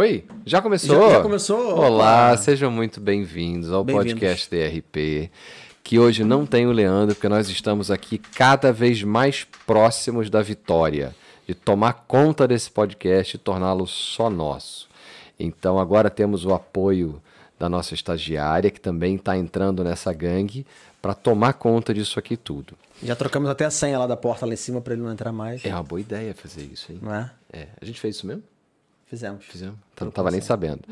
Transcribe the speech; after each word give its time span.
Oi? 0.00 0.24
Já 0.46 0.62
começou? 0.62 1.10
Já, 1.10 1.16
já 1.16 1.20
começou? 1.20 1.78
Olá, 1.78 2.34
sejam 2.34 2.70
muito 2.70 2.98
bem-vindos 3.02 3.70
ao 3.70 3.84
Bem-vindos. 3.84 4.14
podcast 4.14 4.48
DRP. 4.48 5.30
Que 5.84 5.98
hoje 5.98 6.24
não 6.24 6.46
tem 6.46 6.66
o 6.66 6.72
Leandro, 6.72 7.14
porque 7.14 7.28
nós 7.28 7.50
estamos 7.50 7.90
aqui 7.90 8.16
cada 8.16 8.72
vez 8.72 9.02
mais 9.02 9.46
próximos 9.66 10.30
da 10.30 10.40
vitória, 10.40 11.14
de 11.46 11.54
tomar 11.54 11.92
conta 12.08 12.48
desse 12.48 12.70
podcast 12.70 13.36
e 13.36 13.38
torná-lo 13.38 13.86
só 13.86 14.30
nosso. 14.30 14.88
Então 15.38 15.78
agora 15.78 16.08
temos 16.08 16.46
o 16.46 16.54
apoio 16.54 17.22
da 17.58 17.68
nossa 17.68 17.92
estagiária, 17.92 18.70
que 18.70 18.80
também 18.80 19.16
está 19.16 19.36
entrando 19.36 19.84
nessa 19.84 20.14
gangue, 20.14 20.66
para 21.02 21.12
tomar 21.12 21.52
conta 21.52 21.92
disso 21.92 22.18
aqui 22.18 22.38
tudo. 22.38 22.72
Já 23.02 23.14
trocamos 23.14 23.50
até 23.50 23.66
a 23.66 23.70
senha 23.70 23.98
lá 23.98 24.06
da 24.06 24.16
porta 24.16 24.46
lá 24.46 24.54
em 24.54 24.56
cima 24.56 24.80
pra 24.80 24.94
ele 24.94 25.02
não 25.02 25.12
entrar 25.12 25.30
mais. 25.30 25.62
É 25.62 25.74
uma 25.74 25.82
boa 25.82 26.00
ideia 26.00 26.32
fazer 26.32 26.62
isso, 26.62 26.90
hein? 26.90 26.98
Não 27.02 27.14
é? 27.14 27.30
É. 27.52 27.66
A 27.78 27.84
gente 27.84 28.00
fez 28.00 28.16
isso 28.16 28.26
mesmo? 28.26 28.42
Fizemos. 29.10 29.44
Fizemos. 29.44 29.76
Não 30.00 30.08
estava 30.08 30.30
nem 30.30 30.40
sabendo. 30.40 30.82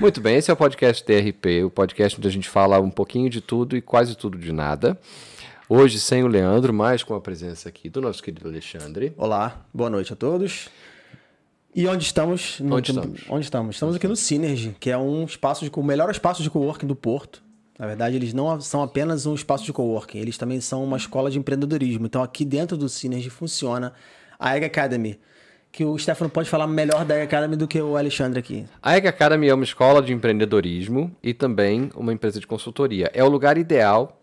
Muito 0.00 0.20
bem, 0.20 0.36
esse 0.36 0.50
é 0.50 0.54
o 0.54 0.56
podcast 0.56 1.02
TRP, 1.04 1.62
o 1.64 1.70
podcast 1.70 2.18
onde 2.18 2.26
a 2.26 2.30
gente 2.30 2.48
fala 2.48 2.80
um 2.80 2.90
pouquinho 2.90 3.30
de 3.30 3.40
tudo 3.40 3.76
e 3.76 3.80
quase 3.80 4.16
tudo 4.16 4.36
de 4.36 4.50
nada. 4.52 4.98
Hoje 5.68 6.00
sem 6.00 6.24
o 6.24 6.26
Leandro, 6.26 6.74
mas 6.74 7.04
com 7.04 7.14
a 7.14 7.20
presença 7.20 7.68
aqui 7.68 7.88
do 7.88 8.00
nosso 8.00 8.20
querido 8.20 8.48
Alexandre. 8.48 9.12
Olá, 9.16 9.64
boa 9.72 9.88
noite 9.88 10.12
a 10.12 10.16
todos. 10.16 10.68
E 11.72 11.86
onde 11.86 12.02
estamos? 12.04 12.58
No- 12.58 12.74
Onde 12.76 12.90
estamos? 12.90 13.20
Onde 13.28 13.44
estamos? 13.44 13.76
Estamos 13.76 13.94
aqui 13.94 14.08
no 14.08 14.16
Synergy, 14.16 14.74
que 14.80 14.90
é 14.90 14.98
um 14.98 15.24
espaço 15.24 15.64
de, 15.64 15.70
o 15.72 15.82
melhor 15.84 16.10
espaço 16.10 16.42
de 16.42 16.50
coworking 16.50 16.86
do 16.86 16.96
Porto. 16.96 17.40
Na 17.78 17.86
verdade, 17.86 18.16
eles 18.16 18.34
não 18.34 18.60
são 18.60 18.82
apenas 18.82 19.24
um 19.24 19.34
espaço 19.36 19.64
de 19.64 19.72
coworking, 19.72 20.18
eles 20.18 20.36
também 20.36 20.60
são 20.60 20.82
uma 20.82 20.96
escola 20.96 21.30
de 21.30 21.38
empreendedorismo. 21.38 22.06
Então, 22.06 22.24
aqui 22.24 22.44
dentro 22.44 22.76
do 22.76 22.88
Synergy 22.88 23.30
funciona 23.30 23.92
a 24.36 24.56
Egg 24.56 24.66
Academy, 24.66 25.20
que 25.78 25.84
o 25.84 25.96
Stefano 25.96 26.28
pode 26.28 26.50
falar 26.50 26.66
melhor 26.66 27.04
da 27.04 27.22
Academy 27.22 27.54
do 27.54 27.68
que 27.68 27.80
o 27.80 27.96
Alexandre 27.96 28.40
aqui. 28.40 28.66
A 28.82 28.96
Egg 28.96 29.06
Academy 29.06 29.46
é 29.46 29.54
uma 29.54 29.62
escola 29.62 30.02
de 30.02 30.12
empreendedorismo 30.12 31.14
e 31.22 31.32
também 31.32 31.88
uma 31.94 32.12
empresa 32.12 32.40
de 32.40 32.48
consultoria. 32.48 33.08
É 33.14 33.22
o 33.22 33.28
lugar 33.28 33.56
ideal. 33.56 34.20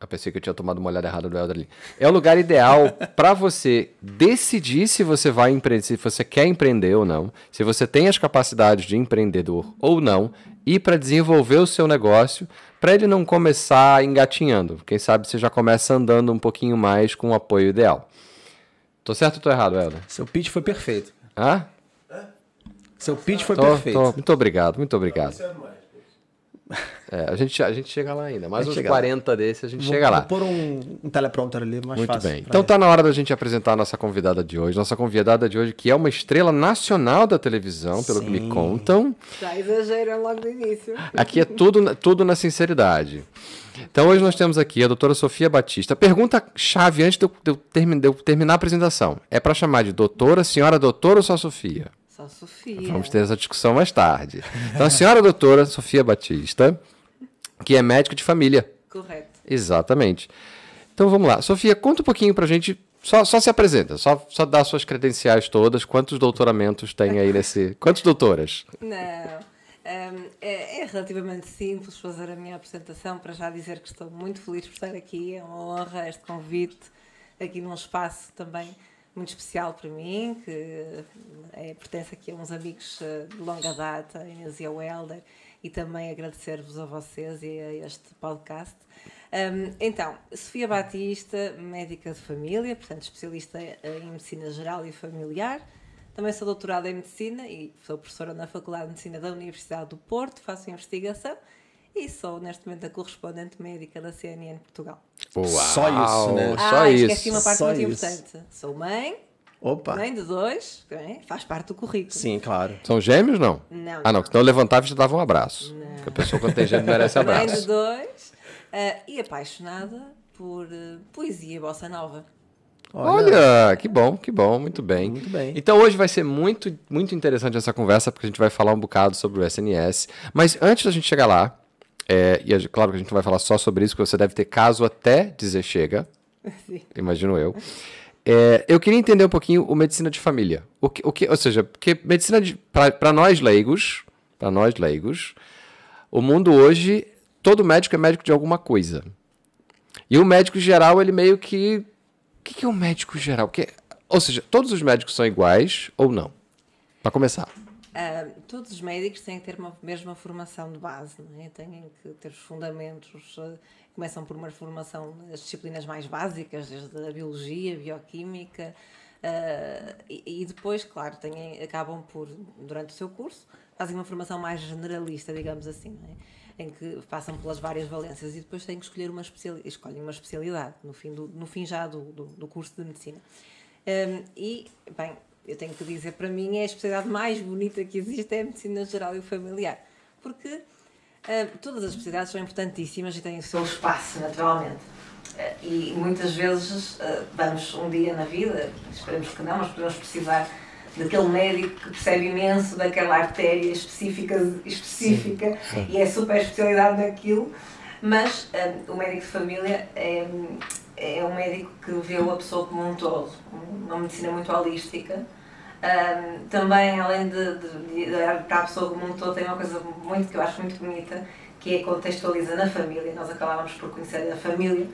Eu 0.00 0.08
pensei 0.08 0.32
que 0.32 0.38
eu 0.38 0.40
tinha 0.40 0.54
tomado 0.54 0.78
uma 0.78 0.88
olhada 0.88 1.06
errada 1.06 1.28
do 1.28 1.36
Helder 1.36 1.54
ali. 1.54 1.68
É 2.00 2.08
o 2.08 2.10
lugar 2.10 2.38
ideal 2.38 2.96
para 3.14 3.34
você 3.34 3.90
decidir 4.00 4.88
se 4.88 5.02
você 5.02 5.30
vai 5.30 5.50
empreender, 5.50 5.82
se 5.82 5.96
você 5.96 6.24
quer 6.24 6.46
empreender 6.46 6.94
ou 6.94 7.04
não, 7.04 7.30
se 7.52 7.62
você 7.62 7.86
tem 7.86 8.08
as 8.08 8.16
capacidades 8.16 8.86
de 8.86 8.96
empreendedor 8.96 9.70
ou 9.78 10.00
não, 10.00 10.32
e 10.64 10.78
para 10.78 10.96
desenvolver 10.96 11.56
o 11.58 11.66
seu 11.66 11.86
negócio, 11.86 12.48
para 12.80 12.94
ele 12.94 13.06
não 13.06 13.22
começar 13.22 14.02
engatinhando. 14.02 14.80
Quem 14.86 14.98
sabe 14.98 15.28
você 15.28 15.36
já 15.36 15.50
começa 15.50 15.92
andando 15.92 16.32
um 16.32 16.38
pouquinho 16.38 16.74
mais 16.74 17.14
com 17.14 17.32
o 17.32 17.34
apoio 17.34 17.68
ideal. 17.68 18.08
Tô 19.04 19.14
certo 19.14 19.36
ou 19.36 19.42
tô 19.42 19.50
errado, 19.50 19.78
Helder? 19.78 20.00
Seu 20.08 20.26
pitch 20.26 20.48
foi 20.48 20.62
perfeito. 20.62 21.12
Hã? 21.36 21.66
Seu 22.98 23.14
pitch 23.14 23.42
foi 23.42 23.54
Tô, 23.54 23.62
perfeito. 23.62 23.92
tô. 23.92 24.12
Muito 24.12 24.32
obrigado, 24.32 24.78
muito 24.78 24.96
obrigado. 24.96 25.36
É, 27.12 27.30
a, 27.30 27.36
gente, 27.36 27.62
a 27.62 27.70
gente 27.72 27.88
chega 27.90 28.14
lá 28.14 28.24
ainda. 28.24 28.48
Mais 28.48 28.66
uns 28.66 28.74
chega 28.74 28.88
lá. 28.88 28.96
40 28.96 29.36
desses 29.36 29.64
a 29.64 29.68
gente 29.68 29.84
Vou- 29.84 29.92
chega 29.94 30.08
lá. 30.08 30.20
Vou 30.20 30.28
pôr 30.28 30.42
um, 30.42 30.80
um 31.04 31.10
teleprompter 31.10 31.60
ali, 31.62 31.80
mais 31.86 31.98
Muito 31.98 32.12
fácil. 32.12 32.30
bem. 32.30 32.42
pra 32.42 32.48
Então 32.48 32.64
tá 32.64 32.78
na 32.78 32.86
hora 32.88 33.02
da 33.02 33.12
gente 33.12 33.32
apresentar 33.32 33.72
a 33.72 33.76
nossa 33.76 33.96
convidada 33.98 34.42
de 34.42 34.58
hoje. 34.58 34.76
Nossa 34.76 34.96
convidada 34.96 35.48
de 35.48 35.58
hoje, 35.58 35.72
que 35.74 35.90
é 35.90 35.94
uma 35.94 36.08
estrela 36.08 36.50
nacional 36.50 37.26
da 37.26 37.38
televisão, 37.38 38.02
pelo 38.02 38.22
que 38.22 38.30
me 38.30 38.38
Sim. 38.40 38.48
contam. 38.48 39.14
Já 39.40 39.56
exageram 39.58 40.22
logo 40.22 40.40
do 40.40 40.48
início. 40.48 40.94
Aqui 41.14 41.40
é 41.40 41.44
tudo, 41.44 41.82
na- 41.82 41.94
tudo 41.94 42.24
na 42.24 42.34
sinceridade. 42.34 43.22
Então 43.90 44.08
hoje 44.08 44.22
nós 44.22 44.34
temos 44.34 44.56
aqui 44.56 44.82
a 44.82 44.88
doutora 44.88 45.14
Sofia 45.14 45.50
Batista. 45.50 45.94
Pergunta 45.94 46.42
chave 46.56 47.02
antes 47.02 47.18
de 47.18 47.24
eu, 47.26 47.30
de 47.42 47.50
eu 47.50 47.56
termi- 47.56 48.00
de 48.00 48.08
eu 48.08 48.14
terminar 48.14 48.54
a 48.54 48.56
apresentação. 48.56 49.18
É 49.30 49.38
para 49.38 49.52
chamar 49.52 49.82
de 49.84 49.92
doutora, 49.92 50.42
senhora 50.44 50.78
doutora 50.78 51.16
ou 51.18 51.22
só 51.22 51.36
Sofia? 51.36 51.86
Só 52.28 52.46
Sofia. 52.46 52.92
Vamos 52.92 53.08
ter 53.08 53.22
essa 53.22 53.36
discussão 53.36 53.74
mais 53.74 53.90
tarde. 53.90 54.42
Então, 54.74 54.86
a 54.86 54.90
senhora 54.90 55.20
doutora 55.20 55.66
Sofia 55.66 56.02
Batista, 56.02 56.80
que 57.64 57.76
é 57.76 57.82
médica 57.82 58.14
de 58.14 58.22
família. 58.22 58.70
Correto. 58.88 59.40
Exatamente. 59.48 60.28
Então, 60.92 61.08
vamos 61.08 61.28
lá. 61.28 61.42
Sofia, 61.42 61.74
conta 61.74 62.02
um 62.02 62.04
pouquinho 62.04 62.34
pra 62.34 62.46
gente. 62.46 62.78
Só, 63.02 63.24
só 63.24 63.38
se 63.38 63.50
apresenta, 63.50 63.98
só, 63.98 64.24
só 64.30 64.46
dá 64.46 64.64
suas 64.64 64.84
credenciais 64.84 65.48
todas. 65.48 65.84
Quantos 65.84 66.18
doutoramentos 66.18 66.94
tem 66.94 67.18
aí 67.18 67.32
nesse. 67.32 67.76
Quantas 67.78 68.02
doutoras? 68.02 68.64
Não. 68.80 68.96
hum, 68.96 70.26
é, 70.40 70.80
é 70.80 70.86
relativamente 70.86 71.46
simples 71.46 71.98
fazer 71.98 72.30
a 72.30 72.36
minha 72.36 72.56
apresentação 72.56 73.18
para 73.18 73.34
já 73.34 73.50
dizer 73.50 73.80
que 73.80 73.88
estou 73.88 74.10
muito 74.10 74.40
feliz 74.40 74.66
por 74.66 74.72
estar 74.72 74.94
aqui. 74.94 75.36
É 75.36 75.44
uma 75.44 75.60
honra 75.60 76.08
este 76.08 76.22
convite 76.22 76.78
aqui 77.38 77.60
num 77.60 77.74
espaço 77.74 78.32
também 78.34 78.74
muito 79.14 79.28
especial 79.28 79.74
para 79.74 79.88
mim, 79.88 80.40
que 80.44 81.04
é, 81.52 81.74
pertence 81.74 82.14
aqui 82.14 82.30
a 82.30 82.34
uns 82.34 82.50
amigos 82.50 83.00
eh, 83.00 83.26
de 83.26 83.36
longa 83.36 83.72
data, 83.74 84.26
Inês 84.26 84.58
e 84.60 84.66
ao 84.66 84.76
e 85.62 85.70
também 85.70 86.10
agradecer-vos 86.10 86.78
a 86.78 86.84
vocês 86.84 87.42
e 87.42 87.60
a 87.60 87.72
este 87.86 88.14
podcast. 88.20 88.76
Hum, 89.32 89.74
então, 89.80 90.16
Sofia 90.32 90.68
Batista, 90.68 91.52
médica 91.58 92.12
de 92.12 92.20
família, 92.20 92.76
portanto, 92.76 93.02
especialista 93.02 93.58
em 93.60 94.10
medicina 94.10 94.50
geral 94.50 94.84
e 94.84 94.92
familiar. 94.92 95.60
Também 96.14 96.32
sou 96.32 96.46
doutorada 96.46 96.88
em 96.88 96.94
medicina 96.94 97.46
e 97.48 97.74
sou 97.82 97.98
professora 97.98 98.34
na 98.34 98.46
Faculdade 98.46 98.84
de 98.84 98.90
Medicina 98.90 99.18
da 99.18 99.32
Universidade 99.32 99.90
do 99.90 99.96
Porto, 99.96 100.40
faço 100.40 100.70
investigação 100.70 101.36
e 101.94 102.08
sou 102.08 102.40
neste 102.40 102.66
momento 102.66 102.86
a 102.86 102.90
correspondente 102.90 103.60
médica 103.62 104.00
da 104.00 104.12
CNN 104.12 104.58
Portugal. 104.58 105.02
Uau, 105.36 105.46
Só 105.46 105.88
isso, 105.88 106.32
né? 106.32 106.56
Só 106.56 106.76
ah, 106.76 106.90
isso. 106.90 107.04
esqueci 107.06 107.30
uma 107.30 107.40
parte 107.40 107.58
Só 107.58 107.66
muito 107.66 107.90
isso. 107.92 108.06
importante. 108.06 108.46
Sou 108.50 108.74
mãe, 108.74 109.16
Opa. 109.60 109.94
mãe 109.94 110.12
de 110.12 110.22
dois, 110.22 110.84
bem, 110.90 111.20
faz 111.26 111.44
parte 111.44 111.68
do 111.68 111.74
currículo. 111.74 112.12
Sim, 112.12 112.40
claro. 112.40 112.76
São 112.82 113.00
gêmeos, 113.00 113.38
não? 113.38 113.62
Não. 113.70 114.00
Ah, 114.02 114.12
não. 114.12 114.24
Senão 114.24 114.40
eu 114.40 114.44
levantava 114.44 114.84
e 114.84 114.88
te 114.88 114.94
dava 114.94 115.16
um 115.16 115.20
abraço. 115.20 115.74
Porque 115.94 116.08
a 116.08 116.12
pessoa 116.12 116.40
quando 116.40 116.54
tem 116.54 116.66
gêmeo 116.66 116.86
merece 116.86 117.16
Mãe 117.22 117.26
de 117.26 117.42
abraço. 117.42 117.66
dois 117.66 118.32
ah, 118.72 118.96
e 119.06 119.20
apaixonada 119.20 120.02
por 120.32 120.66
eh, 120.70 120.98
poesia 121.12 121.56
e 121.56 121.60
bossa 121.60 121.88
nova. 121.88 122.26
Olha, 122.92 123.76
que 123.76 123.88
bom, 123.88 124.16
que 124.16 124.30
bom, 124.30 124.58
muito 124.58 124.80
bem. 124.80 125.10
Muito 125.10 125.28
bem. 125.28 125.52
Então 125.56 125.78
hoje 125.78 125.96
vai 125.96 126.06
ser 126.06 126.22
muito, 126.22 126.76
muito 126.88 127.12
interessante 127.12 127.56
essa 127.56 127.72
conversa, 127.72 128.12
porque 128.12 128.26
a 128.26 128.28
gente 128.28 128.38
vai 128.38 128.50
falar 128.50 128.72
um 128.72 128.78
bocado 128.78 129.16
sobre 129.16 129.40
o 129.40 129.44
SNS. 129.44 130.08
Mas 130.32 130.56
antes 130.62 130.84
da 130.84 130.92
gente 130.92 131.06
chegar 131.08 131.26
lá, 131.26 131.58
é, 132.08 132.40
e 132.44 132.54
a- 132.54 132.68
claro 132.68 132.90
que 132.90 132.96
a 132.96 132.98
gente 132.98 133.08
não 133.10 133.14
vai 133.16 133.22
falar 133.22 133.38
só 133.38 133.56
sobre 133.58 133.84
isso, 133.84 133.94
porque 133.96 134.08
você 134.08 134.16
deve 134.16 134.34
ter 134.34 134.44
caso 134.44 134.84
até 134.84 135.34
dizer 135.36 135.62
chega, 135.62 136.06
Sim. 136.66 136.82
imagino 136.96 137.36
eu. 137.38 137.54
É, 138.26 138.64
eu 138.68 138.80
queria 138.80 138.98
entender 138.98 139.24
um 139.24 139.28
pouquinho 139.28 139.64
o 139.64 139.74
medicina 139.74 140.10
de 140.10 140.18
família. 140.18 140.62
O 140.80 140.88
que, 140.88 141.02
o 141.04 141.12
que, 141.12 141.28
ou 141.28 141.36
seja, 141.36 141.62
porque 141.62 141.98
medicina 142.04 142.40
para 142.72 143.12
nós 143.12 143.40
leigos, 143.40 144.02
para 144.38 144.50
nós 144.50 144.74
leigos, 144.76 145.34
o 146.10 146.22
mundo 146.22 146.52
hoje, 146.52 147.06
todo 147.42 147.64
médico 147.64 147.94
é 147.94 147.98
médico 147.98 148.24
de 148.24 148.32
alguma 148.32 148.56
coisa. 148.56 149.04
E 150.08 150.16
o 150.18 150.24
médico 150.24 150.58
geral, 150.58 151.00
ele 151.02 151.12
meio 151.12 151.36
que. 151.36 151.84
O 152.40 152.44
que, 152.44 152.54
que 152.54 152.64
é 152.64 152.68
um 152.68 152.72
médico 152.72 153.18
geral? 153.18 153.48
Porque, 153.48 153.68
ou 154.08 154.20
seja, 154.20 154.42
todos 154.50 154.70
os 154.72 154.80
médicos 154.82 155.14
são 155.14 155.24
iguais 155.26 155.90
ou 155.96 156.10
não? 156.10 156.30
Para 157.02 157.10
começar. 157.10 157.48
Ah, 157.94 158.28
todos 158.48 158.72
os 158.72 158.80
médicos 158.80 159.20
têm 159.20 159.38
que 159.38 159.46
ter 159.46 159.58
uma 159.58 159.76
mesma 159.80 160.16
formação 160.16 160.72
de 160.72 160.78
base, 160.78 161.22
não 161.22 161.40
é? 161.40 161.48
têm 161.48 161.90
que 162.02 162.08
ter 162.14 162.28
os 162.28 162.38
fundamentos. 162.38 163.38
ah, 163.38 163.56
começam 163.94 164.24
por 164.24 164.36
uma 164.36 164.50
formação 164.50 165.16
das 165.28 165.40
disciplinas 165.40 165.86
mais 165.86 166.06
básicas, 166.06 166.68
desde 166.68 167.06
a 167.06 167.12
biologia, 167.12 167.74
a 167.74 167.78
bioquímica, 167.78 168.74
ah, 169.22 169.94
e, 170.10 170.42
e 170.42 170.44
depois, 170.44 170.84
claro, 170.84 171.16
têm, 171.16 171.62
acabam 171.62 172.02
por, 172.02 172.26
durante 172.58 172.90
o 172.90 172.92
seu 172.92 173.08
curso, 173.08 173.46
fazem 173.78 173.94
uma 173.94 174.04
formação 174.04 174.40
mais 174.40 174.60
generalista, 174.60 175.32
digamos 175.32 175.68
assim, 175.68 175.96
é? 176.58 176.64
em 176.64 176.70
que 176.70 177.00
passam 177.08 177.38
pelas 177.38 177.60
várias 177.60 177.88
valências 177.88 178.34
e 178.34 178.40
depois 178.40 178.64
têm 178.66 178.78
que 178.78 178.84
escolher 178.84 179.10
uma 179.10 179.22
especialidade, 179.22 179.68
escolhem 179.68 180.02
uma 180.02 180.10
especialidade 180.10 180.74
no 180.82 180.92
fim, 180.92 181.14
do, 181.14 181.28
no 181.28 181.46
fim 181.46 181.64
já 181.64 181.86
do, 181.86 182.12
do, 182.12 182.24
do 182.26 182.48
curso 182.48 182.74
de 182.76 182.84
medicina. 182.84 183.20
Um, 183.86 184.24
e, 184.36 184.66
bem, 184.96 185.16
eu 185.46 185.56
tenho 185.56 185.74
que 185.74 185.84
dizer, 185.84 186.12
para 186.12 186.28
mim, 186.28 186.56
é 186.56 186.62
a 186.62 186.64
especialidade 186.64 187.08
mais 187.08 187.40
bonita 187.40 187.84
que 187.84 187.98
existe 187.98 188.34
é 188.34 188.40
a 188.40 188.44
medicina 188.44 188.84
geral 188.84 189.14
e 189.14 189.20
familiar. 189.20 189.78
Porque 190.22 190.62
um, 191.28 191.58
todas 191.58 191.84
as 191.84 191.90
especialidades 191.90 192.32
são 192.32 192.40
importantíssimas 192.40 193.16
e 193.16 193.20
têm 193.20 193.38
o 193.38 193.42
seu 193.42 193.62
espaço, 193.62 194.20
naturalmente. 194.20 194.82
Uh, 195.34 195.66
e 195.66 195.94
muitas 195.96 196.34
vezes 196.34 196.96
uh, 196.96 197.24
vamos 197.34 197.74
um 197.74 197.90
dia 197.90 198.14
na 198.14 198.24
vida, 198.24 198.70
esperemos 198.92 199.28
que 199.28 199.42
não, 199.42 199.58
mas 199.58 199.68
podemos 199.68 199.94
precisar 199.94 200.48
daquele 200.96 201.28
médico 201.28 201.80
que 201.80 201.90
percebe 201.90 202.26
imenso 202.26 202.76
daquela 202.76 203.16
artéria 203.16 203.72
específica, 203.72 204.36
específica 204.64 205.58
e 205.88 206.00
é 206.00 206.06
super 206.06 206.36
especialidade 206.36 207.02
naquilo, 207.02 207.52
mas 208.00 208.48
o 208.86 208.94
médico 208.94 209.22
de 209.22 209.26
família 209.26 209.88
é, 209.96 210.24
é 210.96 211.24
um 211.24 211.34
médico 211.34 211.70
que 211.84 211.90
vê 211.92 212.16
a 212.16 212.36
pessoa 212.36 212.66
como 212.66 212.88
um 212.88 212.94
todo, 212.94 213.32
uma 213.52 213.98
medicina 213.98 214.30
muito 214.30 214.52
holística. 214.52 215.26
Um, 215.84 216.48
também, 216.48 216.98
além 216.98 217.28
de, 217.28 217.58
de, 217.58 218.06
de 218.06 218.10
para 218.48 218.60
a 218.60 218.62
pessoa 218.62 218.96
um 218.96 219.12
todo, 219.12 219.34
tem 219.34 219.44
uma 219.44 219.56
coisa 219.56 219.78
muito 219.80 220.30
que 220.30 220.36
eu 220.36 220.40
acho 220.40 220.62
muito 220.62 220.78
bonita, 220.78 221.26
que 221.60 221.76
é 221.76 221.82
contextualiza 221.82 222.56
na 222.56 222.66
família. 222.70 223.12
Nós 223.14 223.28
acabávamos 223.28 223.72
por 223.72 223.90
conhecer 223.90 224.32
a 224.32 224.36
família. 224.36 224.88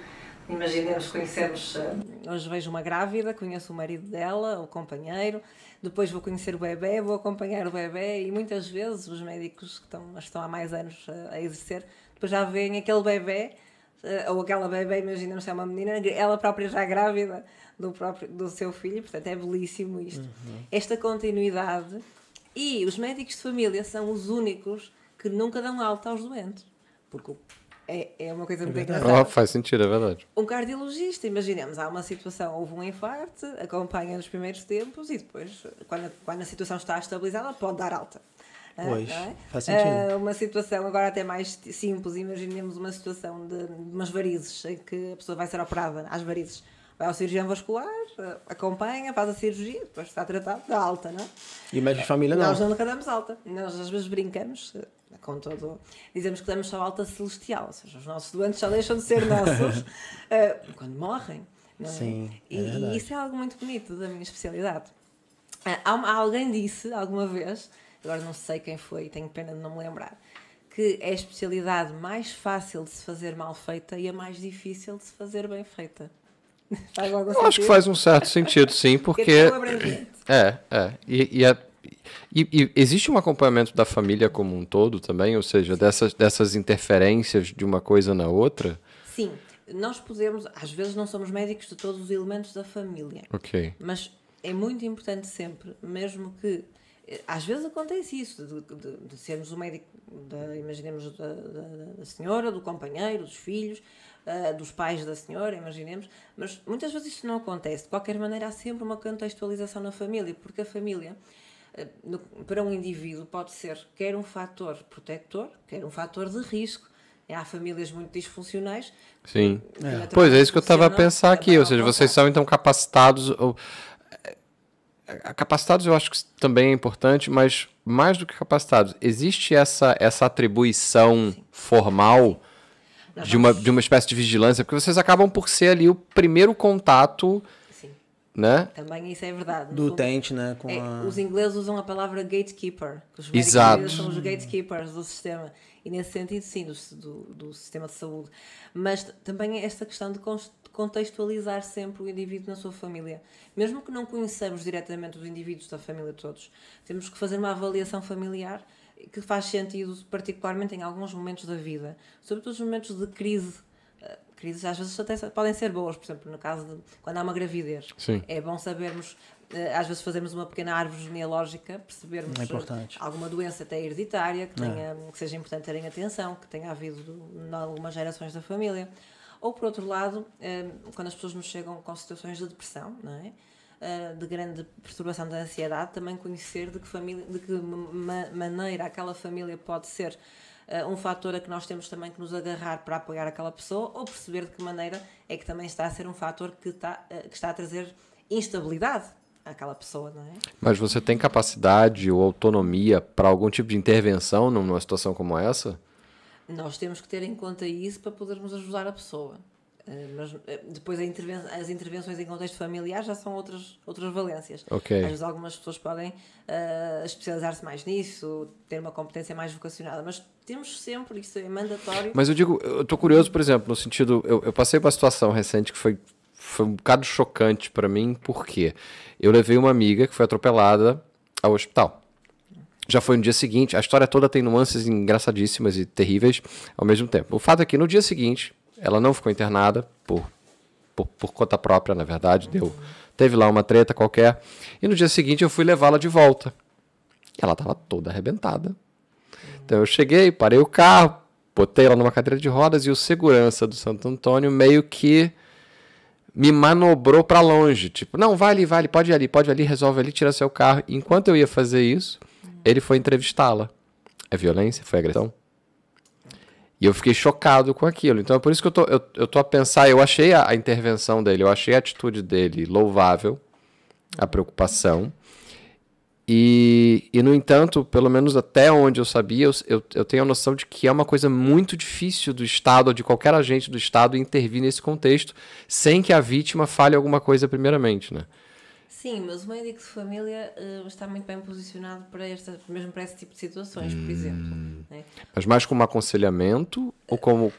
Imaginemos 0.48 1.12
conhecemos, 1.12 1.76
uh, 1.76 2.28
hoje 2.28 2.48
vejo 2.48 2.70
uma 2.70 2.82
grávida, 2.82 3.32
conheço 3.32 3.72
o 3.72 3.76
marido 3.76 4.08
dela, 4.08 4.58
o 4.58 4.66
companheiro, 4.66 5.40
depois 5.80 6.10
vou 6.10 6.20
conhecer 6.20 6.56
o 6.56 6.58
bebê, 6.58 7.00
vou 7.00 7.14
acompanhar 7.14 7.68
o 7.68 7.70
bebê. 7.70 8.26
E 8.26 8.32
muitas 8.32 8.66
vezes 8.66 9.06
os 9.06 9.22
médicos 9.22 9.78
que 9.78 9.84
estão, 9.84 10.18
estão 10.18 10.42
há 10.42 10.48
mais 10.48 10.72
anos 10.74 11.06
uh, 11.06 11.28
a 11.30 11.40
exercer, 11.40 11.86
depois 12.14 12.32
já 12.32 12.42
veem 12.42 12.78
aquele 12.78 13.00
bebê, 13.00 13.52
uh, 14.02 14.32
ou 14.32 14.40
aquela 14.40 14.66
bebê, 14.66 14.98
imaginemos 14.98 15.44
se 15.44 15.50
é 15.50 15.52
uma 15.52 15.64
menina, 15.64 16.04
ela 16.08 16.36
própria 16.36 16.68
já 16.68 16.84
grávida 16.84 17.44
do, 17.80 17.92
próprio, 17.92 18.28
do 18.28 18.48
seu 18.48 18.72
filho, 18.72 19.02
portanto 19.02 19.26
é 19.26 19.34
belíssimo 19.34 20.00
isto. 20.00 20.20
Uhum. 20.20 20.62
Esta 20.70 20.96
continuidade 20.96 22.00
e 22.54 22.84
os 22.84 22.98
médicos 22.98 23.36
de 23.36 23.42
família 23.42 23.82
são 23.82 24.10
os 24.10 24.28
únicos 24.28 24.92
que 25.18 25.28
nunca 25.28 25.62
dão 25.62 25.80
alta 25.80 26.10
aos 26.10 26.22
doentes. 26.22 26.64
Porque 27.10 27.32
é, 27.88 28.10
é 28.18 28.32
uma 28.32 28.46
coisa 28.46 28.64
muito 28.64 28.78
é 28.78 28.82
engraçada. 28.82 29.20
Oh, 29.20 29.24
faz 29.24 29.50
sentido, 29.50 29.82
é 29.82 29.86
verdade. 29.88 30.28
Um 30.36 30.44
cardiologista, 30.44 31.26
imaginemos, 31.26 31.78
há 31.78 31.88
uma 31.88 32.02
situação, 32.02 32.54
houve 32.54 32.74
um 32.74 32.82
infarto, 32.82 33.46
acompanha 33.60 34.16
nos 34.16 34.28
primeiros 34.28 34.62
tempos 34.64 35.10
e 35.10 35.18
depois, 35.18 35.66
quando, 35.88 36.12
quando 36.24 36.42
a 36.42 36.44
situação 36.44 36.76
está 36.76 36.98
estabilizada, 36.98 37.52
pode 37.52 37.78
dar 37.78 37.92
alta. 37.92 38.20
Ah, 38.76 38.84
pois, 38.86 39.10
é? 39.10 39.34
faz 39.50 39.64
sentido. 39.64 40.14
Uh, 40.14 40.16
uma 40.16 40.32
situação 40.32 40.86
agora 40.86 41.08
até 41.08 41.24
mais 41.24 41.58
simples, 41.72 42.14
imaginemos 42.16 42.76
uma 42.76 42.92
situação 42.92 43.46
de, 43.46 43.66
de 43.66 43.72
umas 43.72 44.08
varizes, 44.08 44.64
em 44.64 44.76
que 44.76 45.12
a 45.12 45.16
pessoa 45.16 45.36
vai 45.36 45.46
ser 45.46 45.60
operada 45.60 46.06
às 46.10 46.22
varizes 46.22 46.62
vai 47.00 47.08
ao 47.08 47.14
cirurgião 47.14 47.48
vascular, 47.48 47.88
acompanha, 48.46 49.14
faz 49.14 49.30
a 49.30 49.34
cirurgia, 49.34 49.80
depois 49.80 50.08
está 50.08 50.22
tratado, 50.22 50.60
dá 50.68 50.78
alta, 50.78 51.10
não 51.10 51.24
é? 51.24 51.28
E 51.72 51.80
de 51.80 52.04
família 52.04 52.36
não. 52.36 52.44
Nós 52.44 52.60
nunca 52.60 52.84
damos 52.84 53.08
alta. 53.08 53.38
Nós 53.46 53.80
às 53.80 53.88
vezes 53.88 54.06
brincamos, 54.06 54.74
eh, 54.76 54.86
com 55.22 55.40
todo. 55.40 55.80
Dizemos 56.14 56.42
que 56.42 56.46
damos 56.46 56.68
só 56.68 56.82
alta 56.82 57.06
celestial, 57.06 57.68
ou 57.68 57.72
seja, 57.72 57.96
os 57.96 58.04
nossos 58.04 58.30
doentes 58.32 58.60
só 58.60 58.68
deixam 58.68 58.98
de 58.98 59.02
ser 59.02 59.24
nossos 59.24 59.80
uh, 59.80 60.72
quando 60.76 60.94
morrem. 60.98 61.46
Não 61.78 61.88
é? 61.88 61.90
Sim. 61.90 62.30
É 62.50 62.54
e, 62.54 62.58
e, 62.58 62.96
isso 62.98 63.14
é 63.14 63.16
algo 63.16 63.34
muito 63.34 63.56
bonito 63.56 63.96
da 63.96 64.06
minha 64.06 64.22
especialidade. 64.22 64.90
Alguém 65.82 66.52
disse 66.52 66.92
alguma 66.92 67.26
vez, 67.26 67.70
agora 68.04 68.20
não 68.20 68.34
sei 68.34 68.60
quem 68.60 68.76
foi, 68.76 69.08
tenho 69.08 69.30
pena 69.30 69.54
de 69.54 69.58
não 69.58 69.70
me 69.70 69.78
lembrar, 69.78 70.20
que 70.74 70.98
é 71.00 71.08
a 71.08 71.14
especialidade 71.14 71.94
mais 71.94 72.30
fácil 72.30 72.84
de 72.84 72.90
se 72.90 73.02
fazer 73.06 73.34
mal 73.34 73.54
feita 73.54 73.98
e 73.98 74.06
a 74.06 74.12
mais 74.12 74.36
difícil 74.36 74.98
de 74.98 75.04
se 75.04 75.12
fazer 75.14 75.48
bem 75.48 75.64
feita. 75.64 76.10
Faz 76.94 77.12
algum 77.12 77.30
Eu 77.30 77.34
sentido? 77.34 77.46
acho 77.48 77.60
que 77.60 77.66
faz 77.66 77.86
um 77.86 77.94
certo 77.94 78.28
sentido, 78.28 78.72
sim, 78.72 78.98
porque. 78.98 79.50
é, 80.28 80.58
é. 80.70 80.92
E, 81.06 81.38
e, 81.40 81.44
é, 81.44 81.56
e, 82.32 82.48
e, 82.52 82.72
existe 82.76 83.10
um 83.10 83.18
acompanhamento 83.18 83.74
da 83.74 83.84
família 83.84 84.28
como 84.28 84.56
um 84.56 84.64
todo 84.64 85.00
também, 85.00 85.36
ou 85.36 85.42
seja, 85.42 85.76
dessas, 85.76 86.14
dessas 86.14 86.54
interferências 86.54 87.48
de 87.48 87.64
uma 87.64 87.80
coisa 87.80 88.14
na 88.14 88.28
outra? 88.28 88.78
Sim, 89.04 89.32
nós 89.74 89.98
podemos, 89.98 90.46
às 90.54 90.70
vezes 90.70 90.94
não 90.94 91.06
somos 91.06 91.30
médicos 91.30 91.66
de 91.68 91.74
todos 91.74 92.00
os 92.00 92.10
elementos 92.10 92.52
da 92.52 92.64
família. 92.64 93.22
Ok. 93.32 93.74
Mas 93.78 94.12
é 94.42 94.52
muito 94.52 94.84
importante 94.84 95.26
sempre, 95.26 95.74
mesmo 95.82 96.34
que 96.40 96.64
eh, 97.06 97.20
às 97.26 97.44
vezes 97.44 97.64
acontece 97.64 98.20
isso, 98.20 98.46
de, 98.46 98.60
de, 98.74 98.96
de 98.96 99.16
sermos 99.16 99.52
o 99.52 99.58
médico, 99.58 99.86
da, 100.28 100.56
imaginemos, 100.56 101.12
da, 101.16 101.32
da, 101.34 101.62
da, 101.98 102.04
senhora, 102.04 102.50
do 102.50 102.60
companheiro, 102.60 103.24
dos 103.24 103.36
filhos, 103.36 103.82
uh, 104.26 104.56
dos 104.56 104.70
pais 104.70 105.04
da 105.04 105.14
senhora, 105.14 105.56
imaginemos, 105.56 106.08
mas 106.36 106.60
muitas 106.66 106.92
vezes 106.92 107.14
isto 107.14 107.26
não 107.26 107.36
acontece. 107.36 107.84
De 107.84 107.90
qualquer 107.90 108.18
maneira, 108.18 108.46
há 108.46 108.52
sempre 108.52 108.84
uma 108.84 108.96
contextualização 108.96 109.82
na 109.82 109.92
família, 109.92 110.34
porque 110.34 110.62
a 110.62 110.64
família, 110.64 111.16
uh, 111.78 111.86
no, 112.04 112.18
para 112.18 112.62
um 112.62 112.72
indivíduo, 112.72 113.26
pode 113.26 113.52
ser 113.52 113.78
quer 113.94 114.16
um 114.16 114.22
fator 114.22 114.76
protetor, 114.88 115.50
quer 115.66 115.84
um 115.84 115.90
fator 115.90 116.28
de 116.28 116.40
risco. 116.42 116.88
Há 117.32 117.44
famílias 117.44 117.92
muito 117.92 118.10
disfuncionais. 118.10 118.92
Sim. 119.24 119.62
É. 119.84 120.08
Pois 120.08 120.32
é, 120.32 120.40
isso 120.40 120.50
que 120.50 120.58
eu 120.58 120.62
estava 120.62 120.86
a 120.86 120.90
pensar 120.90 121.32
aqui. 121.32 121.56
Ou 121.56 121.64
seja, 121.64 121.80
vocês 121.80 122.10
são 122.10 122.26
então 122.26 122.44
capacitados. 122.44 123.30
Ou, 123.30 123.56
eh, 125.06 125.32
capacitados 125.36 125.86
eu 125.86 125.94
acho 125.94 126.10
que 126.10 126.24
também 126.40 126.70
é 126.70 126.72
importante, 126.72 127.30
mas 127.30 127.68
mais 127.84 128.18
do 128.18 128.26
que 128.26 128.34
capacitados, 128.34 128.96
existe 129.00 129.54
essa, 129.54 129.96
essa 130.00 130.26
atribuição 130.26 131.30
Sim. 131.32 131.44
formal 131.52 132.42
de 133.24 133.36
uma, 133.36 133.52
de 133.52 133.70
uma 133.70 133.80
espécie 133.80 134.06
de 134.06 134.14
vigilância, 134.14 134.64
porque 134.64 134.80
vocês 134.80 134.98
acabam 134.98 135.28
por 135.28 135.48
ser 135.48 135.68
ali 135.68 135.88
o 135.88 135.94
primeiro 135.94 136.54
contato. 136.54 137.42
Sim. 137.70 137.90
Né? 138.34 138.68
Também 138.74 139.10
isso 139.10 139.24
é 139.24 139.32
verdade. 139.32 139.74
Do 139.74 139.86
utente, 139.86 140.32
né? 140.32 140.56
É, 140.66 140.80
a... 140.80 141.02
Os 141.06 141.18
ingleses 141.18 141.56
usam 141.56 141.76
a 141.76 141.82
palavra 141.82 142.22
gatekeeper. 142.22 143.02
Os 143.18 143.30
Exato. 143.32 143.88
são 143.88 144.08
os 144.08 144.18
gatekeepers 144.18 144.92
do 144.92 145.02
sistema. 145.02 145.52
E 145.84 145.90
nesse 145.90 146.12
sentido, 146.12 146.42
sim, 146.42 146.64
do, 146.64 146.74
do, 146.96 147.34
do 147.34 147.54
sistema 147.54 147.86
de 147.86 147.92
saúde. 147.92 148.30
Mas 148.74 149.04
também 149.24 149.58
é 149.58 149.64
esta 149.64 149.86
questão 149.86 150.12
de 150.12 150.20
contextualizar 150.72 151.62
sempre 151.62 152.02
o 152.02 152.08
indivíduo 152.08 152.50
na 152.50 152.56
sua 152.56 152.72
família. 152.72 153.22
Mesmo 153.56 153.80
que 153.80 153.90
não 153.90 154.04
conheçamos 154.04 154.62
diretamente 154.62 155.18
os 155.18 155.26
indivíduos 155.26 155.68
da 155.68 155.78
família 155.78 156.12
todos, 156.12 156.50
temos 156.84 157.08
que 157.08 157.16
fazer 157.16 157.38
uma 157.38 157.50
avaliação 157.50 158.02
familiar 158.02 158.64
que 159.12 159.20
faz 159.20 159.46
sentido, 159.46 159.96
particularmente 160.10 160.74
em 160.74 160.82
alguns 160.82 161.14
momentos 161.14 161.44
da 161.44 161.54
vida, 161.54 161.96
sobretudo 162.22 162.52
os 162.52 162.60
momentos 162.60 162.96
de 162.96 163.06
crise. 163.06 163.58
Uh, 164.02 164.16
crises 164.36 164.64
às 164.64 164.78
vezes 164.78 164.98
até 164.98 165.16
podem 165.28 165.52
ser 165.52 165.70
boas, 165.70 165.96
por 165.96 166.04
exemplo, 166.04 166.32
no 166.32 166.38
caso 166.38 166.64
de 166.64 166.82
quando 167.02 167.16
há 167.16 167.22
uma 167.22 167.32
gravidez. 167.32 167.88
Sim. 167.98 168.22
É 168.26 168.40
bom 168.40 168.56
sabermos, 168.56 169.12
uh, 169.52 169.76
às 169.76 169.86
vezes 169.86 170.02
fazermos 170.02 170.32
uma 170.32 170.46
pequena 170.46 170.74
árvore 170.74 171.02
genealógica, 171.02 171.78
percebermos 171.78 172.38
é 172.38 172.88
alguma 172.98 173.28
doença 173.28 173.62
até 173.62 173.80
hereditária, 173.80 174.46
que, 174.46 174.54
tenha, 174.54 174.96
é. 175.08 175.10
que 175.12 175.18
seja 175.18 175.36
importante 175.36 175.64
terem 175.64 175.86
atenção, 175.86 176.34
que 176.34 176.46
tenha 176.46 176.70
havido 176.70 177.30
em 177.34 177.54
algumas 177.54 177.94
gerações 177.94 178.32
da 178.32 178.40
família. 178.40 178.88
Ou, 179.40 179.54
por 179.54 179.64
outro 179.64 179.86
lado, 179.86 180.26
quando 180.94 181.08
as 181.08 181.14
pessoas 181.14 181.32
nos 181.32 181.46
chegam 181.46 181.80
com 181.80 181.96
situações 181.96 182.36
de 182.36 182.46
depressão, 182.46 182.94
não 183.02 183.14
é? 183.14 183.32
Uh, 183.80 184.16
de 184.16 184.26
grande 184.26 184.64
perturbação 184.82 185.28
da 185.28 185.38
ansiedade, 185.38 185.92
também 185.92 186.16
conhecer 186.16 186.70
de 186.70 186.78
que, 186.78 186.86
família, 186.86 187.24
de 187.26 187.38
que 187.38 187.52
ma 187.52 188.26
maneira 188.32 188.84
aquela 188.84 189.14
família 189.14 189.56
pode 189.56 189.86
ser 189.86 190.18
uh, 190.68 190.86
um 190.88 190.96
fator 190.96 191.34
a 191.34 191.40
que 191.40 191.48
nós 191.48 191.66
temos 191.66 191.88
também 191.88 192.10
que 192.10 192.20
nos 192.20 192.34
agarrar 192.34 192.84
para 192.84 192.96
apoiar 192.96 193.26
aquela 193.26 193.50
pessoa, 193.50 193.90
ou 193.94 194.04
perceber 194.04 194.46
de 194.46 194.52
que 194.52 194.62
maneira 194.62 195.02
é 195.28 195.36
que 195.36 195.44
também 195.44 195.66
está 195.66 195.86
a 195.86 195.90
ser 195.90 196.06
um 196.06 196.14
fator 196.14 196.52
que 196.60 196.68
está, 196.68 197.04
uh, 197.10 197.28
que 197.28 197.34
está 197.34 197.50
a 197.50 197.54
trazer 197.54 197.94
instabilidade 198.30 199.06
àquela 199.44 199.74
pessoa, 199.74 200.10
não 200.10 200.22
é? 200.22 200.32
Mas 200.60 200.78
você 200.78 201.00
tem 201.00 201.16
capacidade 201.16 202.10
ou 202.10 202.22
autonomia 202.22 203.00
para 203.00 203.28
algum 203.28 203.50
tipo 203.50 203.70
de 203.70 203.76
intervenção 203.76 204.50
numa 204.50 204.80
situação 204.80 205.14
como 205.14 205.36
essa? 205.36 205.80
Nós 206.48 206.76
temos 206.78 207.00
que 207.00 207.08
ter 207.08 207.22
em 207.22 207.34
conta 207.34 207.66
isso 207.66 208.00
para 208.00 208.10
podermos 208.10 208.52
ajudar 208.52 208.86
a 208.86 208.92
pessoa. 208.92 209.38
Eh, 209.86 210.08
mas 210.16 210.34
eh, 210.46 210.60
depois 210.68 211.00
interven 211.00 211.36
as 211.58 211.68
intervenções 211.68 212.18
em 212.18 212.24
contexto 212.24 212.56
familiar 212.56 213.02
já 213.02 213.14
são 213.14 213.34
outras, 213.34 213.78
outras 213.86 214.12
valências. 214.12 214.64
Okay. 214.70 215.00
Às 215.02 215.06
vezes 215.06 215.22
algumas 215.22 215.56
pessoas 215.56 215.78
podem 215.78 216.10
uh, 216.10 217.04
especializar-se 217.04 217.64
mais 217.64 217.84
nisso, 217.84 218.48
ter 218.68 218.78
uma 218.78 218.90
competência 218.90 219.34
mais 219.34 219.52
vocacionada, 219.52 220.02
mas 220.02 220.22
temos 220.44 220.80
sempre, 220.80 221.20
isso 221.20 221.38
é 221.38 221.48
mandatório. 221.48 222.12
Mas 222.14 222.28
eu 222.28 222.34
digo, 222.34 222.60
eu 222.62 222.82
estou 222.82 222.98
curioso, 222.98 223.30
por 223.30 223.40
exemplo, 223.40 223.68
no 223.68 223.76
sentido, 223.76 224.22
eu, 224.26 224.42
eu 224.44 224.52
passei 224.52 224.78
por 224.78 224.86
uma 224.86 224.92
situação 224.92 225.30
recente 225.30 225.72
que 225.72 225.78
foi, 225.78 225.98
foi 226.34 226.66
um 226.66 226.74
bocado 226.74 227.04
chocante 227.04 227.70
para 227.70 227.88
mim, 227.88 228.14
porque 228.14 228.74
eu 229.18 229.32
levei 229.32 229.56
uma 229.56 229.70
amiga 229.70 230.06
que 230.06 230.14
foi 230.14 230.24
atropelada 230.24 231.02
ao 231.42 231.52
hospital. 231.52 232.02
Já 232.88 233.00
foi 233.00 233.16
no 233.16 233.22
dia 233.22 233.32
seguinte, 233.32 233.76
a 233.76 233.80
história 233.80 234.06
toda 234.06 234.28
tem 234.28 234.42
nuances 234.42 234.88
engraçadíssimas 234.88 235.76
e 235.76 235.86
terríveis 235.86 236.42
ao 236.76 236.84
mesmo 236.84 237.06
tempo. 237.06 237.36
O 237.36 237.38
fato 237.38 237.62
é 237.62 237.64
que 237.64 237.78
no 237.78 237.86
dia 237.86 238.02
seguinte, 238.02 238.52
ela 238.80 239.00
não 239.00 239.12
ficou 239.12 239.30
internada 239.30 239.86
por, 240.06 240.22
por, 240.96 241.06
por 241.06 241.32
conta 241.32 241.58
própria, 241.58 241.94
na 241.94 242.02
verdade. 242.02 242.48
Deu, 242.48 242.74
teve 243.16 243.36
lá 243.36 243.48
uma 243.48 243.62
treta 243.62 243.92
qualquer. 243.92 244.40
E 244.80 244.88
no 244.88 244.94
dia 244.94 245.08
seguinte 245.08 245.44
eu 245.44 245.50
fui 245.50 245.64
levá-la 245.64 245.98
de 245.98 246.08
volta. 246.08 246.52
E 247.36 247.44
ela 247.44 247.52
estava 247.52 247.74
toda 247.74 248.10
arrebentada. 248.10 248.74
Então 249.64 249.78
eu 249.78 249.86
cheguei, 249.86 250.32
parei 250.32 250.58
o 250.58 250.66
carro, 250.66 251.16
botei 251.54 251.86
ela 251.86 251.94
numa 251.94 252.10
cadeira 252.10 252.40
de 252.40 252.48
rodas 252.48 252.86
e 252.86 252.90
o 252.90 252.96
segurança 252.96 253.66
do 253.66 253.74
Santo 253.74 254.08
Antônio 254.08 254.50
meio 254.50 254.82
que 254.82 255.30
me 256.34 256.50
manobrou 256.50 257.22
para 257.22 257.40
longe. 257.40 257.90
Tipo, 257.90 258.16
não, 258.16 258.36
vai 258.36 258.52
ali, 258.52 258.64
vai 258.64 258.78
ali, 258.80 258.88
pode 258.88 259.10
ir 259.10 259.14
ali, 259.14 259.28
pode 259.28 259.50
ir 259.50 259.52
ali, 259.52 259.62
resolve 259.62 260.00
ali, 260.00 260.12
tira 260.12 260.32
seu 260.32 260.48
carro. 260.48 260.82
Enquanto 260.88 261.28
eu 261.28 261.36
ia 261.36 261.46
fazer 261.46 261.82
isso, 261.82 262.18
ele 262.64 262.80
foi 262.80 262.96
entrevistá-la. 262.96 263.68
É 264.30 264.36
violência? 264.36 264.84
Foi 264.84 264.98
agressão? 264.98 265.32
E 266.80 266.86
eu 266.86 266.94
fiquei 266.94 267.12
chocado 267.12 267.74
com 267.74 267.84
aquilo. 267.84 268.20
Então 268.20 268.34
é 268.34 268.38
por 268.38 268.50
isso 268.50 268.62
que 268.62 268.68
eu 268.68 268.72
tô, 268.72 268.84
eu, 268.84 269.00
eu 269.14 269.26
tô 269.26 269.38
a 269.38 269.44
pensar, 269.44 269.90
eu 269.90 270.00
achei 270.00 270.32
a, 270.32 270.48
a 270.48 270.54
intervenção 270.54 271.22
dele, 271.22 271.42
eu 271.42 271.48
achei 271.48 271.74
a 271.74 271.78
atitude 271.78 272.22
dele 272.22 272.64
louvável, 272.64 273.38
a 274.16 274.26
preocupação. 274.26 275.12
E, 276.32 277.10
e, 277.12 277.24
no 277.24 277.34
entanto, 277.34 277.84
pelo 277.84 278.08
menos 278.08 278.36
até 278.36 278.70
onde 278.70 279.00
eu 279.00 279.04
sabia, 279.04 279.46
eu, 279.46 279.52
eu, 279.66 279.82
eu, 279.96 280.04
tenho 280.04 280.22
a 280.22 280.26
noção 280.26 280.54
de 280.54 280.64
que 280.64 280.86
é 280.86 280.92
uma 280.92 281.04
coisa 281.04 281.28
muito 281.28 281.76
difícil 281.76 282.32
do 282.32 282.44
Estado 282.44 282.86
ou 282.86 282.94
de 282.94 283.02
qualquer 283.02 283.34
agente 283.34 283.68
do 283.68 283.76
Estado 283.76 284.16
intervir 284.16 284.62
nesse 284.62 284.80
contexto 284.80 285.34
sem 285.66 286.00
que 286.00 286.12
a 286.12 286.20
vítima 286.20 286.68
fale 286.68 286.94
alguma 286.94 287.20
coisa 287.20 287.48
primeiramente, 287.48 288.14
né? 288.14 288.26
Sim, 288.90 289.20
mas 289.20 289.44
o 289.44 289.48
médico 289.48 289.78
de 289.78 289.84
família 289.84 290.52
uh, 290.58 290.86
está 290.86 291.06
muito 291.06 291.24
bem 291.24 291.40
posicionado 291.40 292.04
para 292.10 292.28
esta, 292.28 292.60
mesmo 292.68 292.90
para 292.90 293.04
esse 293.04 293.16
tipo 293.16 293.32
de 293.32 293.38
situações, 293.38 293.94
hum. 293.94 294.02
por 294.02 294.10
exemplo. 294.10 294.56
Né? 294.90 295.04
Mas 295.34 295.46
mais 295.46 295.64
como 295.64 295.82
aconselhamento 295.82 296.92
ou 297.06 297.16
como 297.16 297.52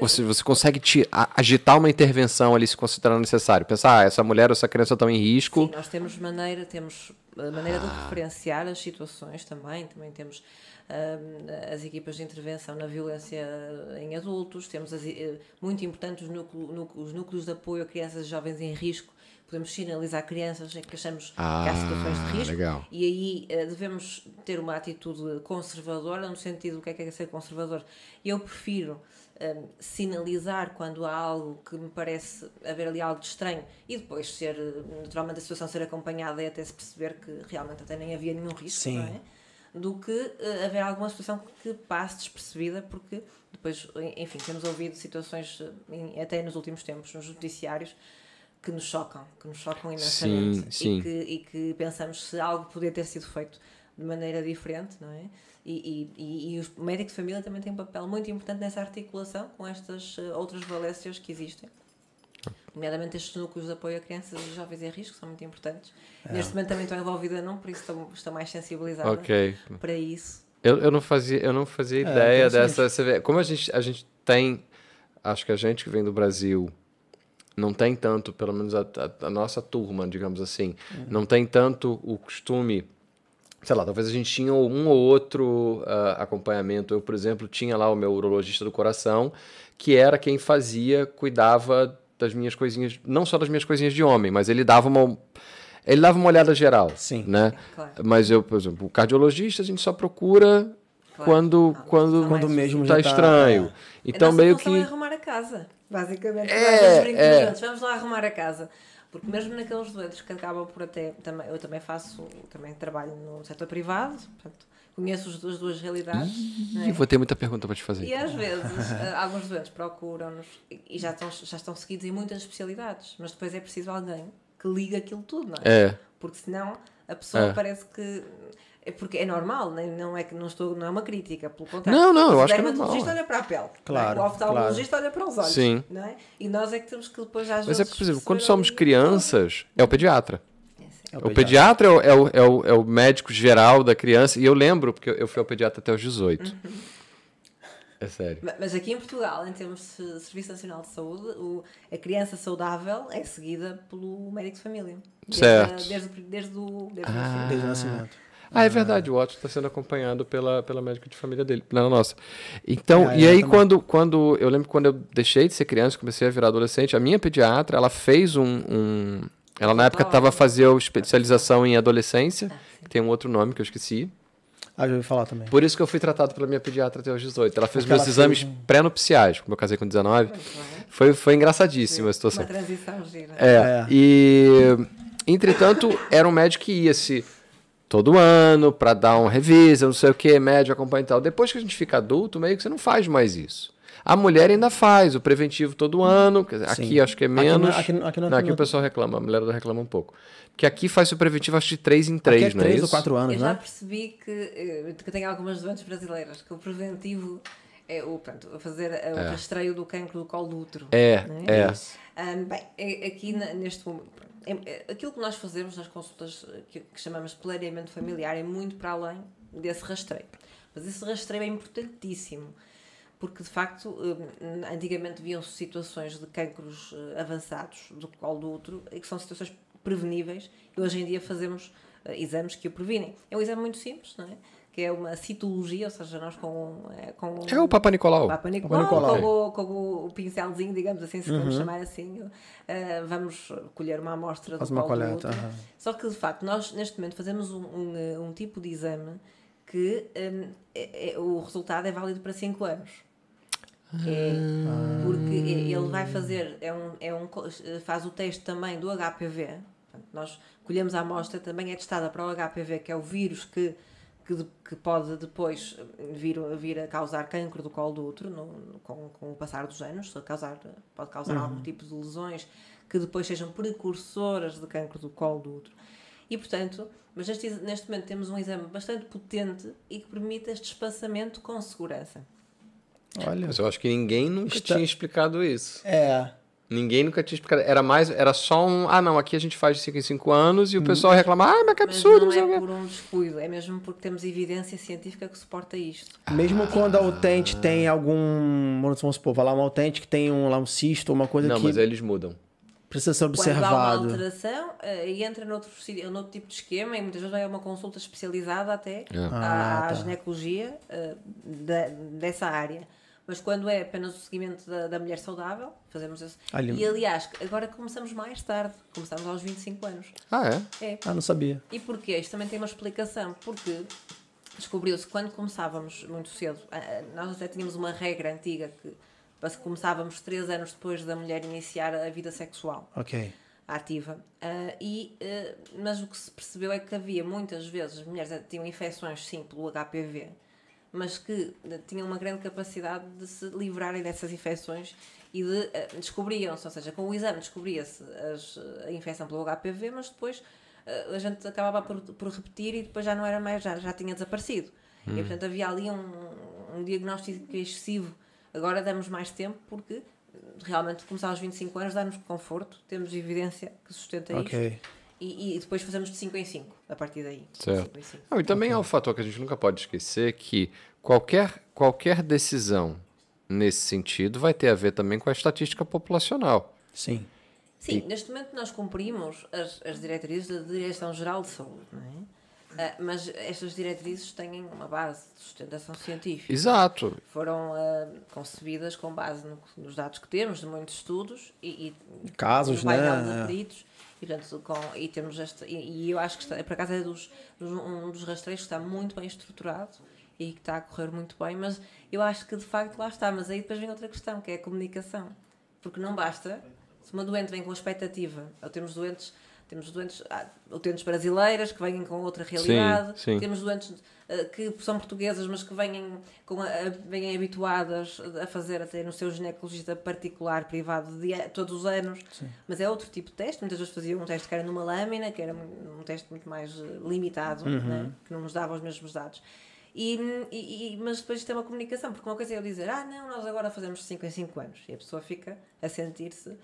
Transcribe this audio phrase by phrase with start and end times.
[0.00, 1.06] Você, você consegue te,
[1.36, 3.66] agitar uma intervenção ali se considerando necessário?
[3.66, 5.66] Pensar, ah, essa mulher ou essa criança estão em risco.
[5.66, 10.42] Sim, nós temos maneira, temos a maneira de referenciar as situações também, também temos
[10.88, 13.44] hum, as equipas de intervenção na violência
[14.00, 17.86] em adultos, temos as, eh, muito importante os, núcleo- núcleo- os núcleos de apoio a
[17.86, 19.12] crianças e jovens em risco,
[19.48, 22.86] podemos sinalizar crianças em que achamos que há Ah, situações de risco legal.
[22.92, 27.10] e aí eh, devemos ter uma atitude conservadora no sentido do que é que é
[27.10, 27.82] ser conservador.
[28.22, 29.00] Eu prefiro
[29.40, 34.28] hum, sinalizar quando há algo que me parece haver ali algo de estranho e depois
[34.34, 34.56] ser,
[35.02, 38.52] naturalmente, a situação ser acompanhada e até se perceber que realmente até nem havia nenhum
[38.52, 38.98] risco, Sim.
[38.98, 39.20] não é?
[39.74, 44.94] Do que eh, haver alguma situação que passe despercebida, porque depois, en- enfim, temos ouvido
[44.94, 47.94] situações, eh, até nos últimos tempos, nos noticiários,
[48.62, 50.98] que nos chocam, que nos chocam imensamente sim.
[50.98, 53.58] E, que, e que pensamos se algo poderia ter sido feito
[53.96, 55.24] de maneira diferente, não é?
[55.64, 58.80] E, e, e, e os médicos de família também têm um papel muito importante nessa
[58.80, 61.68] articulação com estas eh, outras valéncias que existem.
[62.74, 65.92] Nomeadamente estes núcleos de apoio a crianças e jovens em risco são muito importantes.
[66.30, 69.56] Neste momento também estou envolvida num, por isso estou, estou mais sensibilizada Ok.
[69.80, 70.46] para isso.
[70.62, 72.68] Eu, eu não fazia, eu não fazia É, ideia interessante.
[72.76, 72.88] dessa.
[72.88, 74.64] Você vê, como a gente, a gente tem.
[75.22, 76.70] Acho que a gente que vem do Brasil
[77.58, 80.74] não tem tanto, pelo menos a, a- a nossa turma, digamos assim,
[81.08, 82.84] não tem tanto o costume.
[83.62, 86.94] Sei lá, talvez a gente tinha um ou outro ah, acompanhamento.
[86.94, 89.32] Eu, por exemplo, tinha lá o meu urologista do coração,
[89.76, 94.30] que era quem fazia, cuidava das minhas coisinhas, não só das minhas coisinhas de homem,
[94.30, 95.18] mas ele dava uma.
[95.86, 96.92] Ele dava uma olhada geral.
[96.94, 97.24] Sim.
[97.26, 97.52] Né?
[97.74, 97.90] Claro.
[98.04, 100.70] Mas eu, por exemplo, o cardiologista a gente só procura
[101.16, 101.30] Claro.
[101.32, 103.64] quando, Não, quando, Quando mais- mesmo tá já tá- estranho.
[103.66, 103.72] é.
[104.04, 104.68] Então, a nossa meio que.
[104.76, 106.50] é arrumar a casa, basicamente.
[106.52, 107.46] É, Nós é.
[107.46, 108.70] juntos, vamos lá arrumar a casa.
[109.10, 111.12] Porque mesmo naqueles doentes que acabam por até.
[111.22, 116.30] Também, eu também faço, também trabalho no setor privado, portanto, conheço as duas, duas realidades.
[116.74, 116.92] não é?
[116.92, 118.04] Vou ter muita pergunta para te fazer.
[118.04, 122.10] E às vezes eh, alguns doentes procuram-nos e e já estão, já estão seguidos em
[122.12, 124.30] muitas especialidades, mas depois é preciso alguém
[124.60, 125.84] que liga aquilo tudo, não é?
[125.86, 125.98] É.
[126.20, 126.76] Porque senão
[127.06, 127.52] a pessoa É.
[127.54, 128.22] parece que.
[128.88, 132.00] É porque é normal, não é que não estou, não é uma crítica, pelo contrário.
[132.00, 133.16] Não, não, eu O acho que é dermatologista normal.
[133.16, 134.26] olha para a pele, Claro, não é?
[134.26, 135.84] o oftalmologista olha para os olhos, Sim.
[135.90, 136.16] não é?
[136.40, 138.40] E nós é que temos que depois às Mas é vezes porque, por exemplo, quando
[138.40, 140.40] somos crianças, é o pediatra.
[141.12, 144.38] É O pediatra é o, é, o, é, o, é o médico geral da criança.
[144.40, 146.54] E eu lembro, porque eu fui ao pediatra até os 18.
[148.00, 148.38] É sério.
[148.42, 152.36] Ma- Mas aqui em Portugal, em termos de Serviço Nacional de Saúde, o- a criança
[152.36, 154.96] saudável é seguida pelo médico de família.
[155.26, 155.72] Desde Certo.
[155.84, 157.20] a- Desde, desde, o desde o Ah.
[157.22, 157.48] nascimento.
[157.48, 158.16] Desde o nascimento.
[158.52, 159.10] Ah, é verdade.
[159.10, 161.62] O Otto está sendo acompanhado pela, pela médica de família dele.
[161.72, 162.14] Não, nossa.
[162.66, 164.36] Então, É, e é, aí, quando, quando.
[164.40, 167.76] Eu lembro quando eu deixei de ser criança, comecei a virar adolescente, a minha pediatra,
[167.76, 168.62] ela fez um.
[168.68, 169.20] um-
[169.60, 172.50] ela na época estava a fazer a especialização em adolescência,
[172.82, 174.08] que tem um outro nome que eu esqueci.
[174.76, 175.48] Ah, já ouvi falar também.
[175.48, 177.58] Por isso que eu fui tratado pela minha pediatra até os 18.
[177.58, 180.28] Ela fez Porque meus ela exames fez pré-nupciais, como eu casei com 19.
[180.28, 180.84] Muito bem.
[180.88, 182.44] Foi, foi engraçadíssima a situação.
[182.44, 183.34] Uma transição gira.
[183.36, 183.86] É, É.
[183.90, 184.76] e
[185.26, 187.24] entretanto, era um médico que ia se
[187.88, 191.20] todo ano para dar uma revisa, não sei o que, médico acompanha e tal.
[191.20, 193.72] Depois que a gente fica adulto, meio que você não faz mais isso.
[194.04, 197.34] A mulher ainda faz o preventivo todo ano, quer dizer, aqui acho que é Aqui
[197.34, 197.76] menos.
[197.76, 200.14] aqui não- aqui não- Não, aqui não- o pessoal reclama, a mulher reclama um pouco.
[200.52, 202.76] Porque aqui faz o preventivo acho de 3 em 3, Aqui é não é três
[202.76, 202.84] isso?
[202.84, 203.54] ou quatro anos, Eu já né?
[203.54, 207.40] percebi que, eh, que tenho algumas doentes brasileiras, que o preventivo
[207.88, 210.86] é o, pronto, fazer o rastreio do cancro do colo do útero.
[210.92, 211.72] É, não é.
[212.16, 214.27] Ahm, bem, é- aqui neste momento, é- é-
[214.90, 218.76] aquilo que nós fazemos nas consultas eh, que, que chamamos de planeamento familiar é muito
[218.76, 220.26] para além desse rastreio.
[220.74, 222.54] Mas esse rastreio é importantíssimo,
[223.18, 228.84] porque de facto, hum, antigamente viam-se situações de cancros eh, avançados do colo do útero,
[228.92, 229.52] e que são situações
[229.82, 231.72] preveníveis, e hoje em dia fazemos
[232.04, 233.16] eh, exames que o previnem.
[233.30, 234.36] É um exame muito simples, não é?
[234.78, 238.28] Que é uma citologia, ou seja, nós com, eh, com É o Papa Nicolau.
[238.28, 239.20] Papa Nicolau, Papa Nicolau.
[239.20, 242.22] Com, o, com o- o pincelzinho, digamos assim, se queremos chamar assim,
[242.68, 245.32] eh, vamos colher uma amostra do Faz uma do coleta, útero.
[245.36, 245.50] aham.
[245.76, 249.18] Só que, de facto, nós neste momento fazemos um, um, eh, um tipo de exame
[249.66, 252.88] que hum, é- é- o resultado é válido para 5 anos.
[254.06, 254.32] É,
[255.04, 257.28] porque é- ele vai fazer, é um, é um,
[257.84, 259.44] faz o teste também do HPV.
[259.90, 263.44] Portanto, nós colhemos a amostra, também é testada para o HPV, que é o vírus
[263.44, 263.74] que,
[264.28, 265.76] que, de- que pode depois
[266.12, 269.66] vir, vir a causar cancro do colo do útero no, no- com, com o passar
[269.66, 270.60] dos anos, causar,
[270.94, 272.46] pode causar algum tipo de lesões
[272.90, 275.74] que depois sejam precursoras de cancro do colo do útero.
[276.28, 280.64] E, portanto, mas neste, neste momento temos um exame bastante potente e que permite este
[280.66, 282.22] espaçamento com segurança.
[283.26, 283.46] Olha.
[283.46, 285.80] Mas eu acho que ninguém nunca Está- tinha explicado isso.
[285.86, 286.34] É.
[286.70, 287.62] Ninguém nunca tinha explicado.
[287.62, 288.86] Era mais, era só um.
[288.90, 291.46] Ah, não, aqui a gente faz de 5 em 5 anos e o pessoal reclama,
[291.46, 293.80] ah, mas que Mas absurdo, não não sei o é por um descuido, é mesmo
[293.80, 296.20] porque temos evidência científica que suporta isto.
[296.30, 298.82] Mesmo quando a utente tem algum.
[299.00, 301.48] Vamos supor, vai lá uma utente que tem um, lá um cisto ou uma coisa
[301.48, 302.34] Não, que mas aí eles mudam.
[302.90, 304.04] precisa ser Quando há uma observado.
[304.10, 305.70] alteração eh, e entra noutro,
[306.10, 309.16] noutro tipo de esquema e muitas vezes vai a uma consulta especializada até É.
[309.18, 309.94] à, Ah, à tá.
[309.94, 311.14] ginecologia eh,
[312.12, 312.86] dessa área.
[313.28, 316.38] Mas quando é apenas o seguimento da, da mulher saudável, fazemos isso.
[316.50, 320.06] Ali- E aliás, agora começamos mais tarde, começamos aos 25 anos.
[320.30, 320.48] Ah,
[320.80, 320.84] é?
[320.94, 320.98] É.
[321.04, 321.62] Ah, não sabia.
[321.70, 322.16] E porquê?
[322.16, 323.34] Isto também tem uma explicação.
[323.44, 323.84] Porque
[324.56, 328.96] descobriu-se que quando começávamos muito cedo, ah, ah, nós até tínhamos uma regra antiga que
[329.62, 333.30] começávamos 3 anos depois da mulher iniciar a vida sexual Ok.
[333.68, 334.18] ativa.
[334.40, 338.64] Ah, e, ah, mas o que se percebeu é que havia muitas vezes mulheres tinham
[338.64, 340.28] infecções sim pelo HPV,
[340.92, 344.94] mas que ah, tinham uma grande capacidade de se livrarem dessas infecções
[345.34, 348.02] e de ah, descobriam-se, ou seja, com o exame descobria-se
[348.34, 350.42] as- a infecção pelo HPV, mas depois
[350.86, 353.92] ah, a gente acabava por, por repetir e depois já não era mais, já, já
[353.92, 354.70] tinha desaparecido.
[355.06, 358.14] E portanto havia ali um, um diagnóstico excessivo.
[358.52, 360.02] Agora damos mais tempo porque
[360.62, 364.78] realmente começar aos 25 anos dá-nos conforto, temos evidência que sustenta isto Ok.
[365.20, 367.42] E, e depois fazemos de 5 em 5 a partir daí.
[367.52, 367.84] Certo.
[367.84, 368.22] Cinco em cinco.
[368.30, 370.70] Não, e também é um fator que a gente nunca pode esquecer que
[371.02, 372.96] qualquer, qualquer decisão
[373.48, 376.74] nesse sentido vai ter a ver também com a estatística populacional.
[376.92, 377.26] Sim.
[377.80, 382.04] Sim, neste momento nós cumprimos as, as diretrizes da Direção-Geral de Saúde, não é?
[382.76, 386.52] Ah, mas estas diretrizes têm uma base de sustentação científica.
[386.52, 387.16] Exato.
[387.28, 391.94] Foram ah, concebidas com base no- nos dados que temos, de muitos estudos e,
[392.26, 393.40] e Casos, um painel né?
[393.40, 393.84] de peritos.
[394.20, 397.00] E, portanto, com, e temos este, e, e eu acho que está, por acaso é
[397.02, 399.96] dos, dos- um dos rastreios que está muito bem estruturado
[400.38, 403.30] e que está a correr muito bem, mas eu acho que de facto lá está.
[403.30, 405.28] Mas aí depois vem outra questão, que é a comunicação.
[405.80, 406.62] Porque não basta,
[407.02, 409.32] se uma doente vem com expectativa, ou temos doentes,
[409.68, 413.38] temos doentes, ah, utentes brasileiras que vêm com outra realidade, sim.
[413.38, 413.94] temos doentes
[414.52, 416.66] que são portuguesas, mas que vêm, com a,
[417.06, 422.18] vêm habituadas a fazer até no seu ginecologista particular, privado, de, todos os anos.
[422.66, 423.62] Mas é outro tipo de teste.
[423.62, 426.78] Muitas vezes faziam um teste que era numa lâmina, que era um teste muito mais
[426.78, 428.12] eh, limitado, né?
[428.26, 429.42] que não nos dava os mesmos dados.
[429.94, 430.14] E,
[430.52, 433.04] e- e- mas depois isto é uma comunicação, porque uma coisa é eu dizer, ah,
[433.04, 436.54] não, nós agora fazemos 5 em 5 anos, e a pessoa fica a sentir-se, eh,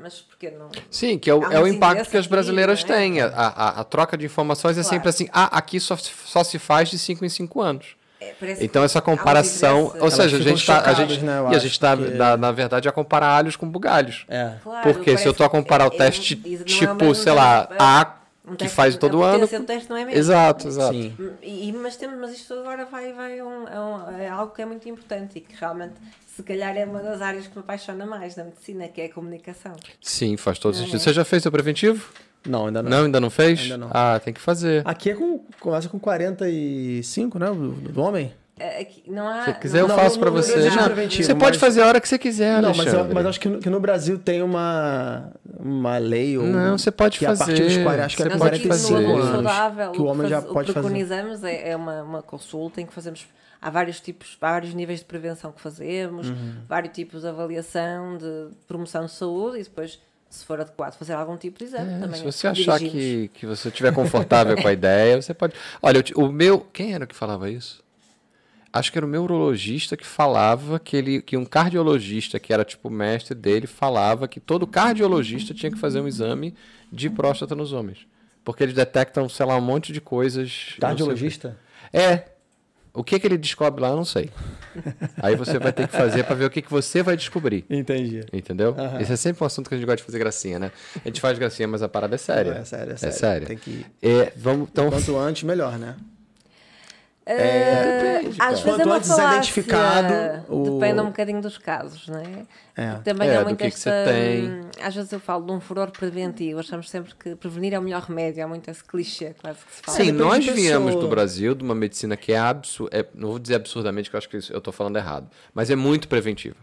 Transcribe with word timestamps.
mas 0.00 0.14
porquê 0.20 0.50
não? 0.50 0.68
Sim, 0.90 1.18
que 1.18 1.28
é 1.30 1.34
o, 1.34 1.44
Há 1.44 1.54
é 1.54 1.60
o 1.60 1.66
impacto 1.66 2.08
que 2.10 2.16
as 2.16 2.26
brasileiras 2.26 2.84
não 2.84 2.94
é? 2.94 2.98
têm. 2.98 3.20
A, 3.20 3.26
a- 3.28 3.80
a 3.80 3.84
troca 3.84 4.16
de 4.16 4.26
informações 4.26 4.76
é 4.78 4.82
Claro. 4.82 4.94
sempre 4.96 5.08
assim, 5.08 5.28
ah, 5.32 5.56
aqui 5.58 5.78
só, 5.80 5.96
se- 5.96 6.10
só 6.24 6.42
se 6.44 6.58
faz 6.58 6.88
de 6.88 6.98
5 6.98 7.24
em 7.24 7.28
5 7.28 7.60
anos. 7.60 7.96
É, 8.20 8.34
Então 8.60 8.82
que 8.82 8.86
essa 8.86 8.98
um 8.98 9.02
comparação, 9.02 9.94
ou 10.00 10.10
seja, 10.10 10.36
a 10.36 10.40
gente 10.40 10.66
tá, 10.66 10.80
a 10.80 10.92
gente, 10.92 11.20
né, 11.24 11.34
e 11.52 11.54
a 11.54 11.58
gente 11.58 11.78
tá, 11.78 11.96
porque- 11.96 12.14
na, 12.14 12.36
na 12.36 12.50
verdade, 12.50 12.88
a 12.88 12.92
comparar 12.92 13.28
alhos 13.28 13.54
com 13.54 13.68
bugalhos. 13.68 14.24
É. 14.28 14.54
Claro, 14.62 14.82
Porque 14.82 15.16
se 15.16 15.26
eu 15.26 15.32
tô 15.32 15.44
a 15.44 15.48
comparar 15.48 15.88
o 15.88 15.92
é- 15.92 15.94
é- 15.94 15.98
teste 15.98 16.40
é 16.44 16.60
o 16.60 16.64
tipo, 16.64 17.14
sei 17.14 17.32
lá, 17.32 17.68
A, 17.78 18.14
um 18.48 18.52
que 18.52 18.56
teste- 18.58 18.74
faz 18.76 18.94
a 18.94 18.98
todo 18.98 19.22
ano. 19.22 19.34
potência 19.40 19.60
do 19.60 19.66
teste 19.66 19.90
não 19.90 19.96
é 19.96 20.04
mesmo. 20.04 20.18
Exato, 20.18 20.68
exato. 20.68 20.92
Sim. 20.94 21.14
E, 21.42 21.72
mas, 21.72 21.96
temos, 21.96 22.18
mas 22.18 22.32
isto 22.32 22.54
agora 22.54 22.84
vai, 22.86 23.12
vai 23.12 23.40
um, 23.42 23.64
um- 23.64 24.10
é 24.18 24.28
algo 24.28 24.52
que 24.54 24.62
é 24.62 24.66
muito 24.66 24.88
importante 24.88 25.38
e 25.38 25.40
que 25.40 25.54
realmente, 25.58 25.94
se 26.26 26.42
calhar, 26.42 26.76
é 26.76 26.84
uma 26.84 27.00
das 27.00 27.20
áreas 27.22 27.46
que 27.46 27.54
me 27.56 27.60
apaixona 27.60 28.06
mais 28.06 28.36
na 28.36 28.44
medicina, 28.44 28.88
que 28.88 29.00
é 29.00 29.06
a 29.06 29.12
comunicação. 29.12 29.72
Sim, 30.00 30.36
faz 30.36 30.58
todo 30.58 30.74
Não 30.74 30.80
é? 30.80 30.84
sentido. 30.84 31.00
Você 31.00 31.12
já 31.12 31.24
fez 31.24 31.42
seu 31.42 31.52
preventivo? 31.52 32.08
Não, 32.46 32.66
ainda 32.66 32.82
não. 32.82 32.90
Não, 32.90 33.04
ainda 33.04 33.20
não 33.20 33.30
fez? 33.30 33.60
Ainda 33.62 33.76
não. 33.78 33.90
Ah, 33.92 34.20
tem 34.24 34.32
que 34.32 34.40
fazer. 34.40 34.82
Aqui 34.84 35.10
é 35.10 35.14
com, 35.14 35.40
começa 35.60 35.88
com 35.88 35.98
45, 35.98 37.38
né? 37.38 37.46
Do, 37.46 37.70
do 37.72 38.00
homem. 38.00 38.32
É, 38.60 38.80
aqui 38.80 39.04
não 39.06 39.28
há, 39.28 39.44
Se 39.44 39.54
quiser, 39.54 39.80
eu 39.82 39.88
não- 39.88 39.94
faço 39.94 40.16
no- 40.16 40.20
pra 40.22 40.30
no 40.32 40.36
você. 40.42 40.52
É 40.54 40.70
Não, 40.70 41.06
você 41.10 41.34
pode 41.34 41.52
mas- 41.52 41.56
fazer 41.58 41.82
a 41.82 41.86
hora 41.86 42.00
que 42.00 42.08
você 42.08 42.18
quiser, 42.18 42.60
Não, 42.60 42.70
mas, 42.70 42.78
eu, 42.78 42.82
Alexandre. 42.84 43.14
mas 43.14 43.26
acho 43.26 43.38
que 43.40 43.48
no, 43.48 43.58
que 43.60 43.70
no 43.70 43.78
Brasil 43.78 44.18
tem 44.18 44.42
uma, 44.42 45.30
uma 45.58 45.98
lei 45.98 46.38
ou 46.38 46.44
Não, 46.46 46.78
você 46.78 46.90
pode 46.90 47.18
que 47.18 47.26
a 47.26 47.36
partir 47.36 47.62
dos 47.62 47.72
fazer. 47.74 47.82
40, 47.84 48.04
acho 48.06 48.16
que 48.16 48.22
é 48.22 48.28
Nós 48.28 48.38
pode 48.38 48.54
aqui 48.56 48.62
com 48.68 48.74
fazer. 48.74 48.92
no 48.92 48.98
Amor 48.98 49.20
anos, 49.20 49.30
Saudável, 49.32 49.92
que 49.92 50.00
o 50.00 50.04
homem 50.06 50.22
que 50.24 50.30
já 50.30 50.40
pode 50.42 50.50
o 50.50 50.52
que 50.66 50.72
fazer. 50.72 50.72
preconizamos 50.88 51.44
é, 51.44 51.70
é 51.70 51.76
uma, 51.76 52.02
uma 52.02 52.22
consulta 52.22 52.80
em 52.80 52.86
que 52.86 52.92
fazemos. 52.92 53.26
Há 53.60 53.70
vários 53.70 53.98
tipos, 54.00 54.36
vários 54.40 54.72
níveis 54.72 55.00
de 55.00 55.04
prevenção 55.06 55.50
que 55.50 55.60
fazemos, 55.60 56.28
Uhum. 56.30 56.54
vários 56.68 56.92
tipos 56.94 57.22
de 57.22 57.28
avaliação, 57.28 58.16
de 58.16 58.48
promoção 58.68 59.04
de 59.06 59.10
saúde 59.10 59.58
e 59.58 59.62
depois, 59.64 59.98
se 60.30 60.44
for 60.44 60.60
adequado, 60.60 60.94
fazer 60.96 61.14
algum 61.14 61.36
tipo 61.36 61.58
de 61.58 61.64
exame 61.64 61.92
É, 61.94 61.98
também. 61.98 62.18
se 62.20 62.24
você 62.24 62.46
achar 62.46 62.78
que, 62.78 63.28
que 63.34 63.46
você 63.46 63.66
estiver 63.68 63.92
confortável 63.92 64.56
com 64.62 64.68
a 64.68 64.72
ideia, 64.72 65.20
você 65.20 65.34
pode. 65.34 65.54
Olha, 65.82 66.04
o 66.14 66.28
meu. 66.28 66.60
Quem 66.72 66.94
era 66.94 67.04
que 67.04 67.16
falava 67.16 67.50
isso? 67.50 67.82
Acho 68.78 68.92
que 68.92 68.98
era 68.98 69.04
o 69.06 69.08
meu 69.08 69.22
urologista 69.24 69.96
que 69.96 70.06
falava 70.06 70.78
que 70.78 70.96
ele 70.96 71.20
que 71.20 71.36
um 71.36 71.44
cardiologista 71.44 72.38
que 72.38 72.52
era 72.52 72.64
tipo 72.64 72.88
mestre 72.88 73.34
dele 73.34 73.66
falava 73.66 74.28
que 74.28 74.38
todo 74.40 74.66
cardiologista 74.66 75.52
tinha 75.52 75.70
que 75.72 75.78
fazer 75.78 76.00
um 76.00 76.06
exame 76.06 76.54
de 76.92 77.10
próstata 77.10 77.54
nos 77.54 77.72
homens, 77.72 78.06
porque 78.44 78.62
eles 78.62 78.74
detectam, 78.74 79.28
sei 79.28 79.44
lá, 79.46 79.56
um 79.56 79.60
monte 79.60 79.92
de 79.92 80.00
coisas. 80.00 80.74
Cardiologista? 80.80 81.56
É. 81.92 82.24
O 82.94 83.04
que 83.04 83.18
que 83.20 83.26
ele 83.26 83.36
descobre 83.38 83.80
lá, 83.82 83.90
eu 83.90 83.96
não 83.96 84.04
sei. 84.04 84.30
Aí 85.22 85.36
você 85.36 85.58
vai 85.58 85.72
ter 85.72 85.86
que 85.86 85.96
fazer 85.96 86.24
para 86.24 86.34
ver 86.34 86.46
o 86.46 86.50
que 86.50 86.60
que 86.62 86.70
você 86.70 87.00
vai 87.02 87.16
descobrir. 87.16 87.64
Entendi. 87.70 88.24
Entendeu? 88.32 88.74
Aham. 88.76 89.00
Esse 89.00 89.12
é 89.12 89.16
sempre 89.16 89.44
um 89.44 89.46
assunto 89.46 89.68
que 89.68 89.74
a 89.74 89.78
gente 89.78 89.86
gosta 89.86 89.98
de 89.98 90.02
fazer 90.04 90.18
gracinha, 90.18 90.58
né? 90.58 90.72
A 91.04 91.06
gente 91.08 91.20
faz 91.20 91.38
gracinha, 91.38 91.68
mas 91.68 91.80
a 91.82 91.88
parada 91.88 92.14
é 92.16 92.18
séria. 92.18 92.52
É 92.52 92.64
sério, 92.64 92.90
é 92.90 92.94
É 92.94 92.96
sério. 92.96 93.16
séria. 93.16 93.46
Tem 93.46 93.56
que- 93.58 93.86
É, 94.02 94.32
vamos, 94.36 94.68
então, 94.72 94.90
Quanto 94.90 95.16
antes, 95.16 95.42
melhor, 95.44 95.78
né? 95.78 95.94
Ah, 97.30 98.18
depende, 98.22 98.36
às 98.40 98.60
vezes 98.60 98.64
é 98.66 98.70
Quanto 98.70 98.86
uma 98.86 98.96
antes 98.96 99.08
falácia, 99.08 99.36
identificado, 99.36 100.14
o- 100.48 100.64
Depende 100.78 101.00
um 101.00 101.06
bocadinho 101.06 101.42
dos 101.42 101.58
casos, 101.58 102.08
não 102.08 102.18
é? 102.20 102.46
É. 102.74 102.94
Também 103.04 103.28
É, 103.28 103.36
há 103.36 103.40
do 103.40 103.44
muito 103.46 103.58
que 103.58 103.70
que 103.70 103.78
você 103.78 103.90
esta. 103.90 104.10
tem. 104.12 104.60
Às 104.82 104.94
vezes 104.94 105.12
eu 105.12 105.20
falo 105.20 105.44
de 105.44 105.52
um 105.52 105.60
furor 105.60 105.90
preventivo, 105.90 106.60
achamos 106.60 106.88
sempre 106.88 107.14
que 107.16 107.34
prevenir 107.36 107.74
é 107.74 107.78
o 107.78 107.82
melhor 107.82 108.00
remédio, 108.02 108.42
há 108.42 108.48
muito 108.48 108.70
esse 108.70 108.82
clichê 108.82 109.34
quase 109.42 109.58
que 109.64 109.72
se 109.74 109.82
fala. 109.82 109.96
sim, 109.98 110.10
nós 110.12 110.46
viemos 110.46 110.94
do 110.94 111.06
Brasil 111.08 111.54
de 111.54 111.62
uma 111.62 111.74
medicina 111.74 112.16
que 112.16 112.32
é 112.32 112.38
absurda. 112.38 113.06
não 113.14 113.28
vou 113.30 113.38
dizer 113.38 113.56
absurdamente, 113.56 114.08
que 114.08 114.16
eu 114.16 114.18
acho 114.18 114.28
que 114.28 114.36
isso- 114.38 114.52
eu 114.52 114.60
tô 114.60 114.72
falando 114.72 114.96
errado. 114.96 115.28
Mas 115.52 115.68
é 115.70 115.76
muito 115.76 116.08
preventiva. 116.08 116.56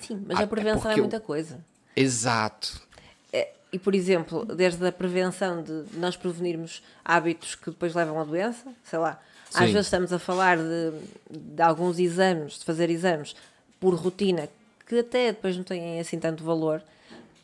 Sim, 0.00 0.22
mas 0.26 0.38
Ah, 0.38 0.42
é 0.42 0.44
a 0.44 0.46
prevenção 0.48 0.90
é, 0.90 0.94
o- 0.94 0.98
muita 0.98 1.20
coisa. 1.20 1.58
Exato. 1.96 2.80
É, 3.32 3.48
e, 3.72 3.78
por 3.78 3.94
exemplo, 3.94 4.44
desde 4.44 4.86
a 4.86 4.92
prevenção 4.92 5.62
de 5.62 5.84
nós 5.94 6.16
prevenirmos 6.16 6.82
hábitos 7.04 7.54
que 7.54 7.70
depois 7.70 7.94
levam 7.94 8.20
à 8.20 8.24
doença, 8.24 8.66
sei 8.84 8.98
lá, 8.98 9.18
às 9.54 9.66
Sim. 9.66 9.72
vezes 9.72 9.86
estamos 9.86 10.12
a 10.12 10.18
falar 10.18 10.58
de, 10.58 10.92
de 11.30 11.62
alguns 11.62 11.98
exames, 11.98 12.58
de 12.58 12.64
fazer 12.64 12.90
exames 12.90 13.34
por 13.80 13.94
rotina, 13.94 14.48
que 14.86 14.98
até 14.98 15.32
depois 15.32 15.56
não 15.56 15.64
têm 15.64 16.00
assim 16.00 16.18
tanto 16.18 16.44
valor, 16.44 16.82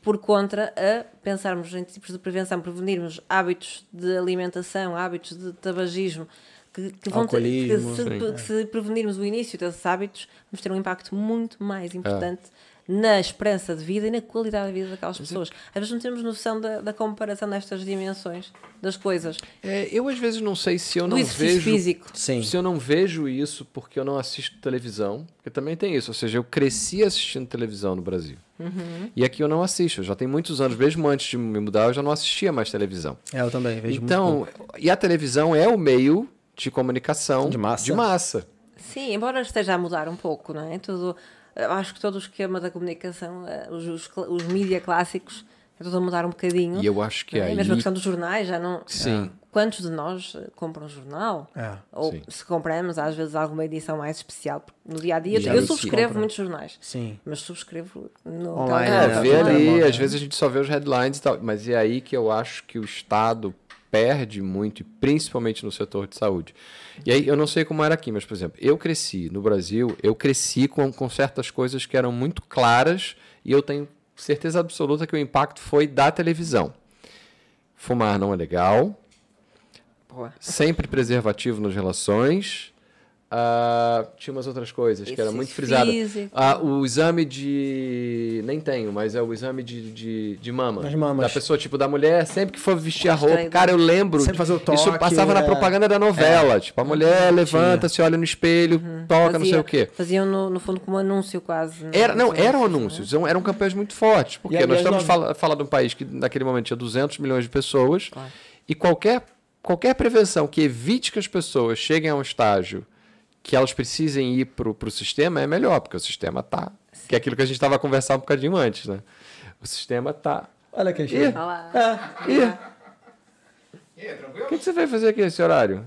por 0.02 0.18
contra 0.18 0.72
a 0.76 1.04
pensarmos 1.22 1.72
em 1.74 1.84
tipos 1.84 2.10
de 2.10 2.18
prevenção, 2.18 2.60
prevenirmos 2.60 3.20
hábitos 3.28 3.84
de 3.92 4.16
alimentação, 4.16 4.96
hábitos 4.96 5.36
de 5.36 5.52
tabagismo, 5.52 6.26
que, 6.72 6.90
que 6.90 7.10
vão 7.10 7.26
ter, 7.26 7.40
que 7.42 7.78
se, 7.78 8.04
que 8.34 8.40
se 8.40 8.64
prevenirmos 8.66 9.18
o 9.18 9.24
início 9.24 9.58
desses 9.58 9.84
hábitos, 9.84 10.28
vamos 10.50 10.60
ter 10.60 10.72
um 10.72 10.76
impacto 10.76 11.14
muito 11.14 11.62
mais 11.62 11.94
importante 11.94 12.42
na 12.86 13.20
esperança 13.20 13.74
de 13.74 13.84
vida 13.84 14.06
e 14.08 14.10
na 14.10 14.20
qualidade 14.20 14.68
de 14.68 14.72
vida 14.80 14.90
daquelas 14.90 15.18
pessoas. 15.18 15.50
Às 15.68 15.74
vezes 15.74 15.90
não 15.92 16.00
temos 16.00 16.22
noção 16.22 16.60
da, 16.60 16.80
da 16.80 16.92
comparação 16.92 17.48
destas 17.48 17.84
dimensões 17.84 18.52
das 18.80 18.96
coisas. 18.96 19.36
É, 19.62 19.88
eu 19.92 20.08
às 20.08 20.18
vezes 20.18 20.40
não 20.40 20.56
sei 20.56 20.78
se 20.78 20.98
eu 20.98 21.06
não 21.06 21.16
vejo. 21.24 21.60
físico. 21.60 22.06
Sim. 22.12 22.42
Se 22.42 22.56
eu 22.56 22.62
não 22.62 22.78
vejo 22.78 23.28
isso 23.28 23.64
porque 23.64 23.98
eu 24.00 24.04
não 24.04 24.18
assisto 24.18 24.58
televisão, 24.58 25.26
porque 25.36 25.50
também 25.50 25.76
tem 25.76 25.94
isso, 25.94 26.10
ou 26.10 26.14
seja, 26.14 26.38
eu 26.38 26.44
cresci 26.44 27.04
assistindo 27.04 27.46
televisão 27.46 27.94
no 27.94 28.02
Brasil. 28.02 28.36
E 29.16 29.24
aqui 29.24 29.42
eu 29.42 29.48
não 29.48 29.60
assisto, 29.60 30.04
já 30.04 30.14
tem 30.14 30.28
muitos 30.28 30.60
anos, 30.60 30.76
mesmo 30.76 31.08
antes 31.08 31.26
de 31.26 31.36
me 31.36 31.58
mudar, 31.58 31.86
eu 31.86 31.92
já 31.92 32.02
não 32.02 32.12
assistia 32.12 32.52
mais 32.52 32.70
televisão. 32.70 33.18
É, 33.32 33.40
eu 33.40 33.50
também 33.50 33.80
vejo 33.80 34.00
muito 34.00 34.04
Então, 34.04 34.46
e 34.78 34.88
a 34.88 34.96
televisão 34.96 35.54
é 35.54 35.66
o 35.66 35.76
meio 35.76 36.28
de 36.56 36.70
comunicação 36.70 37.50
De 37.50 37.58
massa. 37.58 37.84
De 37.84 37.92
massa. 37.92 38.46
Sim, 38.76 39.14
embora 39.14 39.40
esteja 39.40 39.74
a 39.74 39.78
mudar 39.78 40.08
um 40.08 40.16
pouco, 40.16 40.52
não 40.52 40.72
é? 40.72 40.78
Tudo, 40.78 41.16
acho 41.56 41.94
que 41.94 42.00
todo 42.00 42.14
o 42.16 42.18
esquema 42.18 42.60
da 42.60 42.70
comunicação, 42.70 43.46
eh, 43.46 43.68
os, 43.70 43.86
os, 43.86 44.10
os 44.28 44.42
mídia 44.44 44.80
clássicos, 44.80 45.44
é 45.80 45.84
tudo 45.84 45.96
a 45.96 46.00
mudar 46.00 46.24
um 46.24 46.30
bocadinho. 46.30 46.82
E 46.82 46.86
eu 46.86 47.00
acho 47.02 47.26
que 47.26 47.38
é? 47.38 47.44
aí. 47.44 47.54
Mesmo 47.56 47.72
a 47.72 47.76
questão 47.76 47.92
dos 47.92 48.02
jornais, 48.02 48.46
já 48.48 48.58
não. 48.58 48.82
Sim. 48.86 49.30
Quantos 49.50 49.82
de 49.82 49.90
nós 49.90 50.32
eh, 50.34 50.48
compram 50.56 50.88
jornal? 50.88 51.46
É, 51.54 51.72
Ou 51.92 52.10
sim. 52.12 52.22
se 52.26 52.42
compramos, 52.42 52.98
às 52.98 53.14
vezes, 53.14 53.34
alguma 53.34 53.64
edição 53.66 53.98
mais 53.98 54.16
especial. 54.16 54.60
porque 54.60 54.78
No 54.86 54.98
dia 54.98 55.16
a 55.16 55.18
dia, 55.18 55.38
Já 55.40 55.54
eu 55.54 55.66
subscrevo 55.66 56.06
compra. 56.08 56.18
muitos 56.20 56.36
jornais. 56.36 56.78
Sim. 56.80 57.18
Mas 57.22 57.40
subscrevo 57.40 58.10
no 58.24 58.58
Online, 58.58 58.90
É. 58.90 59.04
É, 59.04 59.20
vê 59.20 59.36
ali, 59.36 59.82
às 59.82 59.94
vezes 59.94 60.16
a 60.16 60.18
gente 60.18 60.34
só 60.34 60.48
vê 60.48 60.58
os 60.58 60.68
headlines 60.70 61.18
e 61.18 61.22
tal. 61.22 61.38
Mas 61.42 61.68
é 61.68 61.76
aí 61.76 62.00
que 62.00 62.16
eu 62.16 62.30
acho 62.32 62.64
que 62.64 62.78
o 62.78 62.84
Estado 62.84 63.54
perde 63.92 64.40
muito, 64.40 64.80
e 64.80 64.84
principalmente 64.84 65.66
no 65.66 65.70
setor 65.70 66.08
de 66.08 66.16
saúde. 66.16 66.54
E 67.04 67.12
aí, 67.12 67.28
eu 67.28 67.36
não 67.36 67.46
sei 67.46 67.62
como 67.62 67.84
era 67.84 67.92
aqui, 67.92 68.10
mas, 68.10 68.24
por 68.24 68.32
exemplo, 68.32 68.58
eu 68.58 68.78
cresci 68.78 69.28
no 69.30 69.42
Brasil, 69.42 69.94
eu 70.02 70.14
cresci 70.14 70.66
com, 70.66 70.90
com 70.90 71.10
certas 71.10 71.50
coisas 71.50 71.84
que 71.84 71.94
eram 71.94 72.10
muito 72.10 72.40
claras 72.40 73.14
e 73.44 73.52
eu 73.52 73.60
tenho 73.60 73.86
certeza 74.16 74.60
absoluta 74.60 75.06
que 75.06 75.14
o 75.14 75.18
impacto 75.18 75.60
foi 75.60 75.86
da 75.86 76.10
televisão. 76.10 76.72
Fumar 77.76 78.18
não 78.18 78.32
é 78.32 78.36
legal, 78.36 78.98
Boa. 80.08 80.32
sempre 80.40 80.88
preservativo 80.88 81.60
nas 81.60 81.74
relações. 81.74 82.71
Ah, 83.34 84.04
tinha 84.18 84.30
umas 84.34 84.46
outras 84.46 84.70
coisas 84.70 85.10
que 85.10 85.18
era 85.18 85.32
muito 85.32 85.54
frisada. 85.54 85.90
Ah, 86.34 86.58
o 86.62 86.84
exame 86.84 87.24
de. 87.24 88.42
Nem 88.44 88.60
tenho, 88.60 88.92
mas 88.92 89.14
é 89.14 89.22
o 89.22 89.32
exame 89.32 89.62
de, 89.62 89.90
de, 89.90 90.36
de 90.36 90.52
mama. 90.52 90.82
Das 90.82 90.94
mamas. 90.94 91.26
Da 91.26 91.32
pessoa, 91.32 91.56
tipo, 91.58 91.78
da 91.78 91.88
mulher, 91.88 92.26
sempre 92.26 92.52
que 92.52 92.60
for 92.60 92.76
vestir 92.76 93.08
a 93.08 93.14
roupa. 93.14 93.34
Gostei 93.36 93.48
Cara, 93.50 93.70
eu 93.70 93.78
lembro. 93.78 94.20
Sempre 94.20 94.36
fazer 94.36 94.52
o 94.52 94.56
Isso 94.56 94.84
toque, 94.84 94.98
passava 94.98 95.32
na 95.32 95.40
é. 95.40 95.44
propaganda 95.44 95.88
da 95.88 95.98
novela. 95.98 96.60
Tipo, 96.60 96.78
a 96.82 96.84
mulher 96.84 97.32
levanta, 97.32 97.88
se 97.88 98.02
olha 98.02 98.18
no 98.18 98.24
espelho, 98.24 98.82
toca, 99.08 99.38
não 99.38 99.46
sei 99.46 99.58
o 99.58 99.64
quê. 99.64 99.88
Faziam, 99.94 100.26
no, 100.26 100.50
no 100.50 100.60
fundo, 100.60 100.78
como 100.80 100.98
um 100.98 101.00
anúncio 101.00 101.40
quase. 101.40 101.84
né? 101.84 101.90
Era, 101.94 102.14
não, 102.14 102.34
eram 102.34 102.60
né? 102.60 102.66
anúncios, 102.66 103.14
eram, 103.14 103.26
eram 103.26 103.40
campanhas 103.40 103.72
muito 103.72 103.94
fortes, 103.94 104.36
porque 104.36 104.58
E, 104.58 104.66
nós 104.66 104.76
estamos 104.76 104.98
nós- 104.98 105.06
fala, 105.06 105.34
falando 105.34 105.58
de 105.58 105.64
um 105.64 105.68
país 105.68 105.94
que 105.94 106.04
naquele 106.04 106.44
momento 106.44 106.66
tinha 106.66 106.76
200 106.76 107.16
milhões 107.16 107.44
de 107.44 107.48
pessoas, 107.50 108.10
Claro. 108.10 108.28
e 108.68 108.74
qualquer, 108.74 109.22
qualquer 109.62 109.94
prevenção 109.94 110.46
que 110.46 110.60
evite 110.60 111.10
que 111.10 111.18
as 111.18 111.26
pessoas 111.26 111.78
cheguem 111.78 112.10
a 112.10 112.14
um 112.14 112.20
estágio 112.20 112.84
que 113.42 113.56
elas 113.56 113.72
precisem 113.72 114.34
ir 114.34 114.44
para 114.46 114.68
o 114.68 114.90
sistema 114.90 115.40
é 115.40 115.46
melhor, 115.46 115.80
porque 115.80 115.96
o 115.96 116.00
sistema 116.00 116.42
tá. 116.42 116.70
Que 117.08 117.14
é 117.14 117.18
aquilo 117.18 117.34
que 117.36 117.42
a 117.42 117.46
gente 117.46 117.56
estava 117.56 117.78
conversando 117.78 118.16
um 118.18 118.20
bocadinho 118.20 118.56
antes, 118.56 118.86
né? 118.86 118.98
O 119.60 119.66
sistema 119.66 120.12
tá. 120.12 120.44
Olha 120.72 120.92
quem 120.92 121.04
Ih, 121.04 121.08
chega. 121.08 121.38
Olha 121.38 121.44
lá. 121.46 121.70
É. 122.26 122.30
Ih, 122.32 122.52
E 123.96 124.42
o 124.42 124.46
que, 124.48 124.58
que 124.58 124.64
você 124.64 124.72
vai 124.72 124.86
fazer 124.86 125.08
aqui 125.08 125.22
nesse 125.22 125.40
horário? 125.42 125.84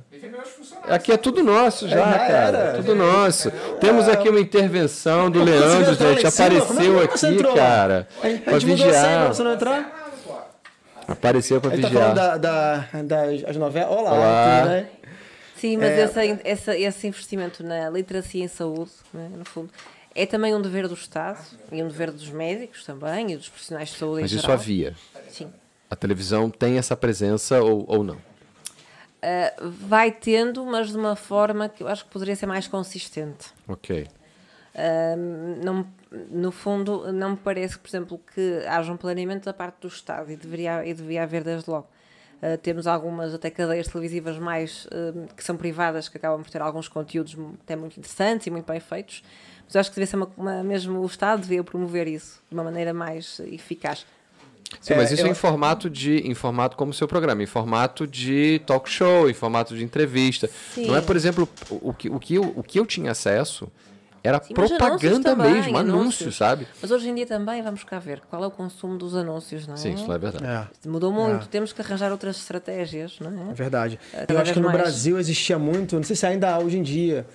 Aqui 0.84 1.12
é 1.12 1.18
tudo 1.18 1.44
nosso 1.44 1.88
já, 1.88 1.98
já 1.98 2.18
cara. 2.20 2.28
era. 2.58 2.74
Tudo 2.78 2.96
nosso. 2.96 3.52
Temos 3.82 4.08
aqui 4.08 4.30
uma 4.30 4.40
intervenção 4.40 5.30
do 5.30 5.44
Leandro, 5.44 5.94
gente. 5.96 6.26
é 6.26 6.28
Apareceu 6.30 7.08
que 7.08 7.26
aqui, 7.26 7.44
cara. 7.56 8.08
A 8.24 8.30
gente 8.30 8.42
Pra 8.44 8.54
mudou 8.54 8.58
a 8.58 8.60
senha 8.60 8.78
pra 8.78 8.86
vigiar. 8.86 9.28
você 9.28 9.44
não 9.44 9.54
entrar? 9.54 10.12
Apareceu 11.08 11.62
pra 11.62 11.74
Ele 11.74 11.82
tá 11.82 11.88
vigiar. 11.90 12.16
falando 12.16 12.16
da, 12.16 12.38
da, 12.38 12.86
das 13.04 13.44
as 13.50 13.58
novelas. 13.58 13.92
Olá, 13.92 14.12
Olá. 14.14 14.84
Sim, 15.58 15.78
mas 15.78 15.92
É. 15.92 16.02
essa, 16.02 16.26
essa, 16.26 16.78
esse 16.78 17.08
investimento 17.08 17.64
na 17.64 17.90
literacia 17.90 18.44
em 18.44 18.48
saúde, 18.48 18.92
né, 19.14 19.30
no 19.38 19.46
fundo, 19.46 19.70
é 20.14 20.26
também 20.26 20.54
um 20.54 20.62
dever 20.62 20.88
do 20.88 20.94
Estado 20.94 21.40
e 21.72 21.82
um 21.82 21.88
dever 21.88 22.12
dos 22.12 22.30
médicos 22.30 22.84
também 22.86 23.32
e 23.32 23.38
dos 23.38 23.50
profissionais 23.50 23.90
de 23.90 23.96
saúde 23.98 24.22
Mas 24.22 24.32
isso 24.32 24.42
geral. 24.42 24.58
havia. 24.58 24.96
Sim. 25.30 25.52
A 25.90 25.96
televisão 25.96 26.50
tem 26.50 26.78
essa 26.78 26.96
presença 26.96 27.62
ou, 27.62 27.86
ou 27.88 28.04
não? 28.04 28.16
Uh, 28.16 29.70
vai 29.88 30.12
tendo, 30.12 30.64
mas 30.66 30.90
de 30.90 30.98
uma 30.98 31.16
forma 31.16 31.68
que 31.68 31.82
eu 31.82 31.88
acho 31.88 32.06
que 32.06 32.12
poderia 32.12 32.36
ser 32.36 32.46
mais 32.46 32.68
consistente. 32.68 33.48
Ok. 33.68 34.08
Uh, 34.76 35.64
não, 35.64 35.88
no 36.30 36.52
fundo, 36.52 37.12
não 37.12 37.32
me 37.32 37.38
parece, 37.38 37.78
por 37.80 37.88
exemplo, 37.88 38.22
que 38.34 38.62
haja 38.68 38.92
um 38.92 38.98
planeamento 38.98 39.46
da 39.46 39.54
parte 39.54 39.78
do 39.82 39.88
Estado 39.88 40.32
e 40.32 40.36
deveria, 40.36 40.86
e 40.86 40.94
deveria 40.94 41.24
haver 41.24 41.44
desde 41.44 41.70
logo. 41.70 41.88
Uh, 42.46 42.58
temos 42.60 42.86
algumas 42.86 43.34
até 43.34 43.50
cadeias 43.50 43.88
televisivas 43.88 44.38
mais 44.38 44.86
uh, 44.88 45.28
que 45.36 45.44
são 45.44 45.58
privadas 45.58 46.08
que 46.08 46.18
acabam 46.18 46.44
por 46.44 46.50
ter 46.52 46.62
alguns 46.62 46.88
conteúdos 46.88 47.36
até 47.64 47.76
muito 47.76 47.98
interessantes 47.98 48.46
e 48.46 48.52
muito 48.52 48.66
bem 48.68 48.80
feitos, 48.80 49.24
mas 49.66 49.74
eu 49.74 49.82
acho 49.82 49.90
que 49.90 49.96
devia 49.96 50.06
ser 50.06 50.18
uma, 50.18 50.30
uma- 50.38 50.64
mesmo 50.64 51.00
o 51.00 51.06
Estado 51.08 51.42
devia 51.42 51.64
promover 51.64 52.08
isso 52.08 52.40
de 52.48 52.54
uma 52.56 52.64
maneira 52.64 52.94
mais 52.94 53.40
eficaz. 53.40 54.06
Sim, 54.82 54.94
É, 54.94 54.98
mas 54.98 55.12
isso 55.12 55.24
eu- 55.24 55.28
em 55.28 55.34
formato 55.34 55.90
de. 55.90 56.18
Em 56.28 56.34
formato 56.36 56.76
como 56.78 56.92
o 56.92 56.94
seu 56.94 57.08
programa, 57.08 57.42
em 57.42 57.46
formato 57.48 58.06
de 58.06 58.62
talk 58.68 58.88
show, 58.90 59.28
em 59.30 59.34
formato 59.34 59.76
de 59.76 59.84
entrevista. 59.84 60.48
Sim. 60.74 60.88
Não 60.88 60.96
é, 60.98 61.02
por 61.02 61.16
exemplo, 61.16 61.48
o, 61.70 61.90
o 61.90 61.94
que, 61.94 62.10
o, 62.10 62.20
que 62.20 62.36
eu, 62.36 62.54
o 62.56 62.62
que 62.62 62.80
eu 62.80 62.86
tinha 62.86 63.12
acesso 63.12 63.72
era 64.28 64.42
Sim, 64.44 64.54
propaganda 64.54 65.36
também, 65.36 65.54
mesmo, 65.54 65.78
anúncios, 65.78 66.00
anúncios. 66.02 66.36
sabe? 66.36 66.68
Mas 66.82 66.92
hoje 66.92 67.10
em 67.10 67.16
dia 67.16 67.26
também 67.26 67.62
vamos 67.62 67.84
cá 67.84 68.00
ver 68.00 68.22
qual 68.30 68.44
é 68.44 68.48
o 68.48 68.52
consumo 68.52 68.98
dos 68.98 69.16
anúncios, 69.16 69.68
não 69.68 69.76
é? 69.76 69.78
Sim, 69.78 69.94
isso 69.94 70.12
é 70.12 70.18
verdade. 70.18 70.46
É. 70.46 70.90
Mudou 70.90 71.12
muito, 71.12 71.46
É. 71.46 71.48
temos 71.50 71.72
que 71.72 71.82
arranjar 71.82 72.12
outras 72.12 72.38
estratégias, 72.38 73.18
não 73.20 73.48
É 73.48 73.52
é? 73.52 73.54
verdade. 73.54 74.00
cada 74.12 74.34
Eu 74.34 74.40
acho 74.40 74.54
que 74.54 74.60
no 74.60 74.68
mais. 74.68 74.78
Brasil 74.80 75.20
existia 75.20 75.60
muito, 75.60 75.96
não 75.96 76.04
sei 76.04 76.16
se 76.16 76.26
ainda 76.26 76.54
há 76.56 76.60
hoje 76.60 76.78
em 76.78 76.84
dia, 76.84 77.26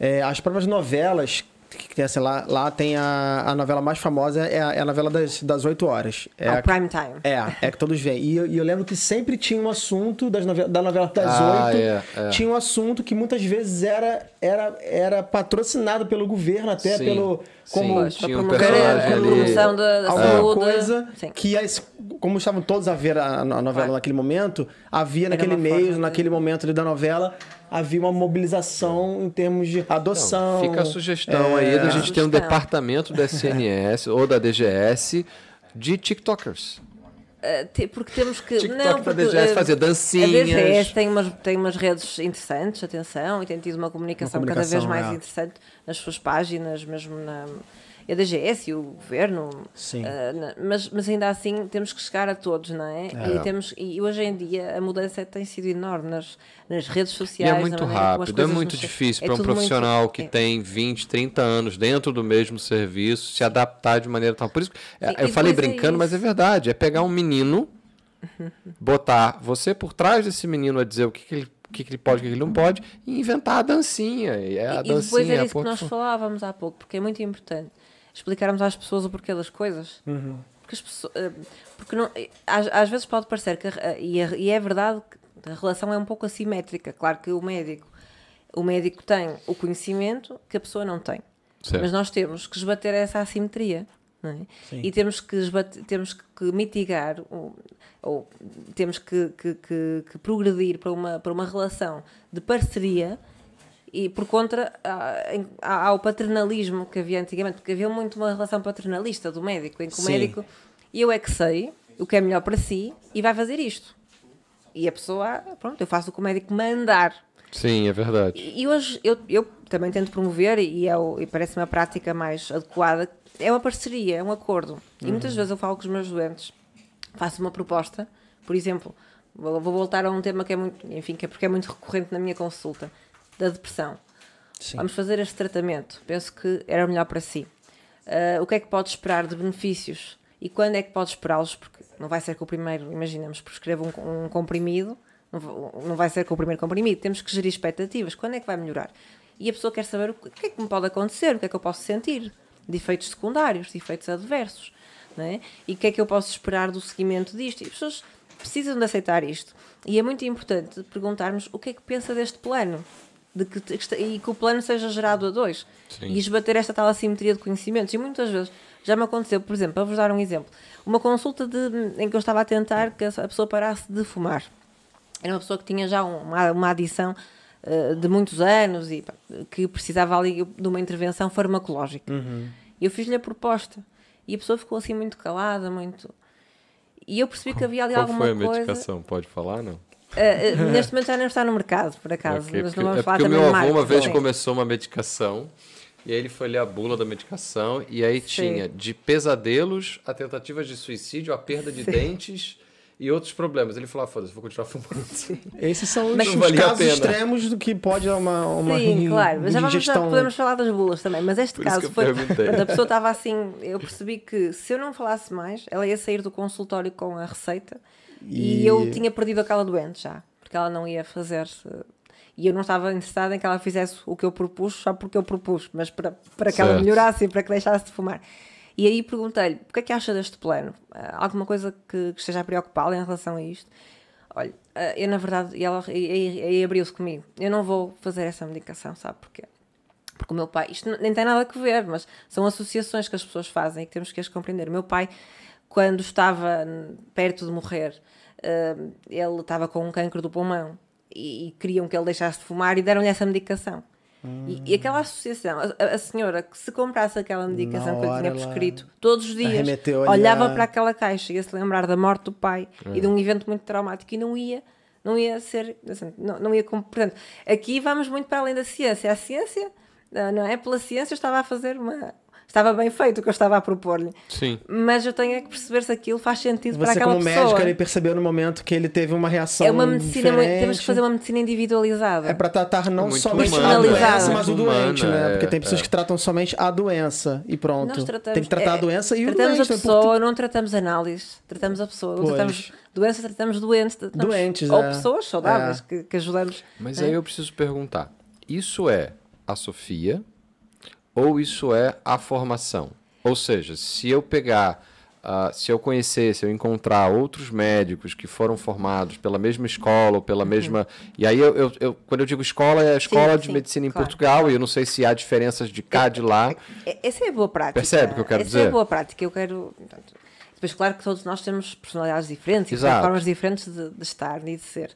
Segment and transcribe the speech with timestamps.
[0.00, 1.44] é, as próprias novelas
[1.76, 4.84] que tem, sei lá, lá tem a, a novela mais famosa, é a, é a
[4.84, 6.28] novela das, das 8 horas.
[6.38, 7.20] É, Ao a, prime time.
[7.24, 8.22] é, é que todos veem.
[8.22, 11.26] E eu, e eu lembro que sempre tinha um assunto das novela, da novela das
[11.40, 12.28] Ah, 8, é, é.
[12.30, 17.42] tinha um assunto que muitas vezes era, era, era patrocinado pelo governo, até Sim, pelo.
[17.64, 17.78] sim.
[17.78, 19.22] Como, para tinha um personagem ali.
[19.28, 20.60] promoção da alguma saúde.
[20.60, 21.30] coisa Sim.
[21.34, 21.82] que as-
[22.22, 23.92] como estavam todos a ver a, a novela Claro.
[23.94, 27.36] naquele momento, havia Era naquele uma mês, forma de- naquele momento ali da novela,
[27.68, 30.60] havia uma mobilização em termos de adoção.
[30.60, 35.26] Fica a sugestão é, aí da gente ter um departamento da SNS ou da DGS
[35.74, 36.78] de TikTokers.
[36.78, 38.56] Uh, te- porque temos que.
[38.56, 40.30] TikTok não, para porque, DGS uh, fazer A dancinhas.
[40.30, 44.60] DGS tem umas, tem umas redes interessantes, atenção, e tem tido uma comunicação, Uma cada
[44.60, 45.16] vez comunicação, mais é.
[45.16, 45.54] interessante
[45.84, 47.46] nas suas páginas, mesmo na.
[48.08, 50.02] A DGS e o governo, Sim.
[50.04, 50.08] uh,
[50.64, 53.06] mas, mas ainda assim temos que chegar a todos, não é?
[53.06, 53.36] É.
[53.36, 56.36] E, temos, e hoje em dia a mudança tem sido enorme nas,
[56.68, 57.50] nas redes E sociais.
[57.52, 60.26] é na muito rápido, é muito difícil é para um tudo muito- profissional que é.
[60.28, 64.48] tem 20, 30 anos dentro do mesmo serviço se adaptar de maneira tal.
[64.48, 66.70] Por isso, é, Sim, eu e falei é brincando, mas é verdade.
[66.70, 67.68] É pegar um menino,
[68.80, 71.90] botar você por trás desse menino a dizer o que, que ele o que, que
[71.90, 74.36] ele pode, o que, ele não pode, e inventar a dancinha.
[74.36, 75.32] E é a E, e depois dancinha.
[75.32, 77.70] era é isso que nós falávamos há pouco, porque é muito importante
[78.12, 80.02] explicarmos às pessoas o porquê das coisas.
[80.60, 81.30] Porque, as pessoas, eh,
[81.76, 85.02] porque não, eh, às, às vezes pode parecer que, a- e é, e é verdade
[85.42, 86.92] que a relação é um pouco assimétrica.
[86.92, 87.86] Claro que o médico,
[88.54, 91.20] o médico tem o conhecimento que a pessoa não tem.
[91.62, 91.82] Certo.
[91.82, 93.86] Mas nós temos que esbater essa assimetria.
[94.24, 94.36] é?
[94.76, 97.56] E temos que, esbate- temos que mitigar, o-
[98.00, 98.28] ou
[98.74, 103.18] temos que, que, que- que progredir para uma, para uma relação de parceria
[103.92, 108.60] E por contra, há, há- o paternalismo que havia antigamente, porque havia muito uma relação
[108.62, 110.12] paternalista do médico, em que o Sim.
[110.12, 110.44] médico,
[110.94, 113.94] eu é que sei o que é melhor para si e vai fazer isto.
[114.74, 117.14] E a pessoa, pronto, eu faço o que o médico mandar.
[117.50, 118.40] Sim, é verdade.
[118.40, 122.50] E hoje eu, eu também tento promover, e, é o- e parece uma prática mais
[122.50, 124.80] adequada, é uma parceria, é um acordo.
[125.02, 126.50] E muitas vezes eu falo com os meus doentes,
[127.14, 128.08] faço uma proposta,
[128.46, 128.94] por exemplo,
[129.36, 131.66] vou, vou voltar a um tema que é muito, enfim, que é porque é muito
[131.66, 132.90] recorrente na minha consulta,
[133.42, 133.98] da depressão.
[134.60, 134.76] Sim.
[134.76, 137.46] Vamos fazer este tratamento, penso que era melhor para si.
[138.06, 140.18] Ah, o que é que pode esperar de benefícios?
[140.40, 141.54] E quando é que pode esperá-los?
[141.54, 144.96] Porque não vai ser com o primeiro, imaginamos, prescrevo um, um comprimido,
[145.32, 145.52] não va-
[145.88, 148.14] não vai ser com o primeiro comprimido, temos que gerir expectativas.
[148.14, 148.90] Quando é que vai melhorar?
[149.38, 151.46] E a pessoa quer saber o que que é que me pode acontecer, o que
[151.46, 152.32] é que eu posso sentir,
[152.68, 154.72] de efeitos secundários, de efeitos adversos,
[155.18, 155.40] é?
[155.66, 157.62] e o que é que eu posso esperar do seguimento disto.
[157.62, 158.04] E as pessoas
[158.38, 159.54] precisam de aceitar isto.
[159.86, 162.84] E é muito importante perguntarmos o que é que pensa deste plano.
[163.34, 165.66] De que, e que o plano seja gerado a dois.
[165.88, 166.06] Sim.
[166.06, 167.92] E esbater esta tal assimetria de conhecimentos.
[167.94, 168.52] E muitas vezes
[168.84, 170.50] já me aconteceu, por exemplo, para vos dar um exemplo,
[170.84, 171.58] uma consulta de,
[171.98, 174.44] em que eu estava a tentar que a pessoa parasse de fumar.
[175.22, 177.14] Era uma pessoa que tinha já uma, uma adição
[177.62, 179.14] eh, de muitos anos e pá,
[179.50, 182.12] que precisava ali de uma intervenção farmacológica.
[182.80, 183.82] E eu fiz-lhe a proposta.
[184.26, 186.12] E a pessoa ficou assim muito calada, muito.
[187.06, 188.50] E eu percebi que havia ali Qual alguma foi a coisa.
[188.52, 189.02] medicação?
[189.02, 189.78] Pode falar, não?
[190.16, 192.48] Eh, neste momento já não está no mercado, por acaso.
[192.48, 194.10] Ok, mas porque- não vamos é falar porque o também meu avô uma vez sim.
[194.12, 195.48] começou uma medicação
[196.04, 198.26] e aí ele foi ler a bula da medicação e aí Sim.
[198.26, 201.90] tinha de pesadelos a tentativas de suicídio, a perda de Sim.
[201.90, 202.58] dentes
[203.00, 203.76] e outros problemas.
[203.76, 205.06] Ele falou, ah, foda-se, vou continuar fumando.
[205.58, 209.40] Esses são os, Mas- os a casos extremos do que pode uma, uma Sim, claro,
[209.42, 212.04] mas já vamos já podemos falar das bulas também, mas este Por caso foi.
[212.10, 216.20] a pessoa estava assim, eu percebi que se eu não falasse mais, ela ia sair
[216.20, 217.80] do consultório com a receita
[218.28, 221.48] e, E- eu tinha perdido aquela doente já, porque ela não ia fazer.
[222.36, 225.18] E eu não estava interessada em que ela fizesse o que eu propus só porque
[225.18, 226.82] eu propus, mas para, para que ela Certo.
[226.82, 228.20] melhorasse e para que deixasse de fumar.
[228.76, 230.72] E aí perguntei-lhe: o que é que acha deste plano?
[230.90, 233.70] Ah, Alguma coisa que, que esteja a preocupá-la em relação a isto?
[234.34, 238.46] Olha, ah, eu na verdade, e ela e abriu-se comigo: eu não vou fazer essa
[238.46, 239.44] medicação, sabe porquê?
[240.16, 243.24] Porque o meu pai, isto nem tem nada a ver, mas são associações que as
[243.24, 244.68] pessoas fazem e que temos que as compreender.
[244.68, 245.08] O meu pai,
[245.72, 248.00] quando estava hum, perto de morrer,
[248.44, 250.78] hum, ele estava com um cancro do pulmão
[251.14, 253.82] e, e queriam que ele deixasse de fumar e deram-lhe essa medicação.
[254.46, 258.30] E, e aquela associação, a, a- senhora que se comprasse aquela medicação que eu tinha
[258.30, 259.66] prescrito todos os dias,
[260.10, 263.18] olhava para aquela caixa e ia se lembrar da morte do pai e de um
[263.18, 264.62] evento muito traumático e não ia
[265.02, 269.10] não ia ser assim, não, não ia portanto aqui vamos muito para além da ciência.
[269.10, 269.72] A ciência
[270.14, 270.56] ah, não é?
[270.56, 272.14] Pela ciência eu estava a fazer uma
[272.52, 274.58] estava bem feito o que eu estava a propor-lhe Sim.
[274.68, 277.44] mas eu tenho é que perceber se aquilo faz sentido para Você, aquela como pessoa
[277.46, 280.60] médico, ele percebeu no momento que ele teve uma reação é uma medicina muito- temos
[280.60, 280.84] que diferente.
[280.86, 284.48] fazer uma medicina individualizada É para tratar não Muito somente a humana, doença, muito mas
[284.48, 285.26] o humana, doente, né?
[285.26, 285.82] é, Porque tem pessoas é.
[285.84, 287.94] que tratam somente a doença e pronto.
[287.96, 289.72] Nós tratamos, tem que tratar é, a doença e o tratamos doente.
[289.72, 289.80] a né?
[289.80, 294.82] pessoa, não tratamos análise, tratamos a pessoa, não tratamos doença, tratamos doentes, tratamos- Doentes, ou
[294.84, 294.88] é.
[294.88, 295.82] pessoas saudáveis É.
[295.88, 296.62] que, que ajudamos.
[296.78, 297.06] Mas né?
[297.06, 298.12] aí eu preciso perguntar:
[298.48, 299.12] isso é
[299.46, 300.22] a Sofia
[301.14, 302.90] ou isso é a formação?
[303.24, 304.84] Ou seja, se eu pegar,
[305.22, 310.16] ah, se eu conhecer, se eu encontrar outros médicos que foram formados pela mesma escola
[310.16, 310.86] ou pela mesma.
[311.16, 313.86] E aí, eu, eu- eu- quando eu digo escola, é a escola de sim, medicina
[313.86, 314.06] em claro.
[314.08, 316.52] Portugal, e eu não sei se há diferenças de cá, de lá.
[316.84, 317.74] É- Essa é a boa prática.
[317.74, 318.64] Percebe o que eu quero Essa dizer?
[318.64, 319.22] é a boa prática.
[319.24, 319.72] Eu quero.
[319.78, 320.14] portanto,
[320.54, 322.98] depois, claro que todos nós temos personalidades diferentes Exato.
[322.98, 324.90] e formas diferentes de, de estar e de ser.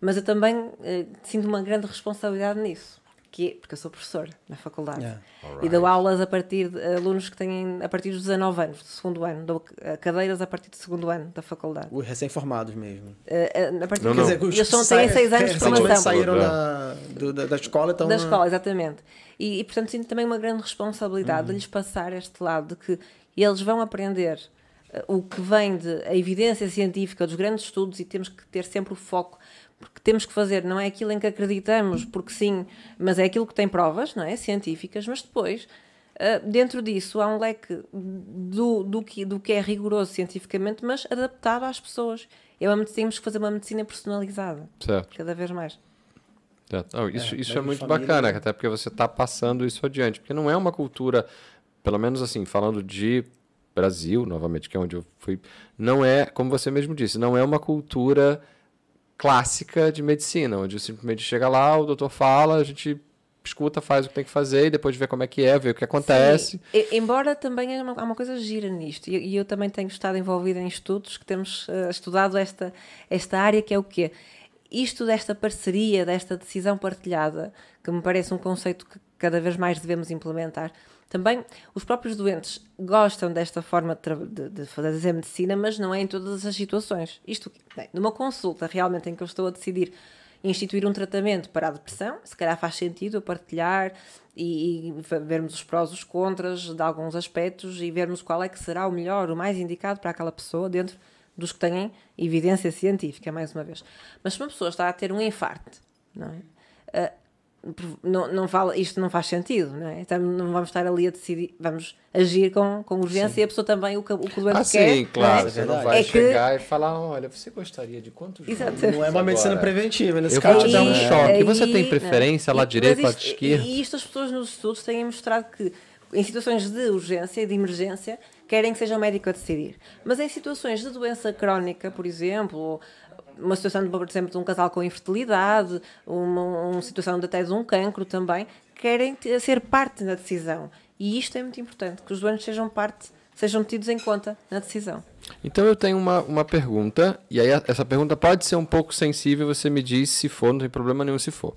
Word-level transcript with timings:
Mas 0.00 0.16
eu 0.16 0.22
também 0.24 0.70
eh, 0.82 1.06
sinto 1.22 1.48
uma 1.48 1.62
grande 1.62 1.86
responsabilidade 1.86 2.60
nisso. 2.60 3.00
É, 3.36 3.56
porque 3.60 3.74
eu 3.74 3.78
sou 3.78 3.90
professora 3.90 4.30
na 4.48 4.54
faculdade. 4.56 5.00
Yeah. 5.00 5.20
E 5.62 5.68
dou 5.68 5.84
aulas 5.86 6.20
a 6.20 6.26
partir 6.26 6.68
de 6.68 6.80
alunos 6.96 7.28
que 7.28 7.36
têm 7.36 7.78
a 7.82 7.88
partir 7.88 8.10
dos 8.10 8.20
19 8.22 8.62
anos, 8.62 8.78
do 8.78 8.84
segundo 8.84 9.24
ano. 9.24 9.44
Dou 9.44 9.64
eh, 9.80 9.96
cadeiras 9.96 10.40
a 10.40 10.46
partir 10.46 10.70
do 10.70 10.76
segundo 10.76 11.10
ano 11.10 11.32
da 11.34 11.42
faculdade. 11.42 11.88
Os 11.90 12.06
recém-formados 12.06 12.74
mesmo. 12.74 13.16
Eh, 13.26 13.50
eh, 13.54 13.84
a 13.84 13.88
partir 13.88 14.04
Não, 14.04 14.14
não. 14.14 14.24
Quer 14.26 14.34
dizer, 14.38 14.44
Eles 14.44 14.68
que 14.68 14.70
têm 14.76 14.84
saem- 14.84 15.08
6 15.08 15.32
anos 15.32 15.52
de 15.52 15.58
formação. 15.58 15.96
saíram 15.96 16.36
É. 16.36 16.38
da, 16.40 16.94
do- 17.18 17.32
da, 17.32 17.46
da 17.46 17.56
escola, 17.56 17.92
então... 17.92 18.06
da 18.06 18.16
escola, 18.16 18.46
exatamente. 18.46 19.02
E, 19.38 19.58
e, 19.60 19.64
portanto 19.64 19.90
sinto 19.90 20.06
também 20.06 20.24
uma 20.24 20.38
grande 20.38 20.62
responsabilidade 20.62 21.48
de 21.48 21.54
lhes 21.54 21.66
passar 21.66 22.12
este 22.12 22.42
lado 22.42 22.68
de 22.68 22.76
que 22.76 22.98
eles 23.36 23.60
vão 23.60 23.80
aprender 23.80 24.40
o 25.08 25.20
que 25.22 25.40
vem 25.40 25.76
de 25.76 26.02
a 26.06 26.14
evidência 26.14 26.68
científica 26.70 27.26
dos 27.26 27.34
grandes 27.34 27.64
estudos 27.64 27.98
e 27.98 28.04
temos 28.04 28.28
que 28.28 28.46
ter 28.46 28.64
sempre 28.64 28.92
o 28.92 28.96
foco 28.96 29.38
porque 29.78 30.00
temos 30.02 30.24
que 30.24 30.32
fazer, 30.32 30.64
não 30.64 30.78
é 30.80 30.86
aquilo 30.86 31.10
em 31.12 31.18
que 31.18 31.26
acreditamos, 31.26 32.04
porque 32.04 32.32
sim, 32.32 32.66
mas 32.98 33.18
é 33.18 33.24
aquilo 33.24 33.46
que 33.46 33.54
tem 33.54 33.68
provas, 33.68 34.14
não 34.14 34.22
é? 34.24 34.34
Científicas, 34.36 35.06
mas 35.06 35.20
depois, 35.22 35.68
eh, 36.16 36.38
dentro 36.40 36.80
disso, 36.80 37.20
há 37.20 37.26
um 37.26 37.38
leque 37.38 37.82
do, 37.92 38.82
do, 38.82 39.02
que, 39.02 39.24
do 39.24 39.38
que 39.40 39.52
é 39.52 39.60
rigoroso 39.60 40.12
cientificamente, 40.12 40.84
mas 40.84 41.06
adaptado 41.10 41.64
às 41.64 41.78
pessoas. 41.80 42.26
É 42.60 42.68
uma, 42.68 42.76
medicina- 42.76 42.96
temos 43.02 43.18
que 43.18 43.24
fazer 43.24 43.38
uma 43.38 43.50
medicina 43.50 43.84
personalizada, 43.84 44.68
Certo. 44.80 45.16
cada 45.16 45.34
vez 45.34 45.50
mais. 45.50 45.78
Não, 46.92 47.08
isso 47.10 47.34
É, 47.34 47.38
isso 47.38 47.58
é 47.58 47.60
muito 47.60 47.80
família, 47.80 48.06
bacana, 48.06 48.32
né? 48.32 48.38
até 48.38 48.52
porque 48.52 48.68
você 48.68 48.88
está 48.88 49.06
passando 49.06 49.66
isso 49.66 49.84
adiante. 49.84 50.18
Porque 50.20 50.32
não 50.32 50.48
é 50.50 50.56
uma 50.56 50.72
cultura, 50.72 51.26
pelo 51.82 51.98
menos 51.98 52.22
assim, 52.22 52.44
falando 52.44 52.82
de 52.82 53.22
Brasil, 53.74 54.24
novamente, 54.24 54.68
que 54.68 54.76
é 54.76 54.80
onde 54.80 54.96
eu 54.96 55.04
fui, 55.18 55.38
não 55.76 56.04
é, 56.04 56.24
como 56.26 56.48
você 56.48 56.70
mesmo 56.70 56.94
disse, 56.94 57.18
não 57.18 57.36
é 57.36 57.44
uma 57.44 57.58
cultura 57.58 58.40
clássica 59.16 59.90
de 59.92 60.02
medicina, 60.02 60.58
onde 60.58 60.78
simplesmente 60.80 61.22
chega 61.22 61.48
lá, 61.48 61.76
o 61.78 61.86
doutor 61.86 62.10
fala, 62.10 62.56
a 62.56 62.64
gente 62.64 63.00
escuta, 63.44 63.80
faz 63.80 64.06
o 64.06 64.08
que 64.08 64.14
tem 64.14 64.24
que 64.24 64.30
fazer 64.30 64.66
e 64.66 64.70
depois 64.70 64.96
vê 64.96 65.06
como 65.06 65.22
é 65.22 65.26
que 65.26 65.44
é, 65.44 65.58
vê 65.58 65.70
o 65.70 65.74
que 65.74 65.84
acontece. 65.84 66.60
E- 66.72 66.88
embora 66.92 67.34
também 67.34 67.78
há 67.78 67.82
uma, 67.82 67.92
uma 67.92 68.14
coisa 68.14 68.38
gira 68.38 68.68
nisto, 68.68 69.08
e, 69.08 69.16
e 69.16 69.36
eu 69.36 69.44
também 69.44 69.68
tenho 69.68 69.88
estado 69.88 70.16
envolvida 70.16 70.58
em 70.58 70.66
estudos 70.66 71.16
que 71.16 71.24
temos 71.24 71.66
eh, 71.68 71.90
estudado 71.90 72.38
esta, 72.38 72.72
esta 73.08 73.38
área 73.38 73.60
que 73.60 73.74
é 73.74 73.78
o 73.78 73.82
quê? 73.82 74.12
Isto 74.70 75.04
desta 75.06 75.34
parceria, 75.34 76.04
desta 76.04 76.36
decisão 76.36 76.76
partilhada, 76.76 77.52
que 77.82 77.90
me 77.90 78.00
parece 78.00 78.32
um 78.32 78.38
conceito 78.38 78.86
que 78.86 78.98
cada 79.18 79.40
vez 79.40 79.56
mais 79.56 79.78
devemos 79.78 80.10
implementar. 80.10 80.72
Também 81.14 81.44
os 81.72 81.84
próprios 81.84 82.16
doentes 82.16 82.60
gostam 82.76 83.32
desta 83.32 83.62
forma 83.62 83.96
de, 84.26 84.48
de- 84.50 84.66
fazer 84.66 85.12
medicina, 85.12 85.54
mas 85.54 85.78
não 85.78 85.94
é 85.94 86.00
em 86.00 86.08
todas 86.08 86.44
as 86.44 86.56
situações. 86.56 87.20
Isto, 87.24 87.52
bem, 87.76 87.88
numa 87.92 88.10
consulta 88.10 88.66
realmente 88.66 89.08
em 89.08 89.14
que 89.14 89.22
eu 89.22 89.24
estou 89.24 89.46
a 89.46 89.50
decidir 89.52 89.92
instituir 90.42 90.84
um 90.84 90.92
tratamento 90.92 91.50
para 91.50 91.68
a 91.68 91.70
depressão, 91.70 92.18
se 92.24 92.36
calhar 92.36 92.58
faz 92.58 92.74
sentido 92.74 93.22
partilhar 93.22 93.92
e, 94.36 94.88
e 94.88 94.94
vermos 95.24 95.54
os 95.54 95.62
prós 95.62 95.90
e 95.90 95.92
os 95.92 96.02
contras 96.02 96.62
de 96.62 96.82
alguns 96.82 97.14
aspectos 97.14 97.80
e 97.80 97.92
vermos 97.92 98.20
qual 98.20 98.42
é 98.42 98.48
que 98.48 98.58
será 98.58 98.84
o 98.88 98.90
melhor, 98.90 99.30
o 99.30 99.36
mais 99.36 99.56
indicado 99.56 100.00
para 100.00 100.10
aquela 100.10 100.32
pessoa 100.32 100.68
dentro 100.68 100.98
dos 101.38 101.52
que 101.52 101.60
têm 101.60 101.92
evidência 102.18 102.72
científica, 102.72 103.30
mais 103.30 103.54
uma 103.54 103.62
vez. 103.62 103.84
Mas 104.20 104.34
se 104.34 104.40
uma 104.40 104.48
pessoa 104.48 104.68
está 104.68 104.88
a 104.88 104.92
ter 104.92 105.12
um 105.12 105.20
infarto, 105.20 105.78
não 106.12 106.26
é? 106.26 106.40
Ah, 106.92 107.12
não, 108.02 108.32
não 108.32 108.46
fala, 108.48 108.76
isto 108.76 109.00
não 109.00 109.08
faz 109.08 109.26
sentido, 109.26 109.72
não 109.72 109.88
é? 109.88 110.00
Então, 110.00 110.18
não 110.18 110.52
vamos 110.52 110.68
estar 110.68 110.86
ali 110.86 111.06
a 111.06 111.10
decidir, 111.10 111.54
vamos 111.58 111.96
agir 112.12 112.50
com, 112.50 112.82
com 112.84 112.96
urgência 113.00 113.40
e 113.40 113.44
a 113.44 113.48
pessoa 113.48 113.64
também, 113.64 113.96
o 113.96 114.02
que 114.02 114.12
o, 114.12 114.18
que 114.18 114.38
o 114.38 114.42
doente 114.42 114.56
Ah, 114.56 114.64
quer. 114.70 114.94
sim, 114.94 115.04
claro. 115.12 115.40
não 115.42 115.48
é? 115.48 115.50
Você 115.50 115.64
não 115.64 115.80
É 115.80 115.84
vai 115.84 116.04
que- 116.04 116.10
chegar 116.10 116.56
e 116.56 116.58
falar, 116.58 116.98
olha, 117.00 117.28
você 117.28 117.50
gostaria 117.50 118.00
de 118.00 118.10
quantos 118.10 118.46
Exato. 118.46 118.72
Não 118.92 119.04
é 119.04 119.10
uma 119.10 119.22
medicina 119.22 119.52
agora?" 119.54 119.72
preventiva 119.72 120.20
nesse 120.20 120.36
Eu 120.36 120.42
vou 120.42 120.52
caso. 120.52 120.66
te 120.66 120.72
dar 120.72 120.82
um 120.82 120.90
né? 120.90 121.08
choque. 121.08 121.38
E 121.40 121.42
você 121.42 121.62
aí- 121.64 121.72
tem 121.72 121.88
preferência 121.88 122.52
não. 122.52 122.58
lado 122.58 122.68
E- 122.68 122.72
direito, 122.72 122.96
mas 122.96 123.04
lado 123.14 123.18
isto- 123.18 123.26
esquerdo? 123.32 123.62
E 123.64 123.80
isto 123.80 123.96
as 123.96 124.04
pessoas 124.04 124.30
nos 124.30 124.48
estudos 124.50 124.82
têm 124.82 125.04
mostrado 125.04 125.46
que 125.56 125.72
em 126.12 126.22
situações 126.22 126.70
de 126.70 126.90
urgência 126.90 127.40
e 127.40 127.46
de 127.46 127.54
emergência 127.54 128.20
querem 128.46 128.72
que 128.72 128.78
seja 128.78 128.96
o 128.96 129.00
médico 129.00 129.30
a 129.30 129.32
decidir. 129.32 129.74
Mas 130.04 130.20
em 130.20 130.28
situações 130.28 130.78
de 130.80 130.90
doença 130.90 131.32
crónica, 131.32 131.90
por 131.90 132.06
exemplo, 132.06 132.56
ou 132.56 132.80
uma 133.38 133.56
situação, 133.56 133.82
de, 133.82 133.88
por 133.88 134.08
exemplo, 134.08 134.30
de 134.30 134.38
um 134.38 134.44
casal 134.44 134.70
com 134.70 134.82
infertilidade, 134.82 135.80
uma, 136.06 136.42
uma 136.70 136.82
situação 136.82 137.18
de, 137.18 137.26
até 137.26 137.42
de 137.42 137.52
um 137.52 137.64
cancro 137.64 138.04
também, 138.04 138.46
querem 138.74 139.16
ser 139.40 139.60
parte 139.60 140.04
da 140.04 140.14
decisão. 140.14 140.70
E 140.98 141.18
isto 141.18 141.36
é 141.36 141.42
muito 141.42 141.60
importante, 141.60 142.02
que 142.02 142.12
os 142.12 142.20
doentes 142.20 142.44
sejam 142.44 142.68
parte, 142.68 143.10
sejam 143.34 143.64
tidos 143.64 143.88
em 143.88 143.98
conta 143.98 144.38
na 144.50 144.58
decisão. 144.60 145.02
Então 145.42 145.64
eu 145.64 145.74
tenho 145.74 145.96
uma, 145.96 146.20
uma 146.22 146.44
pergunta, 146.44 147.18
e 147.30 147.40
aí 147.40 147.48
essa 147.66 147.84
pergunta 147.84 148.16
pode 148.16 148.44
ser 148.44 148.56
um 148.56 148.64
pouco 148.64 148.94
sensível, 148.94 149.46
você 149.46 149.68
me 149.68 149.82
diz 149.82 150.10
se 150.10 150.28
for, 150.28 150.52
não 150.52 150.60
tem 150.60 150.68
problema 150.68 151.04
nenhum 151.04 151.18
se 151.18 151.30
for. 151.30 151.56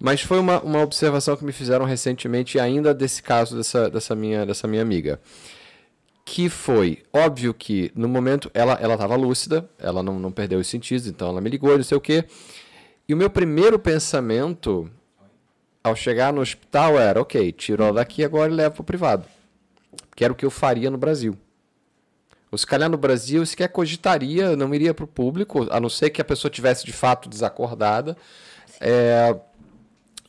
Mas 0.00 0.22
foi 0.22 0.38
uma, 0.38 0.60
uma 0.60 0.82
observação 0.82 1.36
que 1.36 1.44
me 1.44 1.52
fizeram 1.52 1.84
recentemente, 1.84 2.58
ainda 2.58 2.92
desse 2.92 3.22
caso 3.22 3.56
dessa, 3.56 3.88
dessa, 3.88 4.14
minha, 4.14 4.44
dessa 4.44 4.66
minha 4.66 4.82
amiga. 4.82 5.20
Que 6.24 6.48
foi, 6.48 7.02
óbvio 7.12 7.52
que 7.52 7.92
no 7.94 8.08
momento 8.08 8.50
ela 8.54 8.74
ela 8.80 8.94
estava 8.94 9.14
lúcida, 9.14 9.68
ela 9.78 10.02
não, 10.02 10.18
não 10.18 10.32
perdeu 10.32 10.58
os 10.58 10.66
sentidos, 10.66 11.06
então 11.06 11.28
ela 11.28 11.40
me 11.40 11.50
ligou, 11.50 11.76
não 11.76 11.84
sei 11.84 11.98
o 11.98 12.00
quê. 12.00 12.24
E 13.08 13.12
o 13.12 13.16
meu 13.16 13.28
primeiro 13.28 13.78
pensamento 13.78 14.90
ao 15.82 15.94
chegar 15.94 16.32
no 16.32 16.40
hospital 16.40 16.98
era, 16.98 17.20
ok, 17.20 17.52
tirou 17.52 17.92
daqui 17.92 18.24
agora 18.24 18.50
e 18.50 18.54
leva 18.54 18.70
para 18.74 18.80
o 18.82 18.84
privado. 18.84 19.26
Que 20.16 20.24
era 20.24 20.32
o 20.32 20.36
que 20.36 20.44
eu 20.46 20.50
faria 20.50 20.90
no 20.90 20.96
Brasil. 20.96 21.36
Ou 22.50 22.56
se 22.56 22.66
calhar 22.66 22.88
no 22.88 22.96
Brasil, 22.96 23.42
eu 23.42 23.46
sequer 23.46 23.68
cogitaria, 23.68 24.56
não 24.56 24.74
iria 24.74 24.94
para 24.94 25.04
o 25.04 25.08
público, 25.08 25.66
a 25.70 25.78
não 25.80 25.88
ser 25.90 26.10
que 26.10 26.20
a 26.22 26.24
pessoa 26.24 26.50
tivesse 26.50 26.86
de 26.86 26.92
fato 26.92 27.28
desacordada. 27.28 28.16
É, 28.80 29.36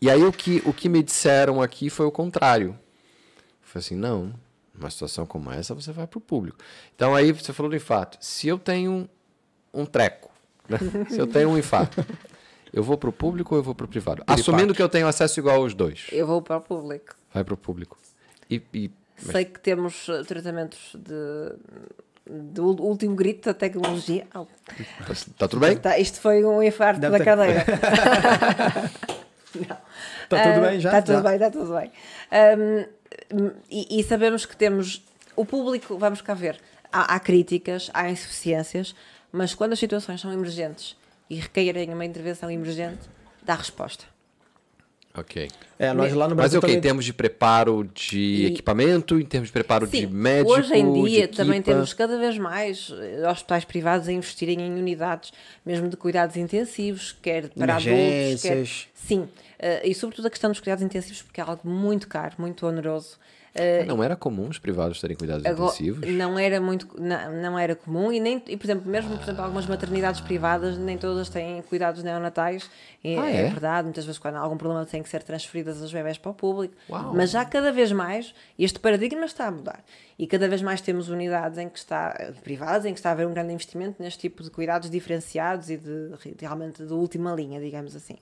E 0.01 0.09
aí 0.09 0.23
o 0.23 0.31
que, 0.31 0.61
o 0.65 0.73
que 0.73 0.89
me 0.89 1.01
disseram 1.03 1.61
aqui 1.61 1.89
foi 1.89 2.05
o 2.05 2.11
contrário. 2.11 2.77
Foi 3.61 3.79
assim, 3.79 3.95
não, 3.95 4.33
numa 4.77 4.89
situação 4.89 5.25
como 5.25 5.51
essa 5.51 5.73
você 5.73 5.91
vai 5.91 6.05
para 6.07 6.17
o 6.17 6.21
público. 6.21 6.57
Então 6.95 7.15
aí 7.15 7.31
você 7.31 7.51
falou 7.53 7.69
do 7.69 7.75
infarto. 7.75 8.17
Se 8.21 8.47
eu 8.47 8.57
tenho 8.59 9.09
um 9.73 9.85
treco, 9.85 10.29
né? 10.69 10.77
se 11.09 11.19
eu 11.19 11.27
tenho 11.27 11.49
um 11.49 11.57
infarto, 11.57 12.05
eu 12.73 12.83
vou 12.83 12.97
para 12.97 13.09
o 13.09 13.13
público 13.13 13.55
ou 13.55 13.59
eu 13.59 13.63
vou 13.63 13.73
para 13.75 13.85
o 13.85 13.87
privado? 13.87 14.23
Assumindo 14.27 14.73
que 14.73 14.81
eu 14.81 14.89
tenho 14.89 15.07
acesso 15.07 15.39
igual 15.39 15.57
aos 15.61 15.73
dois. 15.73 16.07
Eu 16.11 16.27
vou 16.27 16.41
para 16.41 16.57
o 16.57 16.61
público. 16.61 17.15
Vai 17.33 17.43
para 17.43 17.53
o 17.53 17.57
público. 17.57 17.97
E, 18.49 18.61
e- 18.73 18.91
Sei 19.17 19.45
que 19.45 19.59
temos 19.61 20.09
eh, 20.09 20.23
tratamentos 20.23 20.93
de, 20.93 21.55
de 22.51 22.59
ul- 22.59 22.81
último 22.81 23.15
grito 23.15 23.45
da 23.45 23.53
tecnologia. 23.53 24.27
Au. 24.33 24.45
tá 25.37 25.47
tudo 25.47 25.61
bem? 25.61 25.77
Tá, 25.77 25.97
isto 25.97 26.19
foi 26.19 26.43
um 26.43 26.61
infarto 26.61 26.99
Deve 26.99 27.17
da 27.17 27.17
ter- 27.19 27.23
cadeira. 27.25 27.65
Tá 30.29 30.53
tudo 30.53 30.61
bem 30.61 30.79
já? 30.79 30.89
Está 30.89 31.01
tudo 31.01 31.15
Já. 31.15 31.21
bem, 31.21 31.33
está 31.33 31.51
tudo 31.51 31.73
bem. 31.75 31.91
E, 33.69 33.99
e 33.99 34.03
sabemos 34.03 34.45
que 34.45 34.55
temos 34.55 35.01
o 35.35 35.45
público, 35.45 35.97
vamos 35.97 36.21
cá 36.21 36.33
ver, 36.33 36.59
há, 36.91 37.15
há 37.15 37.19
críticas, 37.19 37.89
há 37.93 38.09
insuficiências, 38.09 38.95
mas 39.31 39.53
quando 39.53 39.73
as 39.73 39.79
situações 39.79 40.21
são 40.21 40.31
emergentes 40.31 40.95
e 41.29 41.35
requerem 41.35 41.93
uma 41.93 42.05
intervenção 42.05 42.49
emergente, 42.49 43.09
dá 43.43 43.55
resposta. 43.55 44.14
Ok. 45.17 45.49
É, 45.77 45.93
nós 45.93 46.13
lá 46.13 46.27
no 46.27 46.35
Mas 46.35 46.51
Brasil 46.51 46.59
é 46.61 46.63
o 46.63 46.65
quê? 46.65 46.73
Em 46.73 46.81
termos 46.81 47.05
de 47.05 47.13
preparo 47.13 47.83
de 47.93 48.17
E- 48.17 48.45
equipamento, 48.47 49.19
em 49.19 49.25
termos 49.25 49.49
de 49.49 49.53
preparo 49.53 49.85
de 49.85 49.91
Sim, 50.01 50.07
médico, 50.07 50.51
hoje 50.57 50.73
em 50.73 50.91
dia 50.93 51.27
de 51.27 51.35
também 51.35 51.61
temos 51.61 51.93
cada 51.93 52.17
vez 52.17 52.37
mais 52.37 52.91
eh, 52.97 53.29
hospitais 53.29 53.65
privados 53.65 54.07
a 54.07 54.11
investirem 54.11 54.59
em 54.61 54.71
unidades, 54.73 55.31
mesmo 55.65 55.89
de 55.89 55.97
cuidados 55.97 56.37
intensivos, 56.37 57.15
quer 57.21 57.49
para 57.49 57.73
adultos, 57.75 57.89
quer... 57.89 58.51
Emergências. 58.53 58.87
Sim, 58.93 59.27
eh, 59.59 59.87
e 59.87 59.93
sobretudo 59.93 60.27
a 60.27 60.29
questão 60.29 60.49
dos 60.49 60.59
cuidados 60.59 60.83
intensivos, 60.83 61.21
porque 61.21 61.41
é 61.41 61.43
algo 61.43 61.67
muito 61.67 62.07
caro, 62.07 62.35
muito 62.37 62.65
oneroso. 62.65 63.17
Eh, 63.57 63.85
Não 63.85 64.03
era 64.03 64.17
comum 64.17 64.49
os 64.49 64.59
privados 64.59 64.99
terem 64.99 65.15
cuidados 65.15 65.45
Agora, 65.45 65.71
intensivos? 65.71 66.09
não 66.13 66.37
era 66.37 66.59
muito 66.59 66.87
não, 67.01 67.41
não 67.41 67.57
era 67.57 67.73
comum 67.73 68.11
e 68.11 68.19
nem 68.19 68.43
e 68.47 68.57
por 68.57 68.65
exemplo 68.65 68.91
mesmo 68.91 69.15
por 69.15 69.23
exemplo 69.23 69.41
algumas 69.43 69.65
maternidades 69.65 70.19
privadas 70.19 70.77
nem 70.77 70.97
todas 70.97 71.29
têm 71.29 71.61
cuidados 71.61 72.03
neonatais 72.03 72.69
e, 73.01 73.17
Ah, 73.17 73.31
é? 73.31 73.37
é? 73.37 73.43
verdade 73.49 73.85
muitas 73.85 74.03
vezes 74.05 74.19
quando 74.19 74.35
há 74.35 74.39
algum 74.39 74.57
problema 74.57 74.85
têm 74.85 75.01
que 75.01 75.07
ser 75.07 75.23
transferidas 75.23 75.81
as 75.81 75.89
bebés 75.93 76.17
para 76.17 76.31
o 76.31 76.33
público 76.33 76.75
Uau. 76.89 77.13
mas 77.15 77.31
já 77.31 77.45
cada 77.45 77.71
vez 77.71 77.93
mais 77.93 78.33
este 78.59 78.77
paradigma 78.77 79.25
está 79.25 79.47
a 79.47 79.51
mudar 79.51 79.81
e 80.19 80.27
cada 80.27 80.49
vez 80.49 80.61
mais 80.61 80.81
temos 80.81 81.07
unidades 81.07 81.57
em 81.57 81.69
que 81.69 81.77
está 81.79 82.13
privadas 82.43 82.83
em 82.85 82.91
que 82.93 82.99
está 82.99 83.09
a 83.09 83.11
haver 83.13 83.25
um 83.25 83.33
grande 83.33 83.53
investimento 83.53 84.03
neste 84.03 84.19
tipo 84.19 84.43
de 84.43 84.49
cuidados 84.51 84.89
diferenciados 84.89 85.69
e 85.69 85.77
de, 85.77 86.09
de 86.09 86.17
realmente 86.41 86.83
de 86.85 86.91
última 86.93 87.33
linha 87.33 87.61
digamos 87.61 87.95
assim 87.95 88.17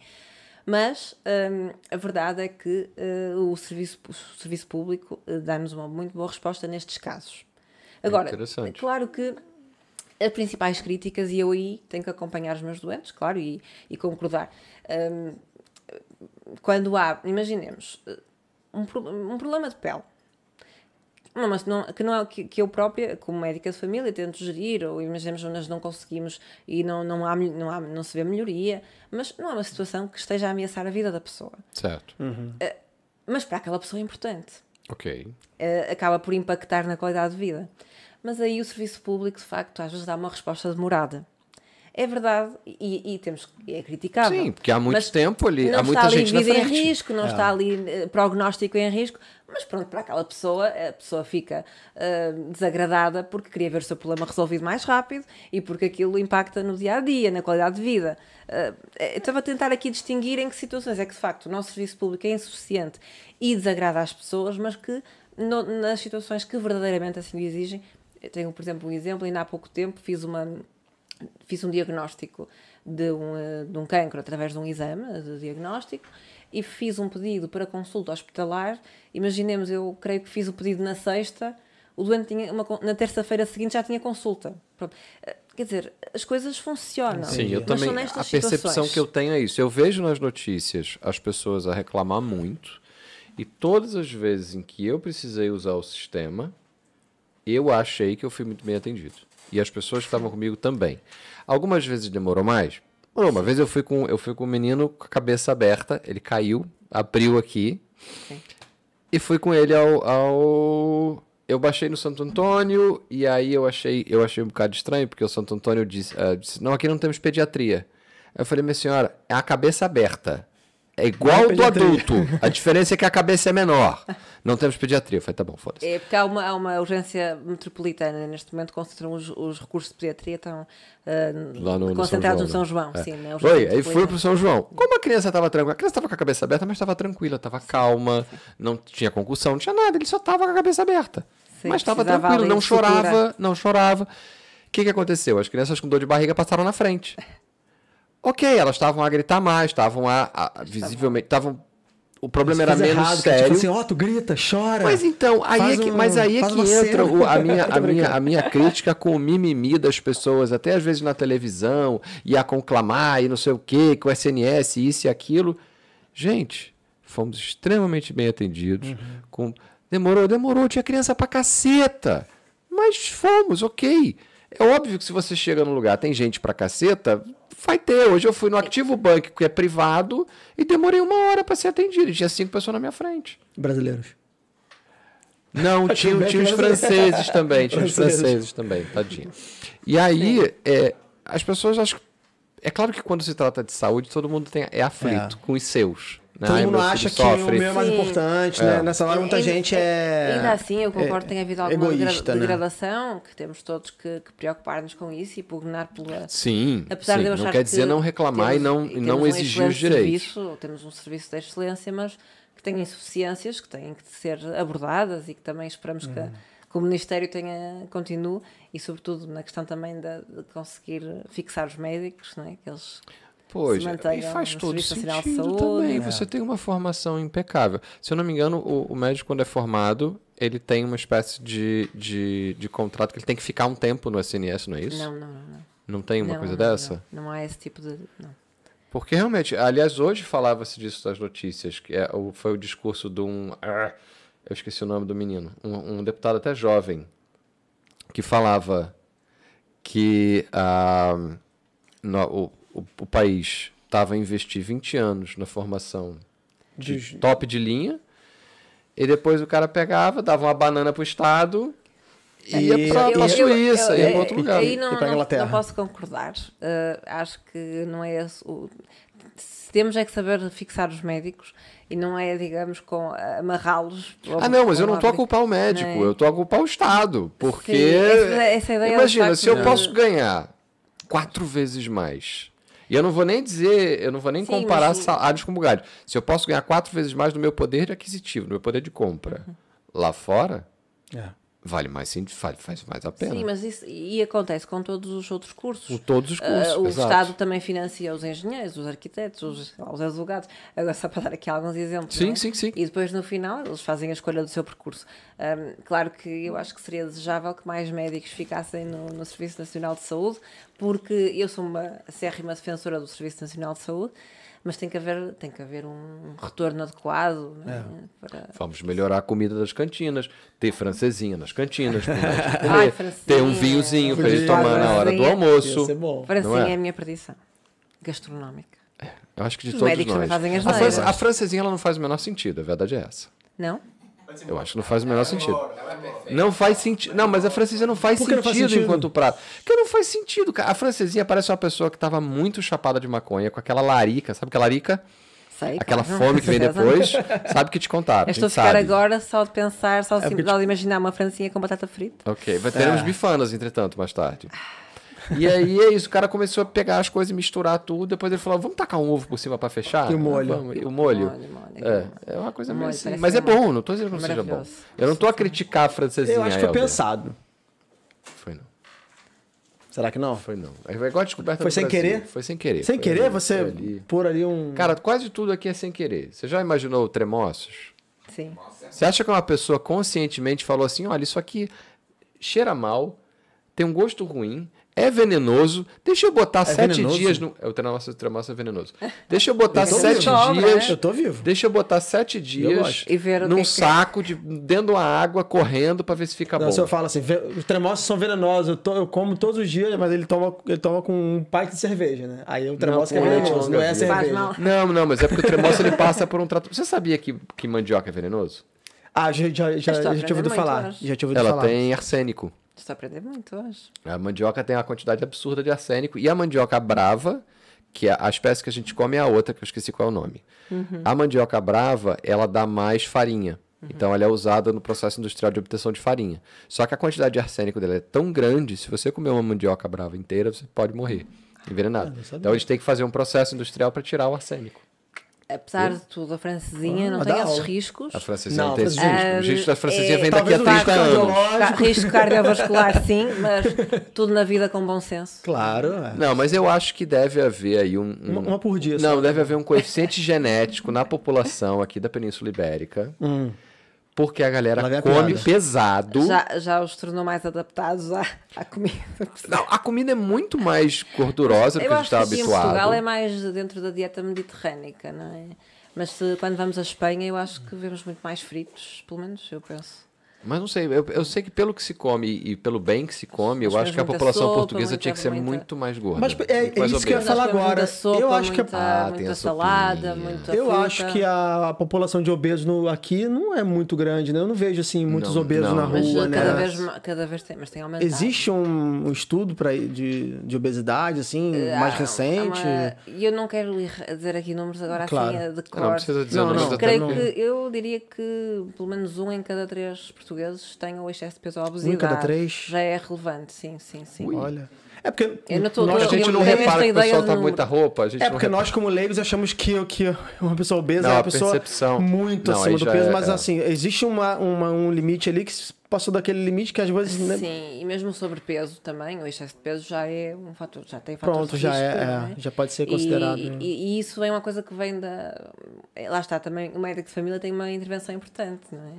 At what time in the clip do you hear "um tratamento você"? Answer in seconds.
406.39-406.85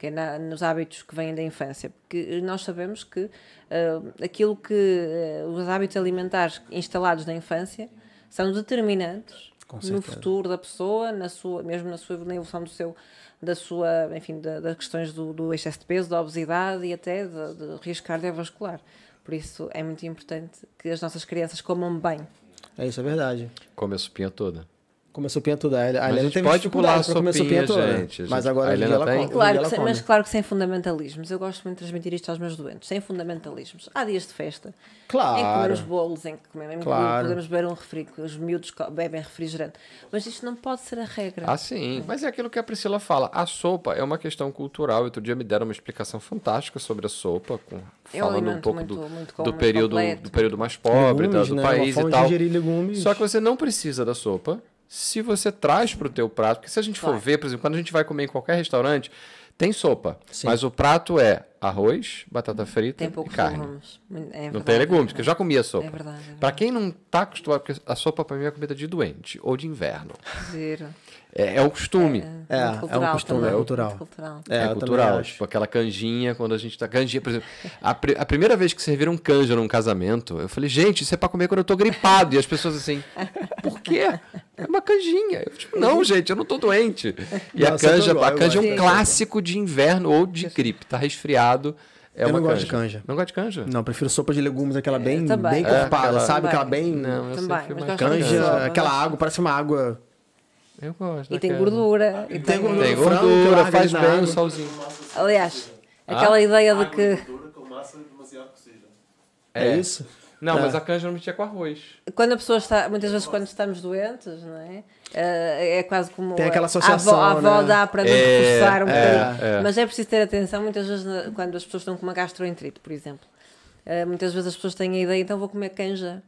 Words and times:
Que 0.00 0.06
é 0.06 0.10
na- 0.10 0.38
nos 0.38 0.62
hábitos 0.62 1.02
que 1.02 1.14
vêm 1.14 1.34
da 1.34 1.42
infância. 1.42 1.90
Porque 1.90 2.40
nós 2.40 2.62
sabemos 2.64 3.04
que 3.04 3.28
ah, 3.70 4.00
aquilo 4.24 4.56
que. 4.56 4.72
ah, 4.74 5.46
os 5.48 5.68
hábitos 5.68 5.94
alimentares 5.98 6.62
instalados 6.70 7.26
na 7.26 7.34
infância 7.34 7.86
são 8.30 8.50
determinantes 8.50 9.52
no 9.92 10.00
futuro 10.14 10.48
da 10.48 10.56
pessoa, 10.56 11.12
na 11.12 11.28
sua, 11.28 11.62
mesmo 11.62 11.90
na 11.90 11.98
sua 11.98 12.16
na 12.16 12.34
evolução 12.34 12.64
do 12.64 12.70
seu. 12.70 12.96
Da 13.42 13.54
sua, 13.54 14.10
enfim, 14.16 14.40
da- 14.40 14.60
das 14.60 14.76
questões 14.76 15.12
do, 15.12 15.32
do 15.34 15.52
excesso 15.54 15.78
de 15.80 15.84
peso, 15.86 16.08
da 16.10 16.20
obesidade 16.20 16.84
e 16.86 16.92
até 16.92 17.24
de, 17.26 17.54
de 17.54 17.76
risco 17.82 18.06
cardiovascular. 18.06 18.80
Por 19.24 19.34
isso 19.34 19.68
é 19.72 19.82
muito 19.82 20.04
importante 20.06 20.60
que 20.78 20.88
as 20.88 21.00
nossas 21.02 21.24
crianças 21.26 21.60
comam 21.60 21.98
bem. 21.98 22.26
É 22.76 22.86
isso, 22.86 23.00
é 23.00 23.02
verdade. 23.02 23.50
Come 23.74 23.94
a 23.94 23.98
sopinha 23.98 24.30
toda. 24.30 24.66
Começou 25.12 25.42
pinha 25.42 25.56
toda. 25.56 25.76
A 25.76 25.82
a 25.82 25.88
Helena 25.88 26.22
gente 26.22 26.34
teve 26.34 26.48
pode 26.48 26.68
pular 26.68 27.02
comer 27.04 27.32
sopinha, 27.32 27.32
sopinha 27.32 27.66
toda. 27.66 27.98
gente. 27.98 28.22
A 28.22 28.26
Mas 28.28 28.44
gente- 28.44 28.50
agora 28.50 28.70
a 28.70 28.72
Helena 28.74 28.94
ela 28.94 29.06
tem? 29.06 29.28
Claro 29.28 29.56
ela 29.58 29.68
sem, 29.68 29.80
mas 29.80 30.00
claro 30.00 30.22
que 30.22 30.28
sem 30.30 30.40
fundamentalismos. 30.40 31.28
Eu 31.32 31.38
gosto 31.38 31.64
muito 31.64 31.78
de 31.78 31.84
transmitir 31.84 32.14
isto 32.14 32.28
aos 32.30 32.38
meus 32.38 32.56
doentes. 32.56 32.86
Sem 32.88 33.00
fundamentalismos. 33.00 33.88
Há 33.92 34.04
dias 34.04 34.24
de 34.28 34.32
festa 34.32 34.68
em 34.68 34.72
que 34.72 35.08
Claro. 35.08 35.54
comemos 35.54 35.80
bolos, 35.80 36.24
em 36.24 36.36
que 36.36 36.48
comemos, 36.52 36.84
Claro. 36.84 37.24
podemos 37.24 37.46
beber 37.48 37.66
um 37.66 37.70
refri, 37.74 38.04
que 38.04 38.20
os 38.20 38.36
miúdos 38.36 38.72
bebem 38.92 39.20
refrigerante. 39.20 39.74
Mas 40.12 40.26
isto 40.26 40.46
não 40.46 40.54
pode 40.54 40.82
ser 40.82 41.00
a 41.00 41.04
regra. 41.04 41.44
Ah, 41.48 41.56
sim. 41.56 42.04
Mas 42.06 42.22
é 42.22 42.28
aquilo 42.28 42.48
que 42.48 42.58
a 42.60 42.62
Priscila 42.62 43.00
fala. 43.00 43.28
A 43.32 43.44
sopa 43.46 43.94
é 43.94 44.02
uma 44.04 44.16
questão 44.16 44.52
cultural. 44.52 45.02
Outro 45.02 45.20
dia 45.20 45.34
me 45.34 45.42
deram 45.42 45.66
uma 45.66 45.72
explicação 45.72 46.20
fantástica 46.20 46.78
sobre 46.78 47.06
a 47.06 47.08
sopa, 47.08 47.58
com- 47.68 47.80
falando 48.04 48.48
um 48.50 48.60
pouco 48.60 48.78
muito- 48.78 48.94
do, 48.94 49.08
muito 49.08 49.42
do, 49.42 49.52
período, 49.54 49.96
completo. 49.96 50.22
do 50.22 50.30
período 50.30 50.56
mais 50.56 50.76
pobre 50.76 51.26
Legumes, 51.26 51.48
da- 51.48 51.54
do 51.54 51.56
né? 51.56 51.62
país 51.62 51.96
e 51.96 52.04
tal. 52.08 52.28
Só 52.94 53.12
que 53.14 53.18
você 53.20 53.40
não 53.40 53.56
precisa 53.56 54.04
da 54.04 54.14
sopa 54.14 54.62
se 54.92 55.22
você 55.22 55.52
traz 55.52 55.94
para 55.94 56.08
o 56.08 56.10
teu 56.10 56.28
prato. 56.28 56.58
Porque 56.58 56.68
se 56.70 56.80
a 56.80 56.82
gente 56.82 56.98
for 56.98 57.06
Claro. 57.10 57.20
ver, 57.20 57.38
por 57.38 57.46
exemplo, 57.46 57.62
quando 57.62 57.74
a 57.74 57.78
gente 57.78 57.92
vai 57.92 58.02
comer 58.02 58.24
em 58.24 58.28
qualquer 58.28 58.56
restaurante, 58.56 59.08
tem 59.56 59.72
sopa. 59.72 60.18
Sim. 60.32 60.48
Mas 60.48 60.64
o 60.64 60.70
prato 60.70 61.20
é 61.20 61.44
arroz, 61.60 62.24
batata 62.28 62.66
frita 62.66 63.08
Tem 63.08 63.24
e 63.24 63.28
carne. 63.28 63.58
legumes. 63.60 64.00
É 64.32 64.50
Não 64.50 64.60
tem 64.60 64.74
é 64.74 64.78
legumes, 64.78 65.06
porque 65.12 65.20
eu 65.20 65.24
já 65.24 65.34
comia 65.36 65.62
sopa. 65.62 65.86
É 65.86 65.90
verdade, 65.90 66.16
é 66.16 66.20
verdade. 66.20 66.40
Pra 66.40 66.50
quem 66.50 66.72
não 66.72 66.90
tá 66.90 67.20
acostumado, 67.22 67.60
porque 67.60 67.80
a 67.86 67.94
sopa 67.94 68.24
pra 68.24 68.36
mim 68.36 68.46
é 68.46 68.50
comida 68.50 68.74
de 68.74 68.86
doente 68.88 69.38
ou 69.44 69.56
de 69.56 69.68
inverno. 69.68 70.12
Giro. 70.50 70.86
É, 71.34 71.56
é 71.56 71.62
um 71.62 71.70
costume. 71.70 72.18
É, 72.20 72.24
Muito 72.24 72.52
é 72.52 72.70
um 72.70 72.78
cultural 72.80 73.12
costume, 73.12 73.38
também, 73.40 73.52
é 73.52 73.56
cultural. 73.56 73.90
cultural. 73.96 74.40
É, 74.50 74.56
É, 74.64 74.68
cultural. 74.74 75.18
acho. 75.18 75.32
Tipo 75.32 75.44
aquela 75.44 75.66
canjinha, 75.66 76.34
quando 76.34 76.54
a 76.54 76.58
gente 76.58 76.76
tá. 76.76 76.88
Canjinha, 76.88 77.20
por 77.20 77.30
exemplo. 77.30 77.46
A, 77.80 77.94
pri- 77.94 78.16
a 78.18 78.26
primeira 78.26 78.56
vez 78.56 78.72
que 78.72 78.82
serviram 78.82 79.16
canja 79.16 79.54
num 79.54 79.68
casamento, 79.68 80.40
eu 80.40 80.48
falei, 80.48 80.68
gente, 80.68 81.02
isso 81.04 81.14
é 81.14 81.16
pra 81.16 81.28
comer 81.28 81.46
quando 81.46 81.58
eu 81.58 81.64
tô 81.64 81.76
gripado. 81.76 82.34
E 82.34 82.38
as 82.38 82.46
pessoas 82.46 82.74
assim, 82.76 83.02
por 83.62 83.80
quê? 83.80 84.18
É 84.56 84.66
uma 84.66 84.82
canjinha. 84.82 85.44
Eu, 85.46 85.52
tipo, 85.56 85.78
não, 85.78 86.02
gente, 86.02 86.30
eu 86.30 86.36
não 86.36 86.44
tô 86.44 86.58
doente. 86.58 87.14
E 87.54 87.64
a 87.64 87.70
tô 87.72 87.86
canja, 87.86 88.10
igual, 88.10 88.24
a 88.24 88.32
canja 88.32 88.58
é 88.58 88.72
um 88.72 88.76
clássico 88.76 89.40
de 89.40 89.56
inverno 89.56 90.10
ou 90.10 90.26
de 90.26 90.46
gripe. 90.48 90.84
Tá 90.86 90.96
resfriado. 90.96 91.76
É 92.12 92.24
Eu 92.24 92.32
não 92.32 92.42
gosto 92.42 92.58
de 92.62 92.66
canja. 92.66 93.02
Não 93.06 93.14
gosto 93.14 93.28
de 93.28 93.34
canja? 93.34 93.64
Não, 93.72 93.84
prefiro 93.84 94.10
sopa 94.10 94.34
de 94.34 94.40
legumes, 94.40 94.74
aquela 94.74 94.98
bem, 94.98 95.24
bem 95.24 95.64
É, 95.64 95.80
corpada, 95.82 96.06
aquela- 96.08 96.20
sabe? 96.20 96.48
Também. 96.48 96.50
Aquela 96.50 96.64
bem 96.64 96.92
Não, 96.96 97.30
eu 97.30 97.36
Também, 97.36 97.96
canja, 97.96 98.42
sopa, 98.44 98.64
aquela 98.66 98.90
água, 98.90 99.16
parece 99.16 99.38
uma 99.38 99.52
água. 99.52 100.00
Eu 100.80 100.94
gosto. 100.98 101.34
E 101.34 101.38
tem 101.38 101.50
daquela. 101.50 101.70
gordura. 101.70 102.26
E 102.30 102.38
tem 102.38 102.58
gordura. 102.60 102.86
Tem 102.86 102.96
frango, 102.96 103.20
que 103.20 103.26
gordura, 103.44 103.66
faz 103.66 103.92
bem 103.92 104.00
água. 104.02 104.20
o 104.22 104.26
salzinho. 104.26 104.70
Aliás, 105.16 105.70
aquela 106.06 106.40
ideia 106.40 106.74
de 106.74 106.86
que 106.86 107.16
gordura 107.16 107.50
com 107.50 107.64
massa 107.66 107.98
demasiado 107.98 108.48
cozida. 108.50 108.86
É, 109.54 109.76
isso? 109.76 110.06
Não, 110.40 110.56
É. 110.56 110.62
mas 110.62 110.74
a 110.74 110.80
canja 110.80 111.02
normalmente 111.02 111.28
é 111.28 111.32
com 111.34 111.42
arroz. 111.42 111.80
quando 112.14 112.32
a 112.32 112.36
pessoa 112.36 112.56
está, 112.56 112.88
muitas 112.88 113.10
vezes 113.12 113.26
quando 113.26 113.44
estamos 113.44 113.82
doentes, 113.82 114.42
não 114.42 114.56
é? 114.56 114.82
Eh, 115.12 115.78
é 115.80 115.82
quase 115.82 116.10
como 116.12 116.34
Tem 116.34 116.46
aquela 116.46 116.64
associação, 116.64 117.14
a 117.20 117.32
avó, 117.32 117.46
a 117.48 117.50
avó 117.50 117.60
né? 117.62 117.68
dá 117.68 117.86
para 117.86 118.04
nos 118.04 118.10
É, 118.12 118.38
reforçar 118.38 118.82
um 118.84 118.88
é, 118.88 119.18
bocadinho. 119.26 119.44
é. 119.44 119.60
Mas 119.62 119.76
é 119.76 119.84
preciso 119.84 120.08
ter 120.08 120.22
atenção, 120.22 120.62
muitas 120.62 120.86
vezes, 120.86 121.04
quando 121.34 121.56
as 121.56 121.64
pessoas 121.64 121.82
estão 121.82 121.94
com 121.94 122.04
uma 122.04 122.14
gastroenterite, 122.14 122.80
por 122.80 122.90
exemplo. 122.90 123.26
Eh, 123.84 124.06
muitas 124.06 124.32
vezes 124.32 124.48
as 124.48 124.54
pessoas 124.54 124.74
têm 124.74 124.94
a 124.94 124.98
ideia, 125.00 125.20
então 125.20 125.38
vou 125.38 125.48
comer 125.48 125.68
canja. 125.70 126.22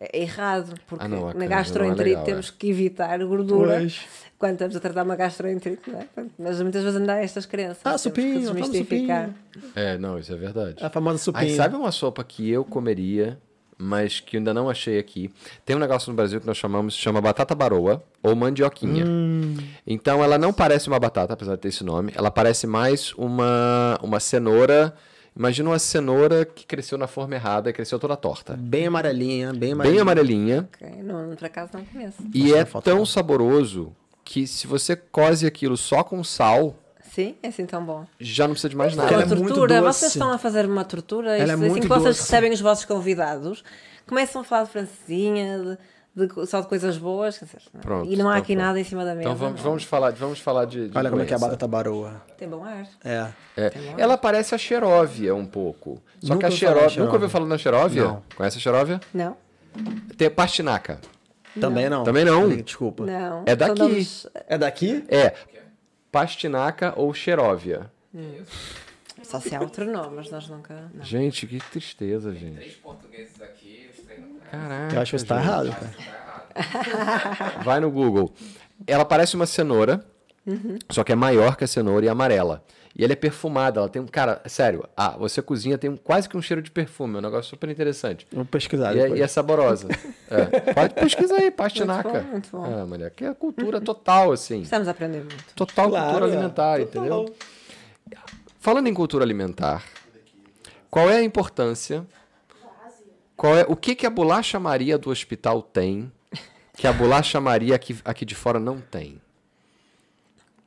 É 0.00 0.22
errado, 0.22 0.74
porque 0.86 1.04
Ah, 1.04 1.08
não, 1.08 1.34
na 1.34 1.44
é 1.44 1.48
gastroenterite 1.48 2.08
legal, 2.08 2.24
temos 2.24 2.48
é. 2.48 2.52
que 2.58 2.70
evitar 2.70 3.18
gordura 3.22 3.80
Pois. 3.80 4.00
quando 4.38 4.52
estamos 4.52 4.74
a 4.74 4.80
tratar 4.80 5.02
uma 5.02 5.14
gastroenterite, 5.14 5.90
não 5.90 6.00
é? 6.00 6.06
Mas 6.38 6.60
muitas 6.62 6.82
vezes 6.82 6.98
ainda 6.98 7.12
há 7.12 7.18
estas 7.18 7.44
crenças. 7.44 7.82
Ah, 7.84 7.98
supinho, 7.98 8.46
supinho. 8.46 9.34
É, 9.74 9.98
não, 9.98 10.18
isso 10.18 10.32
é 10.32 10.36
verdade. 10.36 10.82
A 10.82 10.88
famosa 10.88 11.18
sopinha. 11.18 11.44
Aí, 11.44 11.54
sabe 11.54 11.76
uma 11.76 11.92
sopa 11.92 12.24
que 12.24 12.48
eu 12.50 12.64
comeria, 12.64 13.38
mas 13.76 14.20
que 14.20 14.38
ainda 14.38 14.54
não 14.54 14.70
achei 14.70 14.98
aqui? 14.98 15.30
Tem 15.66 15.76
um 15.76 15.78
negócio 15.78 16.08
no 16.10 16.16
Brasil 16.16 16.40
que 16.40 16.46
nós 16.46 16.56
chamamos, 16.56 16.94
chama 16.94 17.20
batata 17.20 17.54
baroa 17.54 18.02
ou 18.22 18.34
mandioquinha. 18.34 19.04
Hum. 19.06 19.54
Então 19.86 20.24
ela 20.24 20.38
não 20.38 20.50
parece 20.50 20.88
uma 20.88 20.98
batata, 20.98 21.34
apesar 21.34 21.56
de 21.56 21.60
ter 21.60 21.68
esse 21.68 21.84
nome. 21.84 22.10
Ela 22.16 22.30
parece 22.30 22.66
mais 22.66 23.12
uma, 23.18 23.98
uma 24.02 24.18
cenoura 24.18 24.94
Imagina 25.36 25.70
uma 25.70 25.78
cenoura 25.78 26.44
que 26.44 26.66
cresceu 26.66 26.98
na 26.98 27.06
forma 27.06 27.34
errada 27.34 27.70
e 27.70 27.72
cresceu 27.72 27.98
toda 27.98 28.16
torta. 28.16 28.56
Bem 28.56 28.86
amarelinha, 28.86 29.52
bem 29.52 29.72
amarelinha. 29.72 29.92
Bem 29.94 30.00
amarelinha. 30.00 30.68
Ok, 30.74 31.02
Não, 31.02 31.34
por 31.36 31.44
acaso 31.44 31.70
não 31.74 31.84
conheço. 31.84 32.16
E 32.34 32.42
Mostra 32.52 32.58
é 32.58 32.64
tão 32.64 32.94
dela. 32.96 33.06
saboroso 33.06 33.94
que 34.24 34.46
se 34.46 34.66
você 34.66 34.94
cose 34.96 35.46
aquilo 35.46 35.76
só 35.76 36.02
com 36.04 36.22
sal, 36.24 36.74
Sim, 37.12 37.34
é 37.42 37.48
assim 37.48 37.64
tão 37.66 37.84
bom. 37.84 38.04
já 38.20 38.44
não 38.46 38.52
precisa 38.54 38.68
de 38.68 38.76
mais 38.76 38.94
nada. 38.94 39.08
ela 39.12 39.24
uma 39.24 39.32
é 39.32 39.36
muito 39.36 39.48
tortura, 39.54 39.80
vocês 39.82 40.12
estão 40.12 40.30
a 40.30 40.38
fazer 40.38 40.66
uma 40.66 40.84
tortura. 40.84 41.36
Ela 41.38 41.52
é 41.52 41.54
assim 41.54 41.68
muito 41.68 41.82
que 41.82 41.88
vocês 41.88 42.16
doce. 42.16 42.20
recebem 42.20 42.52
os 42.52 42.60
vossos 42.60 42.84
convidados, 42.84 43.64
começam 44.06 44.42
a 44.42 44.44
falar 44.44 44.64
de 44.64 44.70
francesinha, 44.70 45.58
de, 45.58 45.78
de 46.14 46.46
só 46.46 46.60
de 46.60 46.66
coisas 46.68 46.98
boas. 46.98 47.38
quer 47.38 47.44
dizer, 47.44 47.62
não- 47.72 47.80
Pronto, 47.80 48.10
e 48.12 48.16
não 48.16 48.28
há 48.28 48.32
então 48.32 48.42
aqui 48.42 48.54
pronto. 48.54 48.66
nada 48.66 48.80
em 48.80 48.84
cima 48.84 49.04
da 49.04 49.10
mesa. 49.14 49.22
Então 49.22 49.34
vamos, 49.36 49.56
não. 49.60 49.64
vamos 49.70 49.84
falar, 49.84 50.10
vamos 50.12 50.40
falar 50.40 50.64
de, 50.64 50.88
de 50.88 50.98
Olha 50.98 51.08
como 51.10 51.22
é 51.22 51.24
que 51.26 51.32
é 51.32 51.36
a 51.36 51.38
doença. 51.38 51.50
batata 51.52 51.68
baroa. 51.68 52.22
Tem 52.36 52.48
bom 52.48 52.64
ar. 52.64 52.86
É. 53.04 53.28
É. 53.56 53.72
Ela 53.98 54.16
parece 54.18 54.54
a 54.54 54.58
xeróvia 54.58 55.34
um 55.34 55.46
pouco. 55.46 56.02
Só 56.20 56.34
Nunca 56.34 56.48
que 56.48 56.54
a 56.54 56.56
xeróvia... 56.56 56.80
xeróvia. 56.88 57.02
Nunca 57.04 57.12
ouviu 57.14 57.28
falar 57.28 57.46
na 57.46 57.58
xeróvia? 57.58 58.04
Não. 58.04 58.22
Conhece 58.36 58.58
a 58.58 58.60
xeróvia? 58.60 59.00
Não? 59.14 59.36
Tem 60.16 60.26
a 60.28 60.30
pastinaca. 60.30 61.00
Também 61.60 61.88
não. 61.88 62.04
Também 62.04 62.24
não. 62.24 62.48
Desculpa. 62.48 63.04
Não. 63.06 63.42
É 63.46 63.54
daqui. 63.56 63.78
nomes- 63.78 64.26
É 64.48 64.58
daqui? 64.58 65.04
É 65.08 65.34
pastinaca 66.10 66.92
ou 66.96 67.12
xeróvia. 67.14 67.90
Só 69.22 69.38
se 69.38 69.54
há 69.54 69.60
outro 69.60 69.84
nome, 69.90 70.16
mas 70.16 70.30
nós 70.30 70.48
nunca. 70.48 70.90
Não. 70.92 71.04
Gente, 71.04 71.46
que 71.46 71.58
tristeza, 71.70 72.34
gente. 72.34 72.56
Três 72.56 72.74
portugueses 72.74 73.40
aqui, 73.40 73.88
os 73.96 74.04
três 74.04 74.20
não 74.20 74.39
Caraca. 74.50 74.94
Eu 74.96 75.00
acho 75.02 75.10
que 75.12 75.18
você 75.18 75.26
tá 75.26 75.36
errado, 75.40 75.70
cara. 75.70 75.90
Vai 77.64 77.80
no 77.80 77.90
Google. 77.90 78.32
Ela 78.86 79.04
parece 79.04 79.36
uma 79.36 79.46
cenoura, 79.46 80.04
só 80.90 81.04
que 81.04 81.12
é 81.12 81.14
maior 81.14 81.56
que 81.56 81.64
a 81.64 81.66
cenoura 81.66 82.04
e 82.04 82.08
amarela. 82.08 82.64
E 82.96 83.04
ela 83.04 83.12
é 83.12 83.16
perfumada, 83.16 83.78
ela 83.78 83.88
tem 83.88 84.02
um. 84.02 84.06
Cara, 84.06 84.42
sério, 84.46 84.84
ah, 84.96 85.10
você 85.16 85.40
cozinha, 85.40 85.78
tem 85.78 85.88
um- 85.90 85.96
quase 85.96 86.28
que 86.28 86.36
um 86.36 86.42
cheiro 86.42 86.60
de 86.60 86.72
perfume, 86.72 87.14
é 87.14 87.18
um 87.18 87.20
negócio 87.22 87.48
super 87.50 87.70
interessante. 87.70 88.26
Vou 88.32 88.44
pesquisar 88.44 88.94
E 88.94 88.98
é, 88.98 89.02
depois. 89.04 89.20
e 89.20 89.22
é 89.22 89.26
saborosa. 89.28 89.88
É. 90.30 90.72
Pode 90.74 90.94
pesquisar 90.94 91.36
aí, 91.36 91.50
pastinaca. 91.50 92.08
Muito 92.08 92.24
bom, 92.24 92.30
muito 92.30 92.50
bom. 92.56 92.80
É, 92.80 92.84
mulher, 92.84 93.10
que 93.10 93.24
é 93.24 93.32
cultura 93.34 93.80
total, 93.80 94.30
assim. 94.32 94.62
Estamos 94.62 94.86
a 94.88 94.90
aprender 94.92 95.18
muito. 95.20 95.54
Total 95.56 95.88
Claro, 95.88 96.04
cultura 96.06 96.26
é. 96.26 96.32
alimentar, 96.32 96.78
Total. 96.78 97.00
entendeu? 97.02 97.34
Falando 98.60 98.86
em 98.88 98.94
cultura 98.94 99.24
alimentar, 99.24 99.82
qual 100.90 101.08
é 101.10 101.16
a 101.16 101.22
importância? 101.22 102.04
Qual 103.40 103.56
é, 103.56 103.64
o 103.66 103.74
que, 103.74 103.94
que 103.94 104.04
a 104.06 104.10
bolacha 104.10 104.60
Maria 104.60 104.98
do 104.98 105.08
hospital 105.08 105.62
tem 105.62 106.12
que 106.76 106.86
a 106.86 106.92
bolacha 106.92 107.40
Maria 107.40 107.74
aqui, 107.74 107.98
aqui 108.04 108.26
de 108.26 108.34
fora 108.34 108.60
não 108.60 108.78
tem? 108.82 109.18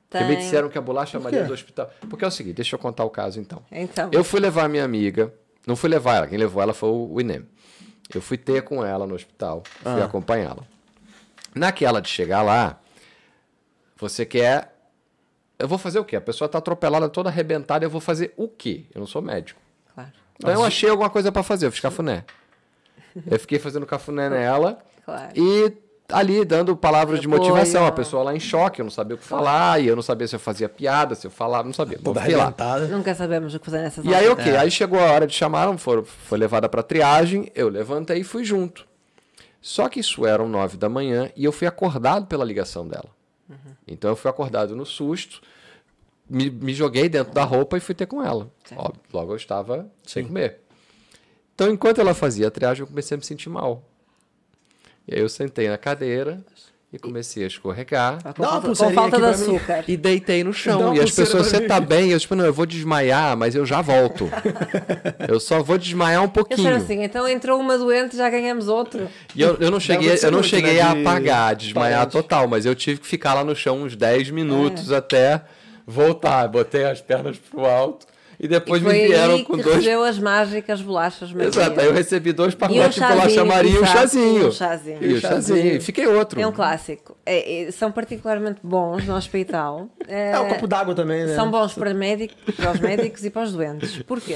Porque 0.09 0.23
me 0.25 0.35
Tem- 0.35 0.43
disseram 0.43 0.69
que 0.69 0.77
a 0.77 0.81
bolacha 0.81 1.19
Maria 1.19 1.43
do 1.43 1.53
hospital. 1.53 1.91
Porque 2.09 2.25
é 2.25 2.27
o 2.27 2.31
seguinte, 2.31 2.55
deixa 2.55 2.73
eu 2.75 2.79
contar 2.79 3.03
o 3.03 3.11
caso 3.11 3.39
então. 3.39 3.63
Então, 3.71 4.09
Eu 4.11 4.23
fui 4.23 4.39
levar 4.39 4.65
a 4.65 4.67
minha 4.67 4.83
amiga, 4.83 5.31
não 5.67 5.75
fui 5.75 5.87
levar 5.87 6.15
ela, 6.15 6.27
quem 6.27 6.37
levou 6.39 6.63
ela 6.63 6.73
foi 6.73 6.89
o 6.89 7.21
Inem. 7.21 7.45
Eu 8.13 8.21
fui 8.23 8.37
ter 8.39 8.63
com 8.63 8.83
ela 8.83 9.05
no 9.05 9.13
hospital, 9.13 9.61
fui 9.83 10.01
Ah. 10.01 10.05
acompanhá-la. 10.05 10.63
Naquela 11.53 12.01
de 12.01 12.09
chegar 12.09 12.41
lá, 12.41 12.79
você 13.95 14.25
quer. 14.25 14.73
Eu 15.59 15.67
vou 15.67 15.77
fazer 15.77 15.99
o 15.99 16.05
quê? 16.05 16.15
A 16.15 16.21
pessoa 16.21 16.49
tá 16.49 16.57
atropelada, 16.57 17.07
toda 17.07 17.29
arrebentada, 17.29 17.85
eu 17.85 17.89
vou 17.89 18.01
fazer 18.01 18.33
o 18.35 18.47
quê? 18.47 18.85
Eu 18.95 18.99
não 18.99 19.07
sou 19.07 19.21
médico. 19.21 19.61
claro. 19.93 20.11
Então 20.35 20.51
eu 20.51 20.63
achei 20.63 20.89
alguma 20.89 21.09
coisa 21.11 21.31
pra 21.31 21.43
fazer, 21.43 21.67
eu 21.67 21.71
fiz 21.71 21.79
cafuné. 21.81 22.25
Eu 23.29 23.39
fiquei 23.39 23.59
fazendo 23.59 23.85
cafuné 23.85 24.29
nela 24.29 24.79
Claro. 25.05 25.31
e 25.35 25.73
ali 26.09 26.43
dando 26.45 26.75
palavras 26.75 27.19
de 27.19 27.27
motivação. 27.27 27.85
A 27.85 27.91
pessoa 27.91 28.23
lá 28.23 28.35
em 28.35 28.39
choque, 28.39 28.81
eu 28.81 28.83
não 28.83 28.91
sabia 28.91 29.15
o 29.15 29.17
que 29.17 29.23
falar, 29.25 29.81
e 29.81 29.87
eu 29.87 29.95
não 29.95 30.03
sabia 30.03 30.27
se 30.27 30.35
eu 30.35 30.39
fazia 30.39 30.67
piada, 30.69 31.15
se 31.15 31.25
eu 31.27 31.31
falava, 31.31 31.65
não 31.65 31.73
sabia. 31.73 31.97
Toda 31.97 32.19
arrebentada. 32.19 32.87
Nunca 32.87 33.13
sabemos 33.15 33.53
o 33.55 33.59
que 33.59 33.65
fazer 33.65 33.79
nessas 33.81 34.05
E 34.05 34.13
aí, 34.13 34.27
ok. 34.29 34.55
Aí 34.57 34.69
chegou 34.69 34.99
a 34.99 35.11
hora 35.11 35.25
de 35.27 35.33
chamaram, 35.33 35.77
foram, 35.77 36.03
foi 36.03 36.37
levada 36.37 36.67
pra 36.69 36.83
triagem, 36.83 37.51
eu 37.55 37.69
levantei 37.69 38.19
e 38.19 38.23
fui 38.23 38.43
junto. 38.43 38.85
Só 39.61 39.87
que 39.87 39.99
isso 40.01 40.25
eram 40.25 40.47
nove 40.47 40.75
da 40.77 40.89
manhã 40.89 41.31
e 41.37 41.45
eu 41.45 41.51
fui 41.51 41.65
acordado 41.67 42.25
pela 42.27 42.43
ligação 42.43 42.87
dela. 42.87 43.09
Então 43.87 44.09
eu 44.09 44.15
fui 44.15 44.29
acordado 44.29 44.75
no 44.75 44.85
susto, 44.85 45.41
me, 46.29 46.49
me 46.49 46.73
joguei 46.73 47.07
dentro 47.07 47.33
da 47.33 47.43
roupa 47.43 47.77
e 47.77 47.79
fui 47.79 47.93
ter 47.95 48.05
com 48.05 48.21
ela. 48.23 48.49
Óbvio, 48.75 49.01
logo 49.11 49.31
eu 49.31 49.35
estava 49.37 49.87
sem 50.05 50.25
comer. 50.25 50.59
Então, 51.55 51.71
enquanto 51.71 52.01
ela 52.01 52.13
fazia 52.13 52.47
a 52.47 52.51
triagem, 52.51 52.81
eu 52.81 52.87
comecei 52.87 53.15
a 53.15 53.17
me 53.17 53.23
sentir 53.25 53.49
mal. 53.49 53.83
E 55.07 55.13
aí 55.13 55.21
eu 55.21 55.29
sentei 55.29 55.69
na 55.69 55.77
cadeira 55.77 56.43
e 56.91 56.97
comecei 56.97 57.43
a 57.43 57.47
escorregar. 57.47 58.19
Com 58.35 58.41
Dá 58.43 58.49
uma 58.51 58.61
falta, 58.61 58.85
com 58.85 58.93
falta 58.93 59.17
de 59.17 59.25
açúcar. 59.25 59.83
E 59.87 59.97
deitei 59.97 60.43
no 60.43 60.53
chão. 60.53 60.95
E 60.95 60.99
as 60.99 61.11
pessoas, 61.11 61.47
você 61.47 61.59
mim." 61.59 61.67
tá 61.67 61.79
bem? 61.79 62.11
Eu, 62.11 62.19
tipo, 62.19 62.35
não, 62.35 62.45
eu 62.45 62.53
vou 62.53 62.65
desmaiar, 62.65 63.35
mas 63.35 63.53
eu 63.55 63.65
já 63.65 63.81
volto. 63.81 64.29
eu 65.27 65.39
só 65.39 65.61
vou 65.61 65.77
desmaiar 65.77 66.21
um 66.21 66.25
Eu 66.25 66.29
pouquinho. 66.29 66.57
disseram 66.57 66.77
assim, 66.77 67.03
então 67.03 67.27
entrou 67.27 67.59
uma 67.59 67.77
doente, 67.77 68.15
já 68.15 68.29
ganhamos 68.29 68.67
outro. 68.67 69.09
E 69.35 69.41
eu, 69.41 69.55
eu 69.59 69.69
não 69.69 69.79
cheguei, 69.79 70.11
eu 70.11 70.31
não 70.31 70.39
muito, 70.39 70.47
cheguei 70.47 70.75
né, 70.75 70.81
a 70.81 70.93
de 70.93 71.01
apagar, 71.01 71.55
desmaiar 71.55 71.99
parente. 71.99 72.11
total, 72.13 72.47
mas 72.47 72.65
eu 72.65 72.73
tive 72.75 72.99
que 73.01 73.07
ficar 73.07 73.33
lá 73.33 73.43
no 73.43 73.55
chão 73.55 73.81
uns 73.83 73.95
10 73.95 74.29
minutos 74.29 74.91
É. 74.91 74.97
até 74.97 75.41
voltar. 75.85 76.47
Botei 76.47 76.85
as 76.85 77.01
pernas 77.01 77.37
pro 77.37 77.65
alto 77.65 78.05
e 78.43 78.47
depois 78.47 78.81
e 78.81 78.85
me 78.85 78.89
foi 78.91 79.07
vieram 79.07 79.43
com 79.45 79.57
dois. 79.57 79.77
recebeu 79.77 80.03
as 80.03 80.19
mágicas 80.19 80.81
bolachas 80.81 81.31
Maria. 81.31 81.47
Exato, 81.47 81.79
aí 81.79 81.85
eu 81.87 81.93
recebi 81.93 82.33
dois 82.33 82.53
um 82.53 82.57
pacotes 82.57 82.93
de 82.95 82.99
bolacha 82.99 83.45
Maria 83.45 83.71
e 83.71 83.79
um 83.79 83.85
chazinho. 83.85 84.41
e 84.43 84.45
um 84.47 84.51
chazinho. 84.51 85.03
E 85.03 85.13
o 85.13 85.19
chazinho. 85.21 85.75
E 85.75 85.79
fiquei 85.79 86.05
outro. 86.05 86.39
É 86.41 86.45
um 86.45 86.51
clássico. 86.51 87.17
É, 87.25 87.63
é, 87.63 87.71
são 87.71 87.91
particularmente 87.91 88.59
bons 88.61 89.05
no 89.05 89.15
hospital. 89.15 89.87
É, 90.07 90.31
É 90.31 90.39
o 90.39 90.47
copo 90.49 90.67
d'água 90.67 90.93
também, 90.93 91.25
né? 91.25 91.33
São 91.35 91.49
bons 91.49 91.73
para, 91.73 91.93
médico, 91.93 92.35
para 92.57 92.71
os 92.71 92.79
médicos 92.81 93.23
e 93.23 93.29
para 93.29 93.43
os 93.43 93.53
doentes. 93.53 94.03
Porquê? 94.03 94.35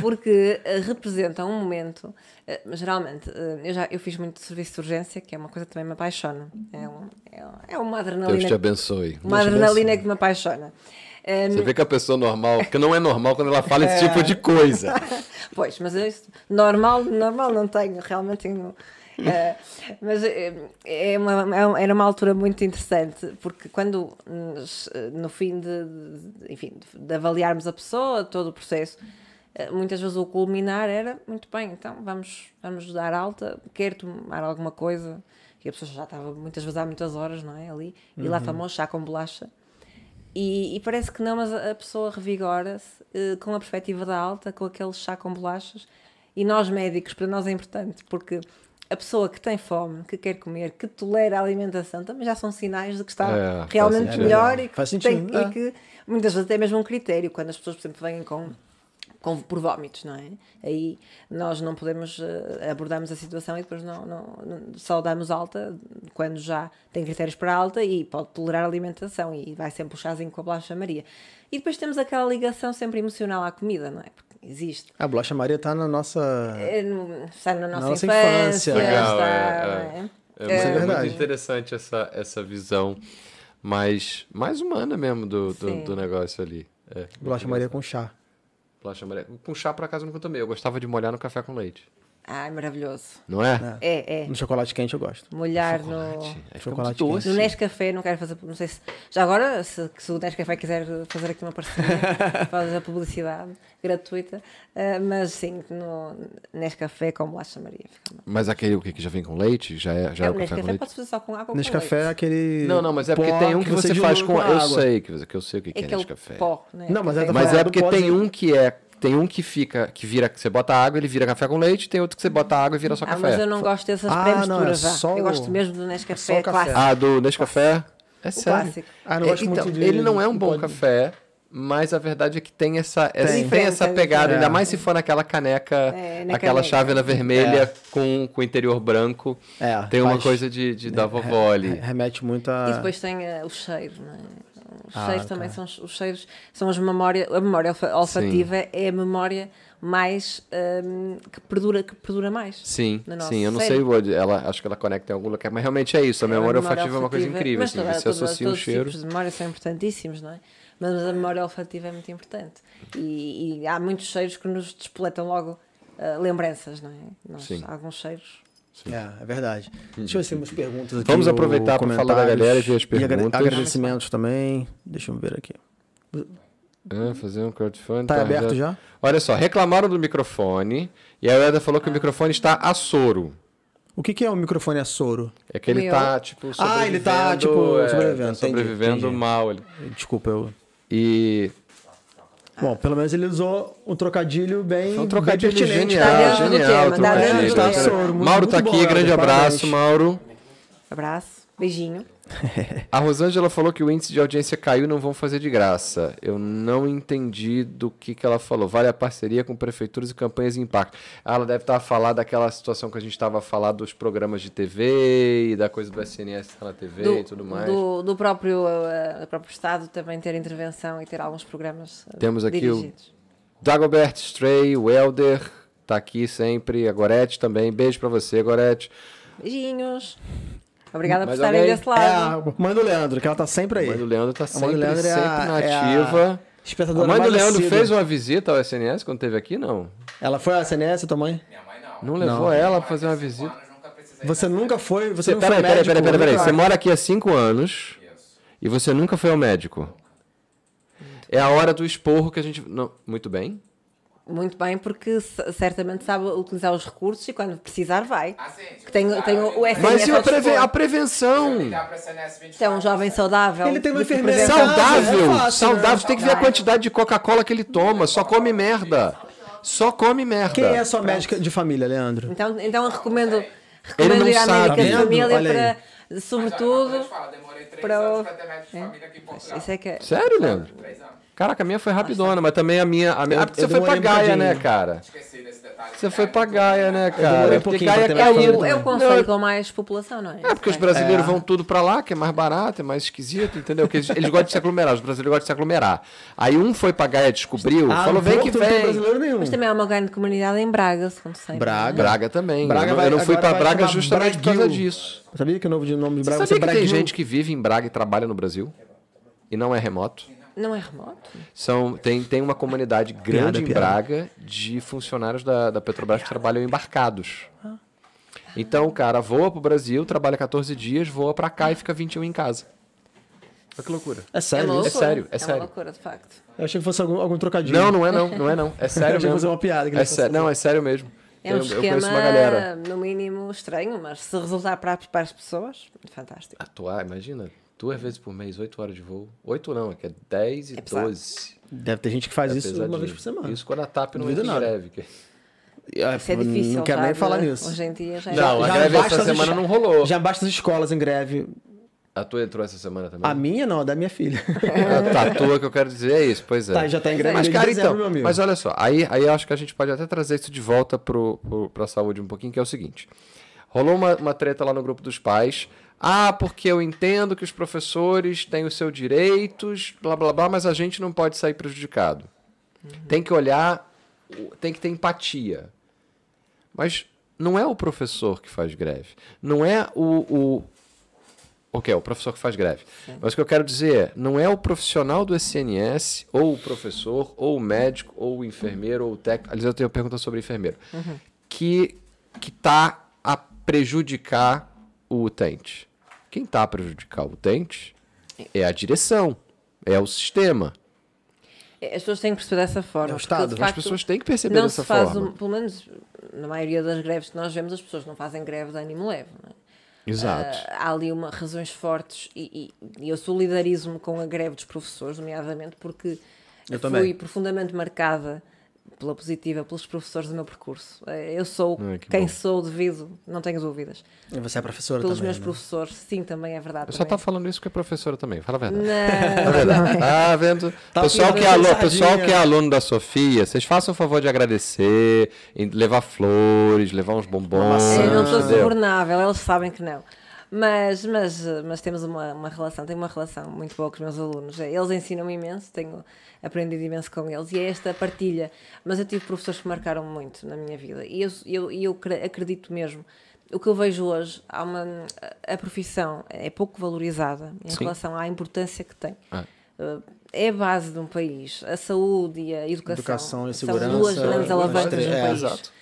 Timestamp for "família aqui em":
278.84-279.20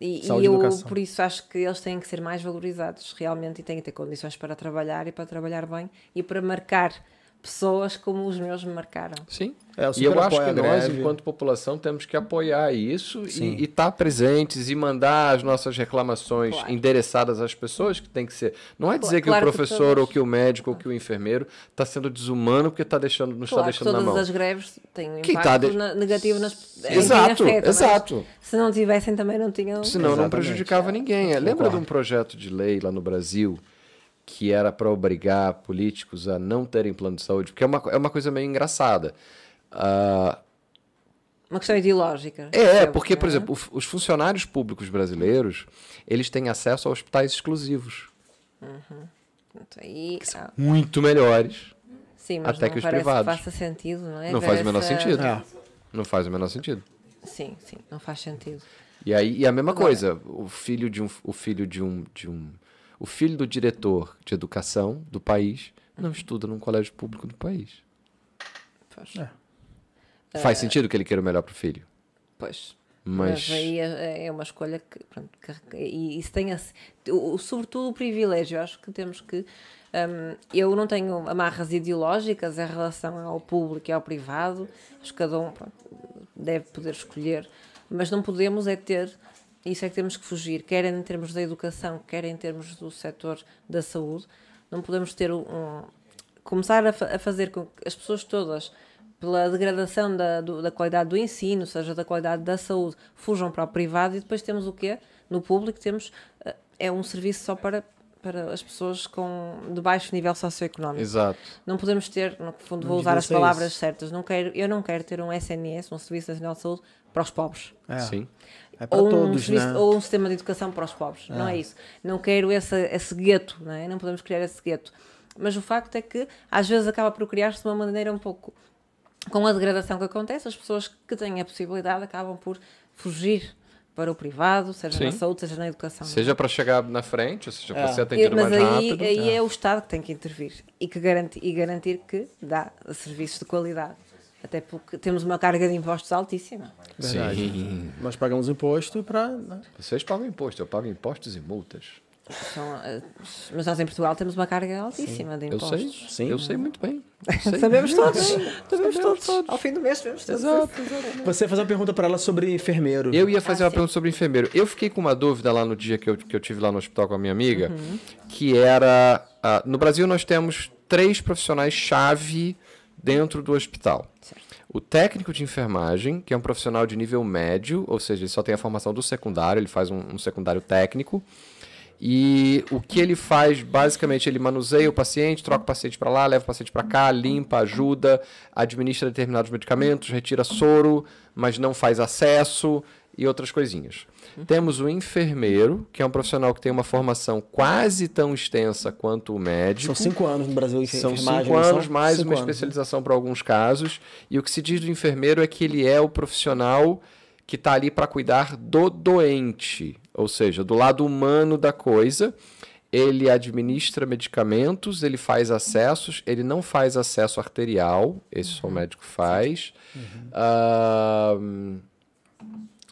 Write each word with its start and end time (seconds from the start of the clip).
E, 0.00 0.24
e 0.24 0.28
eu, 0.28 0.54
educação. 0.54 0.88
por 0.88 0.96
isso, 0.96 1.20
acho 1.20 1.46
que 1.48 1.58
eles 1.58 1.80
têm 1.80 2.00
que 2.00 2.08
ser 2.08 2.20
mais 2.22 2.42
valorizados 2.42 3.12
realmente 3.18 3.60
e 3.60 3.62
têm 3.62 3.76
que 3.76 3.82
ter 3.82 3.92
condições 3.92 4.34
para 4.34 4.56
trabalhar 4.56 5.06
e 5.06 5.12
para 5.12 5.26
trabalhar 5.26 5.66
bem 5.66 5.90
e 6.14 6.22
para 6.22 6.40
marcar 6.40 6.94
pessoas 7.42 7.96
como 7.96 8.26
os 8.26 8.38
meus 8.38 8.62
me 8.64 8.72
marcaram. 8.72 9.14
Sim. 9.28 9.54
É, 9.76 9.86
eu 9.86 9.92
e 9.96 10.04
eu 10.04 10.20
acho 10.20 10.36
que 10.36 10.42
a 10.50 10.52
nós, 10.52 10.88
enquanto 10.88 11.22
população, 11.22 11.78
temos 11.78 12.04
que 12.04 12.14
apoiar 12.14 12.70
isso 12.72 13.26
Sim. 13.30 13.54
e 13.58 13.64
estar 13.64 13.90
presentes 13.92 14.68
e 14.68 14.74
mandar 14.74 15.34
as 15.36 15.42
nossas 15.42 15.76
reclamações 15.78 16.54
Claro. 16.54 16.70
endereçadas 16.72 17.40
às 17.40 17.54
pessoas 17.54 17.98
que 17.98 18.08
tem 18.08 18.26
que 18.26 18.34
ser. 18.34 18.52
Não 18.78 18.92
é 18.92 18.98
dizer 18.98 19.22
Claro 19.22 19.46
que 19.46 19.48
o 19.48 19.52
que 19.52 19.56
professor 19.56 19.78
todas- 19.94 20.00
ou 20.02 20.06
que 20.06 20.18
o 20.20 20.26
médico 20.26 20.70
ou 20.70 20.76
que 20.76 20.86
o 20.86 20.92
enfermeiro 20.92 21.46
está 21.70 21.86
sendo 21.86 22.10
desumano 22.10 22.70
porque 22.70 22.84
tá 22.84 22.98
deixando, 22.98 23.34
não 23.34 23.44
está 23.44 23.56
Claro 23.56 23.72
que 23.72 23.78
deixando 23.78 23.92
na 23.92 23.98
todas 24.00 24.12
mão. 24.14 24.22
as 24.22 24.30
greves 24.30 24.78
têm 24.92 25.10
um 25.10 25.22
Quem 25.22 25.32
impacto 25.32 25.48
tá 25.48 25.58
de- 25.58 25.76
na- 25.76 25.94
negativo 25.94 26.38
nas 26.40 26.52
Exato, 26.84 27.42
afeta, 27.44 27.66
mas 27.68 27.80
exato. 27.80 28.26
Se 28.40 28.56
não 28.56 28.70
tivessem, 28.70 29.16
também 29.16 29.38
não 29.38 29.50
tinham. 29.50 29.82
Senão 29.82 30.10
não 30.10 30.14
Exatamente. 30.24 30.30
prejudicava 30.32 30.92
ninguém. 30.92 31.32
É, 31.32 31.40
Lembra 31.40 31.70
de 31.70 31.76
um 31.76 31.84
projeto 31.84 32.36
de 32.36 32.50
lei 32.50 32.80
lá 32.80 32.92
no 32.92 33.00
Brasil 33.00 33.58
que 34.36 34.52
era 34.52 34.70
para 34.70 34.88
obrigar 34.88 35.54
políticos 35.54 36.28
a 36.28 36.38
não 36.38 36.64
terem 36.64 36.92
plano 36.92 37.16
de 37.16 37.22
saúde? 37.22 37.52
Porque 37.52 37.64
é 37.64 37.66
uma, 37.66 37.82
é 37.90 37.96
uma 37.96 38.10
coisa 38.10 38.30
meio 38.30 38.46
engraçada. 38.46 39.12
Ah, 39.72 40.38
Uma 41.50 41.58
questão 41.58 41.76
ideológica. 41.76 42.44
É, 42.44 42.48
percebo, 42.50 42.92
porque, 42.92 43.16
por 43.16 43.26
não 43.26 43.32
é? 43.34 43.36
exemplo, 43.36 43.58
os 43.72 43.84
funcionários 43.84 44.44
públicos 44.44 44.88
brasileiros, 44.88 45.66
eles 46.06 46.30
têm 46.30 46.48
acesso 46.48 46.88
a 46.88 46.92
hospitais 46.92 47.32
exclusivos, 47.32 48.08
E, 49.82 50.18
ah, 50.36 50.52
muito 50.56 51.02
melhores. 51.02 51.74
sim, 52.16 52.38
mas 52.38 52.56
até 52.56 52.66
não 52.66 52.72
que 52.72 52.78
os 52.78 52.84
privados. 52.84 53.36
que 53.36 53.42
faça 53.44 53.50
sentido, 53.56 54.02
não 54.02 54.22
é? 54.22 54.30
Não 54.30 54.40
faz 54.40 54.60
o 54.60 54.64
menor 54.64 54.82
sentido. 54.82 55.22
É. 55.24 55.42
Não 55.92 56.04
faz 56.04 56.26
o 56.26 56.30
menor 56.30 56.48
sentido. 56.48 56.82
Sim, 57.24 57.56
sim, 57.64 57.76
não 57.90 57.98
faz 57.98 58.20
sentido. 58.20 58.62
E 59.04 59.12
aí, 59.14 59.38
e 59.38 59.46
a 59.46 59.50
mesma 59.52 59.72
Agora- 59.72 59.86
coisa, 59.86 60.20
o 60.24 60.46
filho 60.48 60.88
de 60.88 61.02
um, 61.02 61.08
o 61.24 61.32
filho 61.32 61.66
de 61.66 61.82
um, 61.82 62.04
de 62.14 62.28
um, 62.28 62.50
o 63.00 63.06
filho 63.06 63.36
do 63.36 63.46
diretor 63.46 64.16
de 64.24 64.34
educação 64.34 65.02
do 65.10 65.18
país 65.18 65.72
não 65.98 66.10
estuda 66.12 66.46
num 66.46 66.58
colégio 66.60 66.92
público 66.92 67.26
do 67.26 67.34
país. 67.34 67.82
Pois. 68.94 69.14
Faz 70.40 70.58
sentido 70.58 70.88
que 70.88 70.96
ele 70.96 71.04
queira 71.04 71.20
o 71.20 71.24
melhor 71.24 71.42
pro 71.42 71.54
filho, 71.54 71.82
Pois. 72.38 72.76
mas, 73.04 73.48
Mas 73.48 73.50
aí 73.50 73.78
é, 73.80 74.26
é 74.26 74.30
uma 74.32 74.42
escolha 74.44 74.78
que, 74.78 75.02
pronto, 75.04 75.28
que- 75.70 75.76
e 75.76 76.18
isso 76.18 76.30
tem, 76.30 76.50
esse- 76.50 76.72
o, 77.08 77.32
o- 77.34 77.38
sobretudo 77.38 77.88
o 77.88 77.92
privilégio, 77.92 78.60
acho 78.60 78.78
que 78.80 78.92
temos 78.92 79.20
que, 79.20 79.38
hum, 79.92 80.36
eu 80.54 80.76
não 80.76 80.86
tenho 80.86 81.28
amarras 81.28 81.72
ideológicas 81.72 82.58
em 82.58 82.66
relação 82.66 83.18
ao 83.26 83.40
público 83.40 83.90
e 83.90 83.92
ao 83.92 84.00
privado, 84.00 84.68
acho 85.02 85.12
que 85.12 85.18
cada 85.18 85.38
um 85.38 85.50
pronto, 85.50 85.72
deve 86.36 86.66
poder 86.66 86.90
escolher, 86.92 87.48
mas 87.90 88.08
não 88.10 88.22
podemos 88.22 88.66
é 88.68 88.76
ter, 88.76 89.10
isso 89.64 89.84
é 89.84 89.88
que 89.88 89.94
temos 89.94 90.16
que 90.16 90.24
fugir, 90.24 90.62
quer 90.62 90.84
em 90.84 91.02
termos 91.02 91.32
da 91.32 91.42
educação, 91.42 92.00
quer 92.06 92.24
em 92.24 92.36
termos 92.36 92.76
do 92.76 92.90
setor 92.90 93.38
da 93.68 93.82
saúde, 93.82 94.26
não 94.70 94.80
podemos 94.82 95.12
ter 95.14 95.30
um, 95.32 95.82
começar 96.42 96.86
a, 96.86 96.92
fa- 96.92 97.14
a 97.14 97.18
fazer 97.18 97.50
com 97.50 97.66
que 97.66 97.86
as 97.86 97.94
pessoas 97.94 98.24
todas, 98.24 98.72
pela 99.18 99.50
degradação 99.50 100.16
da, 100.16 100.40
do- 100.40 100.62
da 100.62 100.70
qualidade 100.70 101.10
do 101.10 101.16
ensino, 101.16 101.66
seja 101.66 101.94
da 101.94 102.04
qualidade 102.04 102.42
da 102.42 102.56
saúde, 102.56 102.96
fujam 103.14 103.50
para 103.50 103.64
o 103.64 103.68
privado 103.68 104.16
e 104.16 104.20
depois 104.20 104.40
temos 104.42 104.66
o 104.66 104.72
quê? 104.72 104.98
No 105.28 105.40
público 105.42 105.78
temos 105.78 106.10
eh, 106.44 106.56
é 106.78 106.90
um 106.90 107.02
serviço 107.02 107.44
só 107.44 107.54
para, 107.54 107.84
para 108.22 108.50
as 108.52 108.62
pessoas 108.62 109.06
com, 109.06 109.58
de 109.74 109.80
baixo 109.82 110.14
nível 110.14 110.34
socioeconómico. 110.34 111.02
exato. 111.02 111.38
Não 111.66 111.76
podemos 111.76 112.08
ter, 112.08 112.38
no 112.40 112.52
fundo 112.58 112.88
vou 112.88 112.98
usar 112.98 113.18
as 113.18 113.26
palavras 113.26 113.68
isso. 113.72 113.78
certas, 113.78 114.10
não 114.10 114.22
quero, 114.22 114.50
eu 114.54 114.66
não 114.68 114.82
quero 114.82 115.04
ter 115.04 115.20
um 115.20 115.30
SNS, 115.30 115.92
um 115.92 115.98
Serviço 115.98 116.30
Nacional 116.30 116.54
de 116.54 116.60
Saúde, 116.60 116.80
para 117.12 117.22
os 117.24 117.30
pobres 117.30 117.74
É, 117.88 117.98
Sim. 117.98 118.26
É 118.80 118.86
para 118.86 118.98
ou, 118.98 119.06
um 119.06 119.10
todos, 119.10 119.44
serviço- 119.44 119.66
né? 119.68 119.76
ou 119.78 119.94
um 119.96 120.00
sistema 120.00 120.26
de 120.28 120.34
educação 120.34 120.72
para 120.72 120.84
os 120.84 120.92
pobres. 120.92 121.28
Não 121.28 121.46
é 121.46 121.56
isso. 121.58 121.76
Não 122.02 122.18
quero 122.18 122.50
esse, 122.50 122.74
esse 122.86 123.14
gueto, 123.14 123.58
não 123.60 123.72
é? 123.72 123.86
Não 123.86 123.98
podemos 123.98 124.22
criar 124.22 124.40
esse 124.40 124.60
gueto. 124.62 124.92
Mas 125.38 125.56
o 125.56 125.62
facto 125.62 125.94
é 125.96 126.02
que 126.02 126.26
às 126.50 126.68
vezes 126.68 126.88
acaba 126.88 127.10
por 127.10 127.26
criar-se 127.28 127.62
de 127.62 127.68
uma 127.68 127.76
maneira 127.76 128.12
um 128.12 128.18
pouco. 128.18 128.52
Com 129.30 129.46
a 129.46 129.52
degradação 129.52 129.98
que 129.98 130.04
acontece, 130.04 130.48
as 130.48 130.56
pessoas 130.56 130.88
que 131.06 131.14
têm 131.14 131.40
a 131.40 131.44
possibilidade 131.44 132.02
acabam 132.02 132.36
por 132.36 132.58
fugir 132.94 133.54
para 133.94 134.10
o 134.10 134.14
privado, 134.14 134.72
seja 134.72 135.04
na 135.04 135.12
Sim. 135.12 135.18
saúde, 135.18 135.40
seja 135.40 135.56
na 135.56 135.68
educação. 135.68 136.06
Seja 136.06 136.34
para 136.34 136.48
chegar 136.48 136.82
na 136.82 137.02
frente, 137.02 137.48
ou 137.48 137.52
seja, 137.52 137.74
para 137.74 137.82
É. 137.82 137.92
ser 137.92 138.00
atendido 138.00 138.34
mas 138.34 138.48
mais 138.50 138.54
aí, 138.62 138.88
rápido. 138.88 139.02
aí 139.04 139.30
é 139.30 139.42
o 139.42 139.46
Estado 139.46 139.82
que 139.82 139.88
tem 139.88 140.00
que 140.00 140.10
intervir 140.12 140.52
e, 140.80 140.88
que 140.88 140.98
garanti, 140.98 141.38
e 141.42 141.52
garantir 141.52 142.00
que 142.08 142.26
dá 142.40 142.70
serviços 142.94 143.40
de 143.40 143.44
qualidade. 143.44 143.96
Até 144.42 144.60
porque 144.60 144.96
temos 144.96 145.22
uma 145.22 145.38
carga 145.38 145.68
de 145.68 145.74
impostos 145.74 146.10
altíssima. 146.12 146.72
Verdade. 146.98 147.36
Sim. 147.36 147.90
Nós 148.00 148.16
pagamos 148.16 148.48
imposto 148.48 149.02
para. 149.02 149.28
né? 149.28 149.60
Vocês 149.78 150.02
pagam 150.02 150.26
imposto, 150.26 150.62
eu 150.62 150.66
pago 150.66 150.86
impostos 150.86 151.36
e 151.36 151.40
multas. 151.40 151.84
São, 152.54 152.76
eh, 152.84 153.02
mas 153.52 153.66
nós 153.66 153.80
em 153.80 153.84
Portugal 153.84 154.14
temos 154.14 154.36
uma 154.36 154.46
carga 154.46 154.82
altíssima 154.82 155.36
de 155.36 155.46
Eu 155.48 155.54
impostos. 155.56 156.06
sei, 156.14 156.26
Sim. 156.26 156.30
eu 156.30 156.38
sei 156.38 156.56
muito 156.56 156.78
bem. 156.78 157.02
Eu 157.26 157.32
sei. 157.50 157.58
Sabemos 157.58 157.92
todos. 157.92 158.36
Sabemos 158.70 158.96
todos. 158.98 159.28
Ao 159.48 159.58
fim 159.58 159.72
do 159.72 159.80
mês 159.80 159.98
sabemos 159.98 160.24
todos. 160.24 160.40
Exato, 160.40 160.70
exato. 160.80 161.24
Você 161.24 161.48
fazer 161.48 161.62
uma 161.62 161.66
pergunta 161.66 161.92
para 161.92 162.06
ela 162.06 162.18
sobre 162.18 162.52
enfermeiro. 162.54 163.12
Eu 163.12 163.28
ia 163.28 163.40
fazer 163.40 163.64
Ah, 163.64 163.66
uma 163.66 163.70
sim. 163.70 163.74
pergunta 163.74 163.92
sobre 163.92 164.10
enfermeiro. 164.10 164.48
Eu 164.54 164.64
fiquei 164.64 164.88
com 164.88 165.00
uma 165.00 165.14
dúvida 165.14 165.50
lá 165.52 165.64
no 165.64 165.74
dia 165.74 165.98
que 165.98 166.08
eu, 166.08 166.16
que 166.16 166.34
eu 166.36 166.38
tive 166.40 166.60
lá 166.60 166.70
no 166.70 166.78
hospital 166.78 167.08
com 167.08 167.14
a 167.14 167.18
minha 167.18 167.32
amiga, 167.32 167.68
Uhum. 167.70 167.98
que 168.28 168.56
era... 168.56 169.26
ah, 169.42 169.60
no 169.66 169.76
Brasil 169.76 170.06
nós 170.06 170.24
temos 170.24 170.70
três 170.88 171.20
profissionais-chave 171.20 172.56
dentro 173.02 173.42
do 173.42 173.52
hospital. 173.52 174.06
O 174.68 174.80
técnico 174.80 175.32
de 175.32 175.42
enfermagem, 175.42 176.20
que 176.20 176.32
é 176.32 176.36
um 176.36 176.40
profissional 176.40 176.86
de 176.86 176.96
nível 176.96 177.24
médio, 177.24 177.84
ou 177.88 177.98
seja, 177.98 178.22
ele 178.22 178.28
só 178.28 178.42
tem 178.42 178.54
a 178.54 178.58
formação 178.58 178.94
do 178.94 179.02
secundário, 179.02 179.58
ele 179.58 179.68
faz 179.68 179.90
um, 179.90 180.00
um 180.12 180.18
secundário 180.18 180.60
técnico. 180.60 181.22
E 182.02 182.64
o 182.70 182.80
que 182.80 182.98
ele 182.98 183.14
faz, 183.14 183.62
basicamente, 183.62 184.26
ele 184.26 184.38
manuseia 184.38 184.88
o 184.88 184.92
paciente, 184.92 185.44
troca 185.44 185.62
o 185.62 185.66
paciente 185.66 185.98
para 185.98 186.08
lá, 186.08 186.24
leva 186.24 186.42
o 186.42 186.46
paciente 186.46 186.72
para 186.72 186.82
cá, 186.82 187.10
limpa, 187.12 187.58
ajuda, 187.58 188.22
administra 188.54 189.10
determinados 189.10 189.50
medicamentos, 189.50 190.08
retira 190.08 190.42
soro, 190.42 191.04
mas 191.34 191.58
não 191.58 191.74
faz 191.74 192.00
acesso 192.00 192.82
e 193.20 193.26
outras 193.26 193.52
coisinhas. 193.52 194.06
Temos 194.46 194.80
o 194.80 194.88
enfermeiro, 194.88 195.86
que 195.92 196.02
é 196.02 196.06
um 196.06 196.10
profissional 196.10 196.54
que 196.54 196.60
tem 196.60 196.72
uma 196.72 196.82
formação 196.82 197.38
quase 197.38 198.08
tão 198.08 198.32
extensa 198.32 198.90
quanto 198.90 199.34
o 199.34 199.38
médico. 199.38 199.94
São 199.94 200.10
cinco 200.10 200.24
anos 200.24 200.48
no 200.48 200.54
Brasil 200.54 200.86
São 200.86 201.14
cinco 201.14 201.22
são? 201.22 201.58
anos, 201.58 201.86
mais 201.86 202.16
Cinco 202.16 202.30
uma 202.30 202.36
anos, 202.36 202.46
né? 202.46 202.50
especialização 202.50 203.02
para 203.02 203.12
alguns 203.12 203.42
casos. 203.42 204.00
E 204.30 204.38
o 204.38 204.42
que 204.42 204.50
se 204.50 204.62
diz 204.62 204.80
do 204.80 204.90
enfermeiro 204.90 205.42
é 205.42 205.46
que 205.46 205.62
ele 205.62 205.86
é 205.86 206.00
o 206.00 206.08
profissional 206.08 207.02
que 207.46 207.56
está 207.56 207.74
ali 207.74 207.90
para 207.90 208.06
cuidar 208.06 208.56
do 208.56 208.88
doente, 208.88 209.98
ou 210.14 210.26
seja, 210.26 210.64
do 210.64 210.72
lado 210.72 211.04
humano 211.04 211.58
da 211.58 211.74
coisa. 211.74 212.34
Ele 212.90 213.28
administra 213.28 214.06
medicamentos, 214.06 215.02
ele 215.02 215.18
faz 215.18 215.50
acessos, 215.50 216.22
ele 216.26 216.42
não 216.42 216.62
faz 216.62 216.96
acesso 216.96 217.38
arterial, 217.38 218.16
esse 218.32 218.48
só 218.50 218.66
o 218.66 218.70
médico 218.70 219.04
faz. 219.04 219.74
Ah, 220.32 221.36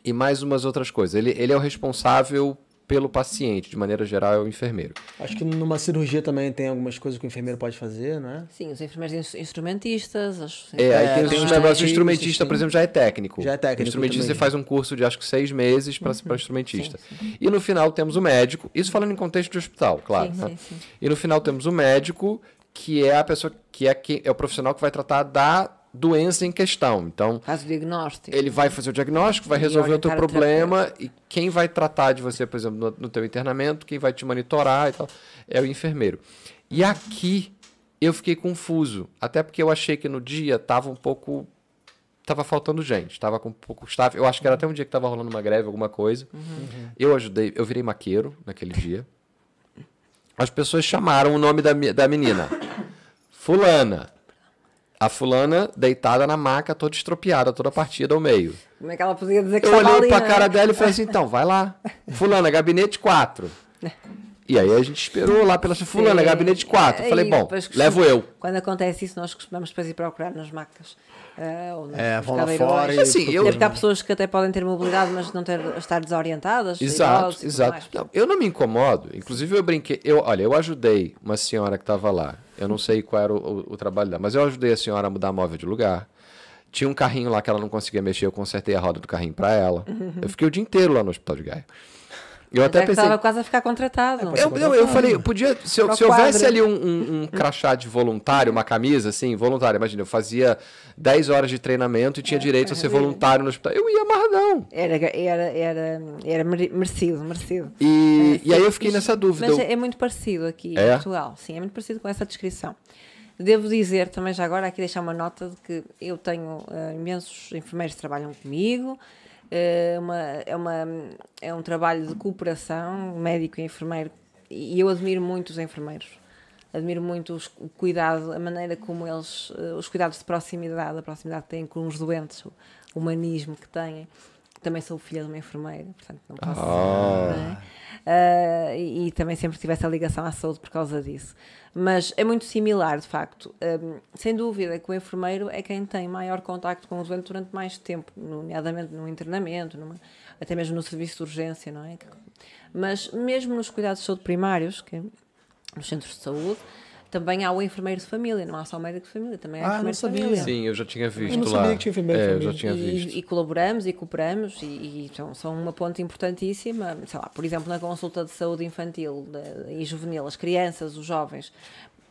e 0.09 0.13
mais 0.13 0.43
umas 0.43 0.65
outras 0.65 0.91
coisas. 0.91 1.15
Ele, 1.15 1.35
ele 1.37 1.53
é 1.53 1.57
o 1.57 1.61
responsável 1.61 2.57
pelo 2.87 3.07
paciente, 3.07 3.69
de 3.69 3.77
maneira 3.77 4.03
geral, 4.07 4.33
é 4.33 4.39
o 4.39 4.49
enfermeiro. 4.49 4.95
Acho 5.21 5.37
que 5.37 5.45
numa 5.45 5.79
cirurgia 5.79 6.23
também 6.23 6.51
tem 6.51 6.69
algumas 6.69 6.99
coisas 6.99 7.19
que 7.21 7.27
o 7.27 7.29
enfermeiro 7.29 7.59
pode 7.59 7.77
fazer, 7.77 8.19
não 8.19 8.31
é? 8.31 8.45
Sim, 8.49 8.73
os 8.73 8.81
enfermeiros 8.81 9.15
ins- 9.15 9.35
instrumentistas. 9.35 10.41
As, 10.41 10.69
É, 10.73 10.97
aí 10.97 11.07
É, 11.07 11.15
tem 11.17 11.25
os 11.25 11.31
tem 11.31 11.41
negócios. 11.51 11.77
os 11.77 11.83
O 11.83 11.85
instrumentista, 11.85 12.47
por 12.47 12.55
sim. 12.55 12.61
exemplo, 12.61 12.73
já 12.73 12.81
é 12.81 12.87
técnico. 12.87 13.43
Já 13.43 13.53
é 13.53 13.57
técnico 13.59 13.83
O 13.83 13.89
instrumentista 13.89 14.23
também. 14.23 14.35
você 14.35 14.39
faz 14.39 14.55
um 14.55 14.63
curso 14.63 14.97
de 14.97 15.05
acho 15.05 15.19
que 15.19 15.25
seis 15.27 15.53
meses 15.53 15.99
para 15.99 16.15
para 16.15 16.37
instrumentista. 16.37 16.99
E 17.39 17.51
no 17.51 17.61
final 17.61 17.93
temos 17.93 18.17
o 18.17 18.23
médico, 18.23 18.71
isso 18.75 18.91
falando 18.91 19.13
em 19.13 19.17
contexto 19.17 19.53
de 19.53 19.59
hospital, 19.59 20.01
claro. 20.03 20.33
Sim, 20.35 20.41
né? 20.41 20.49
sim, 20.49 20.57
sim. 20.57 20.77
E 21.03 21.09
no 21.11 21.17
final 21.17 21.43
temos 21.43 21.67
o 21.67 21.73
médico, 21.73 22.41
que 22.73 23.05
é 23.05 23.17
a 23.19 23.25
pessoa 23.25 23.53
que 23.71 23.87
é, 23.87 23.93
que 23.95 24.23
é 24.25 24.31
o 24.31 24.35
profissional 24.35 24.75
que 24.75 24.81
vai 24.81 24.91
tratar 24.91 25.25
da 25.25 25.71
doença 25.93 26.45
em 26.47 26.53
questão. 26.53 27.07
Então, 27.07 27.41
Faz 27.41 27.63
o 27.63 27.67
diagnóstico. 27.67 28.37
ele 28.37 28.51
vai 28.51 28.71
fazer 28.71 28.91
o 28.91 28.93
diagnóstico, 28.93 29.49
vai 29.49 29.59
resolver 29.59 29.95
o 29.95 29.99
teu 29.99 30.11
o 30.11 30.17
problema 30.17 30.93
e 30.99 31.11
quem 31.29 31.51
vai 31.51 31.69
tratar 31.69 32.13
de 32.13 32.23
você, 32.23 32.47
por 32.47 32.57
exemplo, 32.57 32.79
no, 32.79 32.95
no 32.99 33.09
teu 33.09 33.25
internamento, 33.25 33.87
quem 33.87 33.99
vai 33.99 34.13
te 34.13 34.25
monitorar 34.25 34.89
e 34.89 34.93
tal, 34.93 35.09
é 35.49 35.61
o 35.61 35.67
enfermeiro. 35.67 36.19
E 36.71 36.85
aqui 36.85 37.53
eu 38.01 38.13
fiquei 38.13 38.37
confuso, 38.37 39.09
até 39.21 39.43
porque 39.43 39.63
eu 39.63 39.71
achei 39.71 39.97
que 39.97 40.09
no 40.09 40.21
dia 40.21 40.59
tava 40.59 40.89
um 40.91 40.97
pouco 40.97 41.47
tava 42.25 42.45
faltando 42.45 42.83
gente, 42.83 43.19
tava 43.19 43.41
com 43.41 43.49
um 43.49 43.53
pouco 43.53 43.87
staff. 43.87 44.15
Eu 44.15 44.27
acho 44.27 44.41
que 44.41 44.47
era 44.47 44.55
até 44.55 44.67
um 44.67 44.73
dia 44.75 44.85
que 44.85 44.91
tava 44.91 45.09
rolando 45.09 45.31
uma 45.31 45.41
greve, 45.41 45.67
alguma 45.67 45.89
coisa. 45.89 46.29
Eu 46.99 47.17
ajudei, 47.17 47.55
eu 47.57 47.65
virei 47.65 47.83
maqueiro 47.83 48.37
naquele 48.45 48.73
dia. 48.73 49.07
As 50.37 50.51
pessoas 50.51 50.85
chamaram 50.85 51.35
o 51.35 51.39
nome 51.39 51.63
da, 51.63 51.73
da 51.73 52.07
menina. 52.07 52.49
Fulana. 53.31 54.11
A 55.01 55.09
fulana 55.09 55.71
deitada 55.77 56.27
na 56.27 56.37
maca, 56.37 56.75
toda 56.75 56.97
estropiada, 56.97 57.53
toda 57.53 57.71
partida 57.71 58.15
ao 58.15 58.21
meio. 58.21 58.55
Como 58.79 58.91
é 58.91 58.97
que 58.97 59.03
ela 59.03 59.15
podia 59.15 59.43
dizer 59.43 59.61
que 59.61 59.67
Eu 59.67 59.77
olhei 59.77 59.95
ali, 59.95 60.09
pra 60.09 60.19
não 60.19 60.27
é? 60.27 60.29
cara 60.29 60.49
dela 60.49 60.73
e 60.73 60.75
falei 60.75 60.91
assim, 60.91 61.03
então, 61.03 61.29
vai 61.29 61.45
lá. 61.45 61.77
Fulana, 62.11 62.51
gabinete 62.51 62.99
4. 62.99 63.49
E 64.49 64.59
aí 64.59 64.75
a 64.75 64.83
gente 64.83 65.01
esperou 65.03 65.45
lá 65.45 65.59
pela 65.59 65.75
fulana, 65.75 66.23
Sim. 66.23 66.27
gabinete 66.27 66.65
4. 66.65 67.05
É, 67.05 67.09
Falei, 67.11 67.29
bom, 67.29 67.47
levo 67.75 68.03
eu. 68.03 68.25
Quando 68.41 68.57
acontece 68.57 69.05
isso, 69.05 69.21
nós 69.21 69.35
costumamos 69.35 69.69
depois 69.69 69.87
ir 69.89 69.93
procurar 69.93 70.31
nas 70.31 70.51
macas. 70.51 70.97
Ah, 71.41 71.77
ou 71.77 71.87
nos, 71.87 71.99
É, 71.99 72.21
vão 72.21 72.37
lá 72.37 72.47
fora 72.47 72.95
e 72.95 73.01
Assim, 73.01 73.31
eu-. 73.31 73.45
Deve 73.45 73.59
que 73.59 73.65
há 73.65 73.71
pessoas 73.71 74.03
que 74.03 74.13
até 74.13 74.27
podem 74.27 74.51
ter 74.53 74.65
mobilidade, 74.65 75.11
mas 75.13 75.33
não 75.33 75.43
ter, 75.45 75.61
estar 75.79 76.01
desorientadas. 76.01 76.81
Exato, 76.83 77.45
exato. 77.47 77.87
Não, 77.95 78.11
eu 78.13 78.27
não 78.27 78.39
me 78.39 78.47
incomodo. 78.47 79.09
Inclusive, 79.15 79.57
eu 79.57 79.63
brinquei. 79.63 80.01
Eu, 80.05 80.19
olha, 80.25 80.43
eu 80.43 80.55
ajudei 80.55 81.15
uma 81.23 81.37
senhora 81.37 81.79
que 81.79 81.83
estava 81.83 82.11
lá. 82.11 82.35
Eu 82.59 82.67
não 82.69 82.77
sei 82.79 83.03
qual 83.03 83.23
era 83.23 83.33
o, 83.33 83.37
o- 83.37 83.73
o 83.75 83.77
trabalho 83.77 84.11
dela, 84.11 84.21
mas 84.23 84.35
eu 84.35 84.45
ajudei 84.45 84.73
a 84.73 84.77
senhora 84.77 85.07
a 85.07 85.11
mudar 85.11 85.33
móvel 85.33 85.57
de 85.57 85.65
lugar. 85.67 86.09
Tinha 86.71 86.89
um 86.89 86.95
carrinho 86.95 87.31
lá 87.31 87.41
que 87.41 87.49
ela 87.49 87.59
não 87.61 87.69
conseguia 87.69 88.03
mexer, 88.03 88.27
eu 88.27 88.33
consertei 88.33 88.75
a 88.75 88.81
roda 88.81 89.01
do 89.01 89.09
carrinho 89.09 89.33
para 89.33 89.53
ela. 89.53 89.85
Eu 90.21 90.29
fiquei 90.29 90.47
o 90.47 90.51
dia 90.51 90.63
inteiro 90.63 90.93
lá 90.93 91.03
no 91.03 91.11
hospital 91.11 91.37
de 91.37 91.43
Gaia. 91.45 91.65
Eu 92.53 92.65
Até 92.65 92.81
que 92.81 92.87
pensei. 92.87 93.05
estava 93.05 93.19
quase 93.19 93.41
a 93.41 93.45
ficar 93.45 93.61
contratado. 93.61 94.33
Eu, 94.37 94.57
eu, 94.57 94.75
eu 94.75 94.89
falei, 94.89 95.19
podia. 95.19 95.57
Se, 95.65 95.81
eu- 95.83 95.95
se 95.95 96.03
houvesse 96.03 96.47
ali 96.47 96.63
um, 96.63 96.67
um, 96.69 97.23
um 97.23 97.27
crachá 97.27 97.75
de 97.75 97.87
voluntário, 97.89 98.51
uma 98.51 98.65
camisa, 98.65 99.11
assim, 99.11 99.37
voluntário, 99.37 99.77
imagina, 99.77 100.01
eu 100.03 100.07
fazia 100.07 100.57
10 100.97 101.29
horas 101.29 101.51
de 101.51 101.59
treinamento 101.59 102.21
e 102.21 102.23
tinha 102.23 102.41
direito 102.41 102.73
a 102.73 102.77
ser 102.77 102.89
voluntário 102.89 103.43
no 103.43 103.51
hospital. 103.51 103.73
Eu 103.75 103.89
ia 103.91 104.01
amarradão. 104.03 104.67
Era, 104.73 104.97
era, 104.97 105.43
era, 105.43 106.03
era 106.25 106.45
mere- 106.45 106.71
merecido, 106.73 107.19
merecido. 107.21 107.71
E, 107.81 108.41
É, 108.45 108.49
e 108.49 108.55
aí 108.55 108.63
eu 108.63 108.73
fiquei 108.73 108.91
nessa 108.91 109.15
dúvida. 109.15 109.47
Mas 109.49 109.59
é, 109.59 109.73
é 109.73 109.77
muito 109.77 109.97
parecido 109.99 110.47
aqui 110.47 110.75
É? 110.79 110.89
em 110.89 110.93
Portugal. 110.95 111.35
Sim, 111.37 111.57
é 111.57 111.61
muito 111.61 111.73
parecido 111.73 112.01
com 112.01 112.09
essa 112.09 112.25
descrição. 112.25 112.75
Devo 113.39 113.69
dizer 113.69 114.09
também 114.09 114.33
já 114.33 114.45
agora 114.45 114.67
aqui 114.67 114.79
deixar 114.81 115.01
uma 115.01 115.13
nota 115.15 115.51
de 115.51 115.57
que 115.63 115.85
eu 116.01 116.17
tenho 116.19 116.65
eh, 116.73 116.95
imensos 116.97 117.51
enfermeiros 117.53 117.95
que 117.95 118.01
trabalham 118.01 118.33
comigo. 118.35 118.99
Eh, 119.51 119.97
uma, 119.99 120.19
é, 120.19 120.57
uma, 120.57 120.73
é 121.41 121.55
um 121.55 121.63
trabalho 121.63 122.07
de 122.07 122.15
cooperação, 122.15 123.17
médico 123.17 123.61
e 123.61 123.65
enfermeiro, 123.65 124.11
e 124.51 124.79
eu 124.81 124.89
admiro 124.89 125.21
muito 125.21 125.51
os 125.51 125.59
enfermeiros. 125.59 126.09
Admiro 126.73 127.01
muito 127.01 127.33
os- 127.35 127.51
o 127.59 127.69
cuidado, 127.69 128.31
a 128.33 128.39
maneira 128.39 128.77
como 128.77 129.07
eles, 129.07 129.51
eh, 129.59 129.73
os 129.75 129.89
cuidados 129.89 130.19
de 130.19 130.25
proximidade, 130.25 130.99
a 130.99 131.03
proximidade 131.03 131.45
que 131.45 131.49
têm 131.51 131.67
com 131.67 131.87
os 131.87 131.99
doentes, 131.99 132.45
o 132.45 132.53
humanismo 132.95 133.57
que 133.57 133.69
têm. 133.69 134.07
Também 134.63 134.83
sou 134.83 134.99
filha 134.99 135.23
de 135.23 135.29
uma 135.29 135.39
enfermeira, 135.39 135.87
portanto 135.97 136.21
não 136.29 136.37
posso. 136.37 136.61
Ah. 136.61 137.35
não 137.37 137.53
é? 137.53 137.59
Ah, 138.07 138.75
e, 138.77 139.09
e 139.09 139.13
também 139.13 139.37
sempre 139.37 139.59
tive 139.59 139.73
essa 139.73 139.87
ligação 139.89 140.25
à 140.25 140.33
saúde 140.33 140.61
por 140.61 140.71
causa 140.71 141.03
disso. 141.03 141.35
Mas 141.75 142.13
é 142.17 142.25
muito 142.25 142.45
similar, 142.45 142.99
de 142.99 143.07
facto. 143.07 143.55
Um, 143.63 144.01
sem 144.15 144.35
dúvida 144.35 144.79
que 144.79 144.91
o 144.91 144.95
enfermeiro 144.95 145.49
é 145.51 145.63
quem 145.63 145.85
tem 145.85 146.09
maior 146.09 146.41
contacto 146.41 146.89
com 146.89 147.01
o 147.01 147.05
doente 147.05 147.27
durante 147.27 147.55
mais 147.55 147.77
tempo, 147.79 148.11
nomeadamente 148.17 148.93
no 148.93 149.07
internamento, 149.09 149.77
numa- 149.79 149.97
até 150.41 150.55
mesmo 150.57 150.75
no 150.75 150.83
serviço 150.83 151.17
de 151.19 151.23
urgência, 151.25 151.71
não 151.71 151.85
é? 151.85 151.97
Mas 152.73 153.11
mesmo 153.13 153.55
nos 153.55 153.71
cuidados 153.71 154.01
de 154.01 154.07
saúde 154.07 154.23
primários, 154.23 154.81
que, 154.81 155.03
nos 155.77 155.87
centros 155.89 156.17
de 156.17 156.23
saúde, 156.23 156.59
também 157.11 157.45
há 157.45 157.51
o 157.53 157.63
enfermeiro 157.63 158.01
de 158.01 158.07
família, 158.07 158.45
não 158.45 158.57
há 158.57 158.65
só 158.65 158.77
o 158.77 158.81
médico 158.81 159.07
de 159.07 159.13
família, 159.13 159.39
também 159.39 159.61
há 159.63 159.65
Ah, 159.65 159.69
enfermeiro 159.69 159.85
não 159.85 159.91
de 159.93 159.97
sabia. 159.97 160.23
família. 160.25 160.45
Sim, 160.45 160.67
eu 160.67 160.75
já 160.75 160.85
tinha 160.85 161.09
visto 161.09 161.39
não 161.39 161.45
lá. 161.53 161.63
sabia 161.63 161.73
que 161.73 161.79
tinha 161.79 161.91
enfermeiro 161.91 162.21
de 162.23 162.27
é, 162.27 162.29
eu 162.29 162.33
família. 162.35 162.53
já 162.53 162.59
tinha 162.59 162.75
visto. 162.75 163.15
E, 163.15 163.19
e 163.19 163.23
colaboramos 163.23 163.87
e 163.87 163.93
cooperamos 163.93 164.63
e, 164.63 164.67
e 164.67 165.11
são, 165.15 165.35
são 165.35 165.55
uma 165.61 165.73
ponte 165.73 166.03
importantíssima. 166.03 166.97
Sei 167.07 167.19
lá, 167.19 167.29
por 167.29 167.45
exemplo, 167.45 167.69
na 167.69 167.79
consulta 167.79 168.25
de 168.25 168.31
saúde 168.31 168.65
infantil 168.65 169.27
de- 169.31 169.75
e 169.81 169.85
juvenil, 169.85 170.27
as 170.27 170.37
crianças, 170.37 170.97
os 170.97 171.07
jovens 171.07 171.53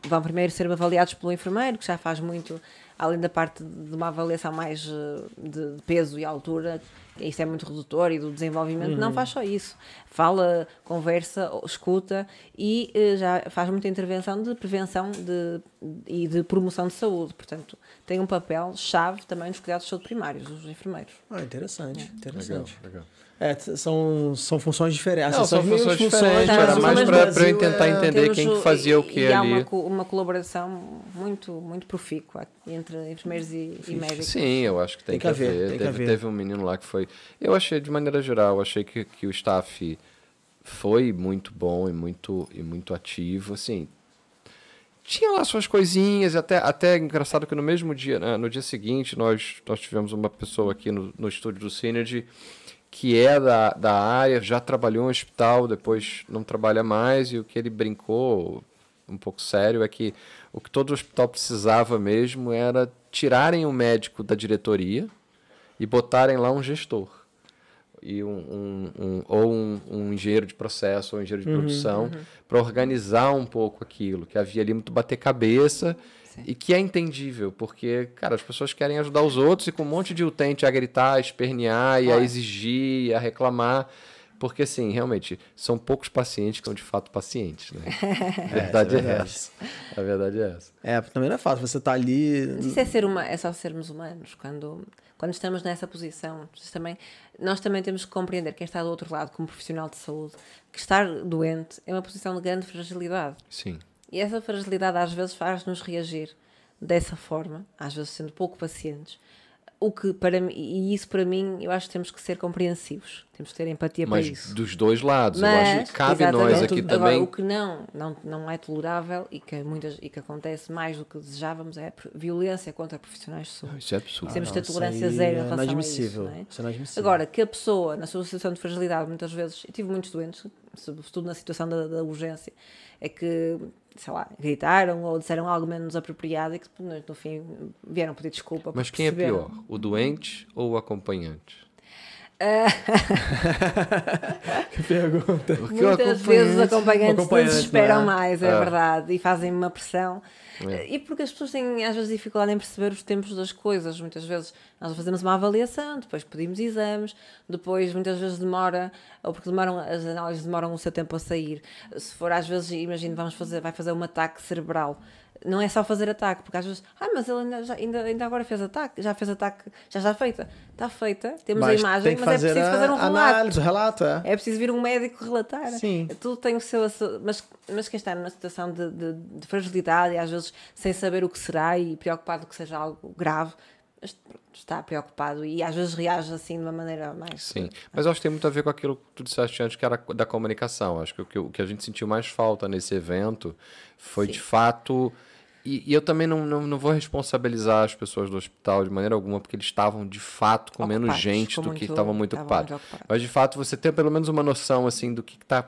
vão 0.07 0.21
primeiro 0.21 0.51
ser 0.51 0.71
avaliados 0.71 1.13
pelo 1.15 1.31
enfermeiro, 1.31 1.77
que 1.77 1.85
já 1.85 1.97
faz 1.97 2.19
muito, 2.19 2.61
além 2.97 3.19
da 3.19 3.29
parte 3.29 3.63
de 3.63 3.95
uma 3.95 4.07
avaliação 4.09 4.51
mais 4.51 4.87
eh, 4.87 5.23
de 5.37 5.75
de 5.75 5.81
peso 5.83 6.17
e 6.19 6.23
altura, 6.25 6.81
isso 7.21 7.41
é 7.41 7.45
muito 7.45 7.65
redutor 7.65 8.11
e 8.11 8.19
do 8.19 8.31
desenvolvimento, 8.31 8.97
não 8.97 9.11
faz 9.13 9.29
só 9.29 9.43
isso. 9.43 9.75
Fala, 10.05 10.67
conversa, 10.83 11.51
escuta 11.65 12.27
e 12.57 12.91
eh, 12.93 13.17
já 13.17 13.43
faz 13.49 13.69
muita 13.69 13.87
intervenção 13.87 14.41
de 14.41 14.55
prevenção 14.55 15.11
de, 15.11 15.61
e 16.07 16.27
de 16.27 16.43
promoção 16.43 16.87
de 16.87 16.93
saúde. 16.93 17.33
Portanto, 17.33 17.77
tem 18.05 18.19
um 18.19 18.25
papel 18.25 18.73
chave 18.75 19.25
também 19.25 19.49
nos 19.49 19.59
cuidados 19.59 19.85
de 19.85 19.89
saúde 19.89 20.05
primários, 20.05 20.49
os 20.49 20.65
enfermeiros. 20.65 21.13
Ah, 21.29 21.41
interessante, 21.41 21.99
Legal, 21.99 22.15
interessante. 22.17 22.77
legal. 22.83 23.03
É, 23.39 23.53
são, 23.53 24.33
são 24.35 24.59
funções 24.59 24.95
diferentes. 24.95 25.37
Não, 25.37 25.45
são 25.45 25.61
funções 25.63 25.95
diferentes, 25.99 26.49
era 26.49 26.73
mas 26.73 26.77
mais 26.83 26.99
no 27.01 27.05
pra- 27.05 27.31
pra 27.31 27.49
eu 27.49 27.57
tentar 27.57 27.85
é- 27.87 27.91
entender. 27.91 28.31
Quem 28.31 28.49
que 28.55 28.61
fazia 28.61 28.99
o 28.99 29.03
e- 29.03 29.07
quê 29.07 29.19
e 29.29 29.31
há 29.33 29.41
ali. 29.41 29.51
uma, 29.71 29.79
uma 29.83 30.05
colaboração 30.05 31.03
muito, 31.13 31.51
muito 31.51 31.85
profícua 31.85 32.47
entre 32.65 32.97
enfermeiros 33.11 33.51
e, 33.53 33.79
e 33.87 33.93
médicos. 33.93 34.25
Sim, 34.25 34.61
eu 34.61 34.79
acho 34.79 34.97
que 34.97 35.03
tem, 35.03 35.19
Tem 35.19 35.19
que, 35.19 35.37
que 35.37 35.43
haver, 35.43 35.49
haver. 35.49 35.67
tem 35.69 35.77
que 35.77 35.83
Teve, 35.83 35.89
haver. 35.89 36.07
teve 36.07 36.25
um 36.25 36.31
menino 36.31 36.63
lá 36.65 36.77
que 36.79 36.85
foi. 36.85 37.07
Eu 37.39 37.53
achei, 37.53 37.79
de 37.79 37.91
maneira 37.91 38.23
geral, 38.23 38.59
achei 38.59 38.83
que, 38.83 39.05
que 39.05 39.27
o 39.27 39.29
staff 39.29 39.99
foi 40.63 41.13
muito 41.13 41.53
bom 41.53 41.87
e 41.87 41.93
muito, 41.93 42.49
e 42.51 42.63
muito 42.63 42.91
ativo. 42.91 43.53
Assim, 43.53 43.87
tinha 45.03 45.31
lá 45.31 45.45
suas 45.45 45.67
coisinhas, 45.67 46.33
e 46.33 46.37
até, 46.39 46.57
até 46.57 46.97
engraçado 46.97 47.45
que 47.45 47.53
no 47.55 47.61
mesmo 47.63 47.93
dia, 47.93 48.19
né, 48.19 48.35
no 48.35 48.49
dia 48.49 48.61
seguinte, 48.63 49.17
nós, 49.17 49.57
nós 49.67 49.79
tivemos 49.79 50.11
uma 50.11 50.29
pessoa 50.29 50.71
aqui 50.71 50.91
no, 50.91 51.13
no 51.17 51.27
estúdio 51.29 51.61
do 51.61 51.69
Synergy 51.69 52.25
que 52.99 53.15
é 53.15 53.39
da, 53.39 53.69
da 53.71 53.93
área, 53.93 54.41
já 54.41 54.59
trabalhou 54.59 55.05
em 55.05 55.11
hospital, 55.11 55.67
depois 55.67 56.23
não 56.27 56.43
trabalha 56.43 56.83
mais, 56.83 57.31
e 57.31 57.37
o 57.37 57.43
que 57.43 57.59
ele 57.59 57.69
brincou 57.69 58.63
um 59.07 59.15
pouco 59.17 59.39
sério 59.39 59.83
é 59.83 59.87
que 59.87 60.15
o 60.51 60.59
que 60.59 60.71
todo 60.71 60.93
hospital 60.93 61.27
precisava 61.27 61.99
mesmo 61.99 62.51
era 62.51 62.91
tirarem 63.11 63.65
o 63.67 63.71
médico 63.71 64.23
da 64.23 64.33
diretoria 64.33 65.07
e 65.79 65.85
botarem 65.85 66.37
lá 66.37 66.51
um 66.51 66.63
gestor. 66.63 67.07
E 68.01 68.23
um, 68.23 68.29
um- 68.37 68.91
um- 69.05 69.23
ou 69.27 69.53
um, 69.53 69.79
um 69.91 70.13
engenheiro 70.13 70.45
de 70.47 70.55
processo 70.55 71.15
ou 71.15 71.19
um 71.19 71.23
engenheiro 71.23 71.47
de 71.47 71.55
produção 71.55 72.09
para 72.47 72.57
organizar 72.59 73.31
um 73.33 73.45
pouco 73.45 73.83
aquilo, 73.83 74.25
que 74.25 74.37
havia 74.39 74.61
ali 74.63 74.73
muito 74.73 74.91
bater 74.91 75.17
cabeça 75.17 75.95
e 76.45 76.53
que 76.53 76.73
é 76.73 76.79
entendível, 76.79 77.51
porque, 77.51 78.09
cara, 78.15 78.35
as 78.35 78.41
pessoas 78.41 78.73
querem 78.73 78.99
ajudar 78.99 79.21
os 79.21 79.37
outros 79.37 79.67
e 79.67 79.71
com 79.71 79.83
um 79.83 79.87
monte 79.87 80.13
de 80.13 80.23
utente 80.23 80.65
a 80.65 80.71
gritar, 80.71 81.13
a 81.13 81.19
espernear 81.19 82.03
e 82.03 82.11
a 82.11 82.15
Olha. 82.15 82.23
exigir, 82.23 83.15
a 83.15 83.19
reclamar. 83.19 83.89
Porque, 84.39 84.61
assim, 84.61 84.91
realmente, 84.91 85.39
são 85.55 85.79
poucos 85.79 86.09
pacientes 86.09 86.59
que 86.59 86.65
são 86.65 86.73
de 86.73 86.83
fato 86.83 87.09
pacientes, 87.09 87.71
né? 87.71 87.81
A 88.37 88.53
verdade 88.53 88.95
é, 88.95 89.01
verdade. 89.01 89.29
essa. 89.29 89.51
A 89.95 90.01
verdade 90.03 90.39
é 90.39 90.55
essa. 90.55 90.71
É, 90.83 91.01
também 91.01 91.27
não 91.27 91.35
é 91.35 91.39
fácil. 91.39 91.65
Você 91.65 91.79
tá 91.79 91.93
ali. 91.93 92.59
Isso 92.59 92.79
é, 92.79 92.85
ser 92.85 93.03
uma, 93.03 93.25
é 93.25 93.35
só 93.35 93.51
sermos 93.51 93.89
humanos. 93.89 94.35
Quando, 94.35 94.85
quando 95.17 95.31
estamos 95.31 95.63
nessa 95.63 95.87
posição, 95.87 96.47
também, 96.71 96.95
nós 97.39 97.59
também 97.59 97.81
temos 97.81 98.05
que 98.05 98.11
compreender 98.11 98.53
quem 98.53 98.65
está 98.65 98.83
do 98.83 98.89
outro 98.89 99.11
lado, 99.11 99.31
como 99.31 99.47
profissional 99.47 99.89
de 99.89 99.95
saúde, 99.95 100.33
que 100.71 100.77
estar 100.77 101.07
doente 101.23 101.81
é 101.87 101.91
uma 101.91 102.03
posição 102.03 102.35
de 102.35 102.41
grande 102.41 102.67
fragilidade. 102.67 103.37
Sim. 103.49 103.79
E 104.11 104.19
essa 104.19 104.41
fragilidade 104.41 104.97
às 104.97 105.13
vezes 105.13 105.35
faz-nos 105.35 105.81
reagir 105.81 106.35
dessa 106.81 107.15
forma, 107.15 107.65
às 107.77 107.93
vezes 107.93 108.11
sendo 108.11 108.31
pouco 108.31 108.57
pacientes. 108.57 109.19
O 109.79 109.91
que 109.91 110.11
para 110.11 110.41
mim, 110.41 110.51
e 110.55 110.91
isso 110.91 111.07
para 111.07 111.23
mim, 111.23 111.59
eu 111.61 111.69
acho 111.69 111.85
que 111.85 111.93
temos 111.93 112.09
que 112.09 112.19
ser 112.19 112.35
compreensivos, 112.37 113.27
temos 113.31 113.51
que 113.51 113.57
ter 113.59 113.67
empatia 113.67 114.07
Mas 114.07 114.25
para 114.25 114.33
isso. 114.33 114.55
dos 114.55 114.75
dois 114.75 115.03
lados. 115.03 115.39
eu 115.39 115.47
acho 115.47 115.85
que 115.85 115.93
cabe 115.93 116.23
nós 116.31 116.47
exatamente. 116.47 116.73
aqui 116.73 116.79
Agora, 116.79 117.11
também. 117.11 117.21
o 117.21 117.27
que 117.27 117.43
não, 117.43 117.85
não, 117.93 118.17
não 118.23 118.49
é 118.49 118.57
tolerável 118.57 119.27
e 119.29 119.39
que, 119.39 119.61
muitas, 119.63 119.99
e 120.01 120.09
que 120.09 120.17
acontece 120.17 120.71
mais 120.71 120.97
do 120.97 121.05
que 121.05 121.19
desejávamos 121.19 121.77
é 121.77 121.89
a 121.89 121.93
violência 122.15 122.73
contra 122.73 122.97
profissionais 122.97 123.47
de 123.47 123.53
saúde. 123.53 123.77
Isso 123.77 123.93
é 123.93 123.97
absurdo. 123.99 124.33
Temos 124.33 124.49
não, 124.49 124.53
ter 124.55 124.61
isso 124.61 124.73
tolerância 124.73 125.11
zero 125.11 125.35
em 125.35 125.39
é 125.39 125.43
relação 125.43 125.59
a 125.59 125.79
isso. 125.79 126.23
não 126.23 126.31
é? 126.31 126.45
Isso 126.81 126.99
é. 126.99 126.99
Agora, 126.99 127.25
que 127.27 127.41
a 127.41 127.47
pessoa, 127.47 127.95
na 127.95 128.07
sua 128.07 128.23
situação 128.23 128.53
de 128.53 128.59
fragilidade, 128.59 129.07
muitas 129.07 129.31
vezes, 129.31 129.63
eu 129.67 129.71
tive 129.71 129.91
muitos 129.91 130.09
doentes, 130.09 130.43
sobretudo 130.77 131.25
na 131.25 131.33
situação 131.33 131.67
da, 131.67 131.87
da 131.87 132.03
urgência, 132.03 132.53
é 132.99 133.09
que, 133.09 133.57
sei 133.95 134.13
lá, 134.13 134.29
gritaram 134.39 135.03
ou 135.03 135.19
disseram 135.19 135.47
algo 135.47 135.67
menos 135.67 135.95
apropriado 135.95 136.55
e 136.55 136.59
que 136.59 136.67
no, 136.79 137.15
fim 137.15 137.43
vieram 137.85 138.13
pedir 138.13 138.31
desculpa. 138.31 138.71
Mas 138.73 138.89
quem 138.89 139.07
é 139.07 139.11
pior? 139.11 139.51
O 139.67 139.77
doente 139.77 140.47
ou 140.55 140.71
o 140.71 140.77
acompanhante? 140.77 141.66
Que 144.71 144.83
pergunta. 144.83 145.55
Porque 145.55 145.81
Muitas 145.81 146.21
vezes 146.21 146.55
os 146.55 146.61
acompanhantes 146.61 147.19
acompanhante, 147.19 147.49
desesperam 147.51 148.01
é? 148.01 148.05
mais, 148.05 148.43
é, 148.43 148.47
É. 148.47 148.59
verdade, 148.59 149.13
e 149.13 149.19
fazem 149.19 149.51
uma 149.51 149.69
pressão. 149.69 150.21
É. 150.67 150.87
E 150.87 150.97
porque 150.97 151.21
as 151.21 151.31
pessoas 151.31 151.51
têm 151.51 151.85
às 151.85 151.95
vezes 151.95 152.09
dificuldade 152.11 152.51
em 152.51 152.57
perceber 152.57 152.91
os 152.91 153.03
tempos 153.03 153.35
das 153.35 153.51
coisas. 153.51 153.99
Muitas 154.01 154.25
vezes 154.25 154.53
nós 154.81 154.95
fazemos 154.95 155.21
uma 155.21 155.35
avaliação, 155.35 155.99
depois 155.99 156.23
pedimos 156.23 156.59
exames, 156.59 157.15
depois 157.47 157.93
muitas 157.93 158.17
vezes 158.19 158.39
demora, 158.39 158.91
ou 159.23 159.33
porque 159.33 159.49
demoram, 159.49 159.77
as 159.77 160.05
análises 160.05 160.43
demoram 160.43 160.73
o 160.73 160.77
seu 160.77 160.91
tempo 160.91 161.15
a 161.15 161.19
sair. 161.19 161.61
Se 161.95 162.13
for 162.15 162.31
às 162.31 162.47
vezes, 162.47 162.71
imagino, 162.71 163.15
vamos 163.15 163.35
fazer, 163.35 163.61
vai 163.61 163.71
fazer 163.71 163.91
um 163.91 164.01
ataque 164.01 164.41
cerebral. 164.41 164.99
Não 165.45 165.61
é 165.61 165.69
só 165.69 165.83
fazer 165.83 166.09
ataque, 166.09 166.43
porque 166.43 166.57
às 166.57 166.65
vezes, 166.65 166.83
ah, 166.99 167.09
mas 167.13 167.29
ele 167.29 167.39
ainda, 167.39 167.73
ainda, 167.73 168.01
ainda 168.01 168.25
agora 168.25 168.43
fez 168.43 168.61
ataque, 168.61 169.01
já 169.01 169.13
fez 169.13 169.29
ataque, 169.29 169.71
já 169.89 169.99
está 169.99 170.13
feita. 170.13 170.49
Está 170.71 170.89
feita, 170.89 171.35
temos 171.45 171.63
a 171.63 171.67
Mas 171.67 171.79
imagem, 171.79 172.03
tem 172.03 172.15
que 172.15 172.25
mas 172.25 172.43
é 172.43 172.47
preciso 172.47 172.67
a 172.67 172.71
fazer 172.71 172.89
um 172.91 172.95
relato. 172.95 173.17
análise, 173.17 173.59
relato, 173.59 174.03
é. 174.03 174.21
É 174.25 174.35
preciso 174.35 174.59
vir 174.59 174.71
um 174.71 174.81
médico 174.81 175.23
relatar. 175.23 175.69
Sim. 175.71 176.07
Tudo 176.19 176.37
tem 176.37 176.55
o 176.55 176.59
seu. 176.59 176.81
Mas, 177.23 177.43
mas 177.71 177.87
quem 177.87 177.97
está 177.97 178.15
numa 178.15 178.29
situação 178.29 178.71
de, 178.71 178.89
de, 178.91 179.13
de 179.13 179.47
fragilidade 179.47 180.15
e 180.15 180.17
às 180.17 180.29
vezes 180.29 180.53
sem 180.73 180.91
saber 180.93 181.23
o 181.23 181.29
que 181.29 181.37
será 181.39 181.77
e 181.77 181.95
preocupado 181.95 182.45
que 182.47 182.55
seja 182.55 182.77
algo 182.77 183.13
grave, 183.17 183.53
está 184.53 184.81
preocupado 184.81 185.45
e 185.45 185.61
às 185.63 185.75
vezes 185.75 185.93
reage 185.93 186.33
assim 186.33 186.57
de 186.57 186.63
uma 186.63 186.71
maneira 186.71 187.13
mais. 187.13 187.43
Sim, 187.43 187.69
mas 187.91 188.05
eu 188.05 188.11
acho 188.11 188.19
que 188.19 188.23
tem 188.23 188.31
muito 188.31 188.45
a 188.47 188.49
ver 188.49 188.63
com 188.63 188.69
aquilo 188.69 188.95
que 188.95 189.03
tu 189.15 189.23
disseste 189.23 189.61
antes, 189.61 189.75
que 189.75 189.85
era 189.85 189.97
da 190.15 190.25
comunicação. 190.25 190.99
Acho 190.99 191.13
que 191.13 191.21
o 191.21 191.25
que, 191.25 191.39
o 191.39 191.49
que 191.49 191.61
a 191.61 191.65
gente 191.65 191.83
sentiu 191.83 192.07
mais 192.07 192.27
falta 192.27 192.67
nesse 192.67 192.95
evento 192.95 193.55
foi, 193.97 194.25
de 194.27 194.39
fato... 194.39 195.13
E, 195.69 195.83
e 195.85 195.93
eu 195.93 196.01
também 196.01 196.25
não, 196.27 196.45
não, 196.45 196.61
não 196.65 196.77
vou 196.77 196.91
responsabilizar 196.93 197.83
as 197.83 197.93
pessoas 197.93 198.29
do 198.29 198.37
hospital 198.37 198.85
de 198.85 198.89
maneira 198.89 199.13
alguma, 199.15 199.39
porque 199.41 199.55
eles 199.55 199.65
estavam, 199.65 200.07
de 200.07 200.19
fato, 200.19 200.71
com 200.71 200.85
menos 200.87 201.03
Ocupados, 201.09 201.21
gente 201.21 201.55
com 201.57 201.61
do 201.63 201.73
que 201.73 201.83
estavam 201.85 202.13
muito 202.13 202.35
ocupados. 202.37 202.71
muito 202.71 202.81
ocupados. 202.81 203.05
Mas, 203.09 203.21
de 203.21 203.27
fato, 203.27 203.57
você 203.57 203.75
ter 203.75 203.91
pelo 203.91 204.09
menos 204.09 204.29
uma 204.29 204.41
noção, 204.41 204.87
assim, 204.87 205.13
do 205.13 205.21
que 205.21 205.35
está 205.41 205.67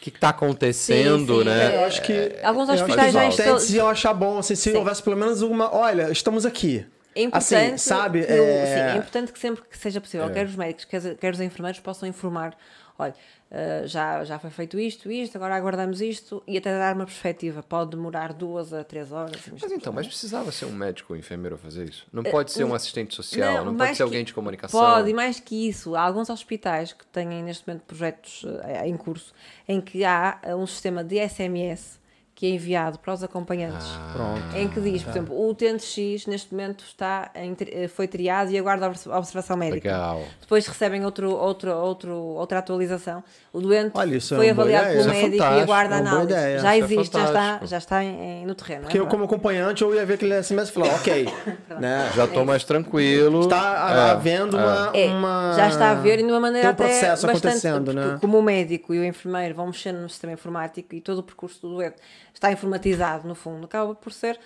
que 0.00 0.10
que 0.12 0.20
tá 0.20 0.28
acontecendo, 0.28 1.34
Sim, 1.34 1.38
sim, 1.40 1.44
né? 1.48 1.74
é, 1.74 1.76
Eu 1.76 1.84
acho 1.84 2.00
que. 2.02 2.36
Alguns 2.44 2.68
eu 2.68 2.74
acho 2.74 2.84
hospitais 2.84 3.06
que 3.08 3.12
já 3.12 3.28
estão- 3.28 3.74
iam 3.76 3.88
achar 3.88 4.14
bom 4.14 4.38
assim, 4.38 4.54
se 4.54 4.70
Sim. 4.70 4.76
houvesse 4.76 5.02
pelo 5.02 5.16
menos 5.16 5.42
uma. 5.42 5.74
Olha, 5.74 6.10
estamos 6.12 6.46
aqui. 6.46 6.86
É 7.14 7.22
importante, 7.22 7.74
Assim, 7.74 7.76
sabe? 7.78 8.20
no- 8.20 8.26
é... 8.26 8.66
sim, 8.66 8.80
é 8.80 8.96
importante 8.98 9.32
que 9.32 9.38
sempre 9.38 9.62
que 9.68 9.76
seja 9.76 10.00
possível, 10.00 10.30
quer 10.30 10.46
os 10.46 10.54
médicos, 10.54 10.84
quer, 10.84 11.14
quer 11.16 11.32
os 11.32 11.40
enfermeiros 11.40 11.80
possam 11.80 12.08
informar. 12.08 12.54
Olha, 12.98 13.14
eh, 13.50 13.82
já, 13.86 14.24
já 14.24 14.38
foi 14.38 14.50
feito 14.50 14.78
isto, 14.78 15.10
isto, 15.10 15.36
agora 15.36 15.54
aguardamos 15.54 16.00
isto 16.00 16.42
e 16.46 16.56
até 16.56 16.76
dar 16.78 16.94
uma 16.94 17.04
perspectiva. 17.04 17.62
Pode 17.62 17.90
demorar 17.90 18.32
duas 18.32 18.72
a 18.72 18.82
três 18.82 19.12
horas. 19.12 19.40
Mas 19.60 19.70
então, 19.70 19.92
mas 19.92 20.06
precisava 20.06 20.50
ser 20.50 20.64
um 20.64 20.72
médico 20.72 21.12
ou 21.12 21.18
enfermeiro 21.18 21.56
a 21.56 21.58
fazer 21.58 21.88
isso? 21.88 22.06
Não 22.12 22.22
pode 22.22 22.50
ser 22.50 22.64
um 22.64 22.74
assistente 22.74 23.14
social, 23.14 23.64
não, 23.64 23.64
pode 23.64 23.74
Eh, 23.74 23.78
mais 23.78 23.96
ser 23.96 24.02
alguém 24.02 24.24
de 24.24 24.32
comunicação. 24.34 24.80
Pode, 24.80 25.10
e 25.10 25.14
mais 25.14 25.38
que 25.38 25.68
isso, 25.68 25.94
há 25.94 26.00
alguns 26.00 26.30
hospitais 26.30 26.92
que 26.92 27.06
têm 27.06 27.42
neste 27.42 27.66
momento 27.68 27.82
projetos 27.84 28.44
eh, 28.64 28.88
em 28.88 28.96
curso 28.96 29.32
em 29.68 29.80
que 29.80 30.04
há 30.04 30.38
eh, 30.42 30.54
um 30.56 30.66
sistema 30.66 31.04
de 31.04 31.16
SMS 31.28 31.98
que 32.36 32.44
é 32.44 32.50
enviado 32.50 32.98
para 32.98 33.14
os 33.14 33.22
acompanhantes. 33.22 33.86
Pronto. 34.12 34.54
Em 34.54 34.68
que 34.68 34.78
diz, 34.78 35.02
por 35.02 35.10
exemplo, 35.10 35.34
o 35.34 35.48
utente 35.48 35.82
X 35.82 36.26
neste 36.26 36.52
momento 36.52 36.84
está 36.84 37.30
em 37.34 37.56
eh, 37.58 37.88
foi 37.88 38.06
triado 38.06 38.50
e 38.50 38.58
aguarda 38.58 38.86
a 38.86 39.18
observação 39.18 39.56
médica. 39.56 39.88
Legal. 39.88 40.22
Depois 40.38 40.66
recebem 40.66 41.02
outro, 41.02 41.34
outro, 41.34 41.70
outro, 41.74 42.12
outra 42.14 42.58
atualização. 42.58 43.24
O 43.56 43.60
doente 43.62 43.92
Olha, 43.94 44.16
isso 44.16 44.34
é 44.34 44.36
foi 44.36 44.52
boa 44.52 44.66
avaliado 44.66 44.84
ideia. 44.90 44.98
pelo 45.04 45.10
é 45.16 45.22
médico 45.22 45.42
e 45.44 45.60
aguarda 45.62 45.94
a 45.94 45.96
é 45.96 46.00
análise. 46.00 46.24
ideia. 46.32 46.58
Já 46.58 46.74
é 46.74 46.78
existe, 46.78 47.12
já 47.18 47.24
está, 47.24 47.60
já 47.64 47.78
está 47.78 48.04
em, 48.04 48.42
em- 48.42 48.46
no 48.46 48.54
terreno. 48.54 48.82
Porque 48.82 48.98
é 48.98 49.00
eu, 49.00 49.06
como 49.06 49.24
acompanhante, 49.24 49.82
eu 49.82 49.94
ia 49.94 50.04
ver 50.04 50.14
aquele 50.14 50.34
SMS 50.42 50.68
e 50.68 50.72
falar, 50.72 50.94
ok. 50.94 51.28
né? 51.80 52.10
Já 52.14 52.26
tô 52.26 52.44
mais 52.44 52.64
tranquilo. 52.64 53.40
Está 53.40 53.92
É, 54.08 54.10
havendo 54.10 54.58
uma, 54.58 54.90
É, 54.94 55.06
uma- 55.06 55.54
já 55.56 55.68
está 55.68 55.90
a 55.92 55.94
ver 55.94 56.18
e 56.18 56.22
de 56.22 56.30
uma 56.30 56.38
maneira 56.40 56.74
Tem 56.74 56.86
um 56.86 56.88
até 56.88 56.98
processo 57.00 57.26
bastante, 57.26 57.46
acontecendo, 57.46 57.84
porque 57.94 57.98
né? 58.12 58.18
como 58.20 58.38
o 58.38 58.42
médico 58.42 58.92
e 58.92 58.98
o 59.00 59.04
enfermeiro 59.04 59.54
vão 59.54 59.66
mexendo 59.68 60.00
no 60.00 60.08
sistema 60.10 60.34
informático 60.34 60.94
e 60.94 61.00
todo 61.00 61.18
o 61.20 61.22
percurso 61.22 61.60
do 61.62 61.76
doente 61.76 61.96
está 62.34 62.52
informatizado 62.52 63.26
no 63.26 63.34
fundo, 63.34 63.64
acaba 63.64 63.94
por 63.94 64.12
ser 64.12 64.38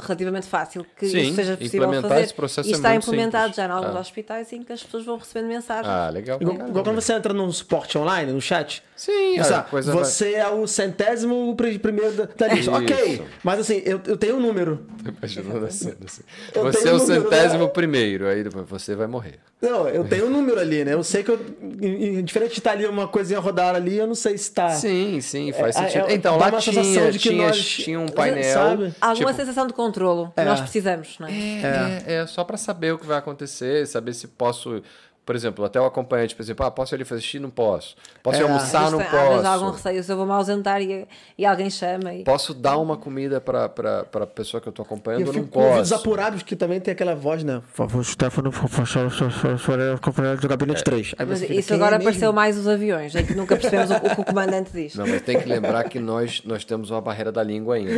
relativamente 0.00 0.46
fácil 0.46 0.86
que 0.98 1.06
Sim, 1.08 1.18
isso 1.18 1.34
seja 1.36 1.56
possível 1.56 1.84
implementar 1.84 2.10
fazer 2.10 2.24
esse 2.24 2.34
processo 2.34 2.68
e 2.68 2.72
é 2.72 2.74
está 2.76 2.90
muito 2.90 3.02
implementado 3.04 3.44
simples. 3.48 3.56
já 3.56 3.66
em 3.66 3.70
alguns 3.70 3.96
Ah. 3.96 4.00
hospitais 4.00 4.52
em 4.52 4.62
que 4.62 4.72
as 4.72 4.82
pessoas 4.82 5.04
vão 5.04 5.16
recebendo 5.18 5.48
mensagens 5.48 5.86
Ah, 5.86 6.08
legal. 6.10 6.38
Igual, 6.40 6.84
quando 6.84 6.94
você 6.94 7.12
entra 7.12 7.32
num 7.32 7.50
suporte 7.52 7.96
online, 7.98 8.32
no 8.32 8.40
chat. 8.40 8.82
Sim, 8.96 9.36
Você, 9.38 9.62
coisa 9.70 9.92
vai- 9.92 10.04
você 10.04 10.34
é 10.34 10.48
o 10.48 10.66
centésimo 10.66 11.54
pri- 11.56 11.78
primeiro 11.78 12.12
da, 12.36 12.48
lista. 12.48 12.72
Ok, 12.72 13.22
mas 13.44 13.60
assim, 13.60 13.80
eu, 13.84 14.00
eu 14.06 14.16
tenho 14.16 14.36
um 14.36 14.40
número. 14.40 14.84
Tô 15.04 15.10
imaginando 15.10 15.66
assim. 15.66 15.92
Você 16.52 16.88
é 16.88 16.92
o 16.92 16.96
um 16.96 16.98
número, 16.98 17.22
centésimo 17.30 17.64
né? 17.64 17.70
primeiro, 17.70 18.26
aí 18.26 18.42
depois 18.42 18.66
você 18.68 18.96
vai 18.96 19.06
morrer. 19.06 19.34
Não, 19.62 19.88
eu 19.88 20.04
tenho 20.04 20.26
um 20.26 20.30
número 20.30 20.58
ali, 20.58 20.84
né? 20.84 20.94
Eu 20.94 21.04
sei 21.04 21.22
que 21.22 21.30
eu. 21.30 21.38
Diferente 22.24 22.52
de 22.54 22.58
estar 22.58 22.72
ali 22.72 22.86
uma 22.86 23.06
coisinha 23.08 23.38
rodar 23.38 23.74
ali, 23.74 23.96
eu 23.98 24.06
não 24.06 24.14
sei 24.14 24.36
se 24.36 24.50
tá. 24.52 24.70
Sim, 24.70 25.20
sim, 25.20 25.52
faz 25.52 25.76
É, 25.76 25.82
sentido. 25.84 26.06
é, 26.10 26.14
então, 26.14 26.36
lá 26.38 26.50
tinha, 26.60 27.10
de 27.10 27.18
que 27.18 27.28
tinha, 27.30 27.46
nós- 27.46 27.58
tinha 27.66 28.00
um 28.00 28.06
painel. 28.08 28.54
sabe? 28.54 28.94
alguma 29.00 29.30
tipo, 29.32 29.40
sensação 29.40 29.66
de 29.66 29.72
controlo 29.88 30.32
que 30.34 30.40
É. 30.40 30.44
nós 30.44 30.60
precisamos 30.60 31.16
não 31.18 31.28
é? 31.28 31.32
É, 31.32 32.04
é, 32.14 32.26
só 32.26 32.44
pra 32.44 32.56
saber 32.56 32.92
o 32.94 32.98
que 32.98 33.06
vai 33.06 33.18
acontecer, 33.18 33.86
saber 33.86 34.14
se 34.14 34.28
posso. 34.28 34.82
Por 35.28 35.36
exemplo, 35.36 35.62
até 35.62 35.78
o 35.78 35.84
acompanhante, 35.84 36.34
por 36.34 36.40
exemplo, 36.42 36.64
ah, 36.64 36.70
posso 36.70 36.94
ir 36.94 36.96
ali 36.96 37.04
fazer 37.04 37.20
xixi? 37.20 37.38
Não 37.38 37.50
posso. 37.50 37.94
Posso 38.22 38.38
ir 38.38 38.40
É. 38.40 38.44
almoçar? 38.44 38.90
Não 38.90 38.96
vezes 38.98 39.44
há 39.44 39.50
algum 39.52 39.66
posso. 39.66 39.76
receio 39.76 40.02
se 40.02 40.10
eu 40.10 40.16
vou 40.16 40.24
me 40.24 40.32
ausentar 40.32 40.80
e, 40.80 41.06
e 41.36 41.44
alguém 41.44 41.68
chama 41.68 42.14
e 42.14 42.24
Posso 42.24 42.54
dar 42.54 42.78
uma 42.78 42.96
comida 42.96 43.38
pra, 43.38 43.68
pra 44.04 44.26
pessoa 44.26 44.58
que 44.58 44.66
eu 44.68 44.72
tô 44.72 44.80
E 44.82 44.86
acompanhando 44.86 45.20
eu 45.26 45.28
ou 45.28 45.34
não 45.34 45.44
posso? 45.46 45.94
apurados, 45.94 46.42
que 46.42 46.56
também 46.56 46.80
tem 46.80 46.92
aquela 46.92 47.14
voz, 47.14 47.44
né? 47.44 47.60
Por 47.68 47.76
favor, 47.76 48.02
Stefano, 48.06 48.50
acompanhado 49.96 50.40
do 50.40 50.48
gabinete 50.48 50.82
3. 50.82 51.14
Aí 51.18 51.26
Mas 51.26 51.42
isso 51.42 51.68
"Quem 51.68 51.74
é 51.74 51.76
agora 51.76 51.98
mesmo?" 51.98 52.08
apareceu 52.08 52.32
mais 52.32 52.56
os 52.56 52.66
aviões, 52.66 53.14
em 53.14 53.26
que 53.26 53.34
nunca 53.34 53.54
percebemos 53.54 53.90
o, 53.90 53.96
o 53.96 54.14
que 54.14 54.20
o 54.22 54.24
comandante 54.24 54.70
diz. 54.72 54.94
Não, 54.94 55.06
mas 55.06 55.20
tem 55.20 55.38
que 55.38 55.46
lembrar 55.46 55.84
que 55.90 55.98
nós, 56.00 56.40
nós 56.46 56.64
temos 56.64 56.90
uma 56.90 57.02
barreira 57.02 57.30
da 57.30 57.42
língua 57.42 57.74
ainda. 57.74 57.92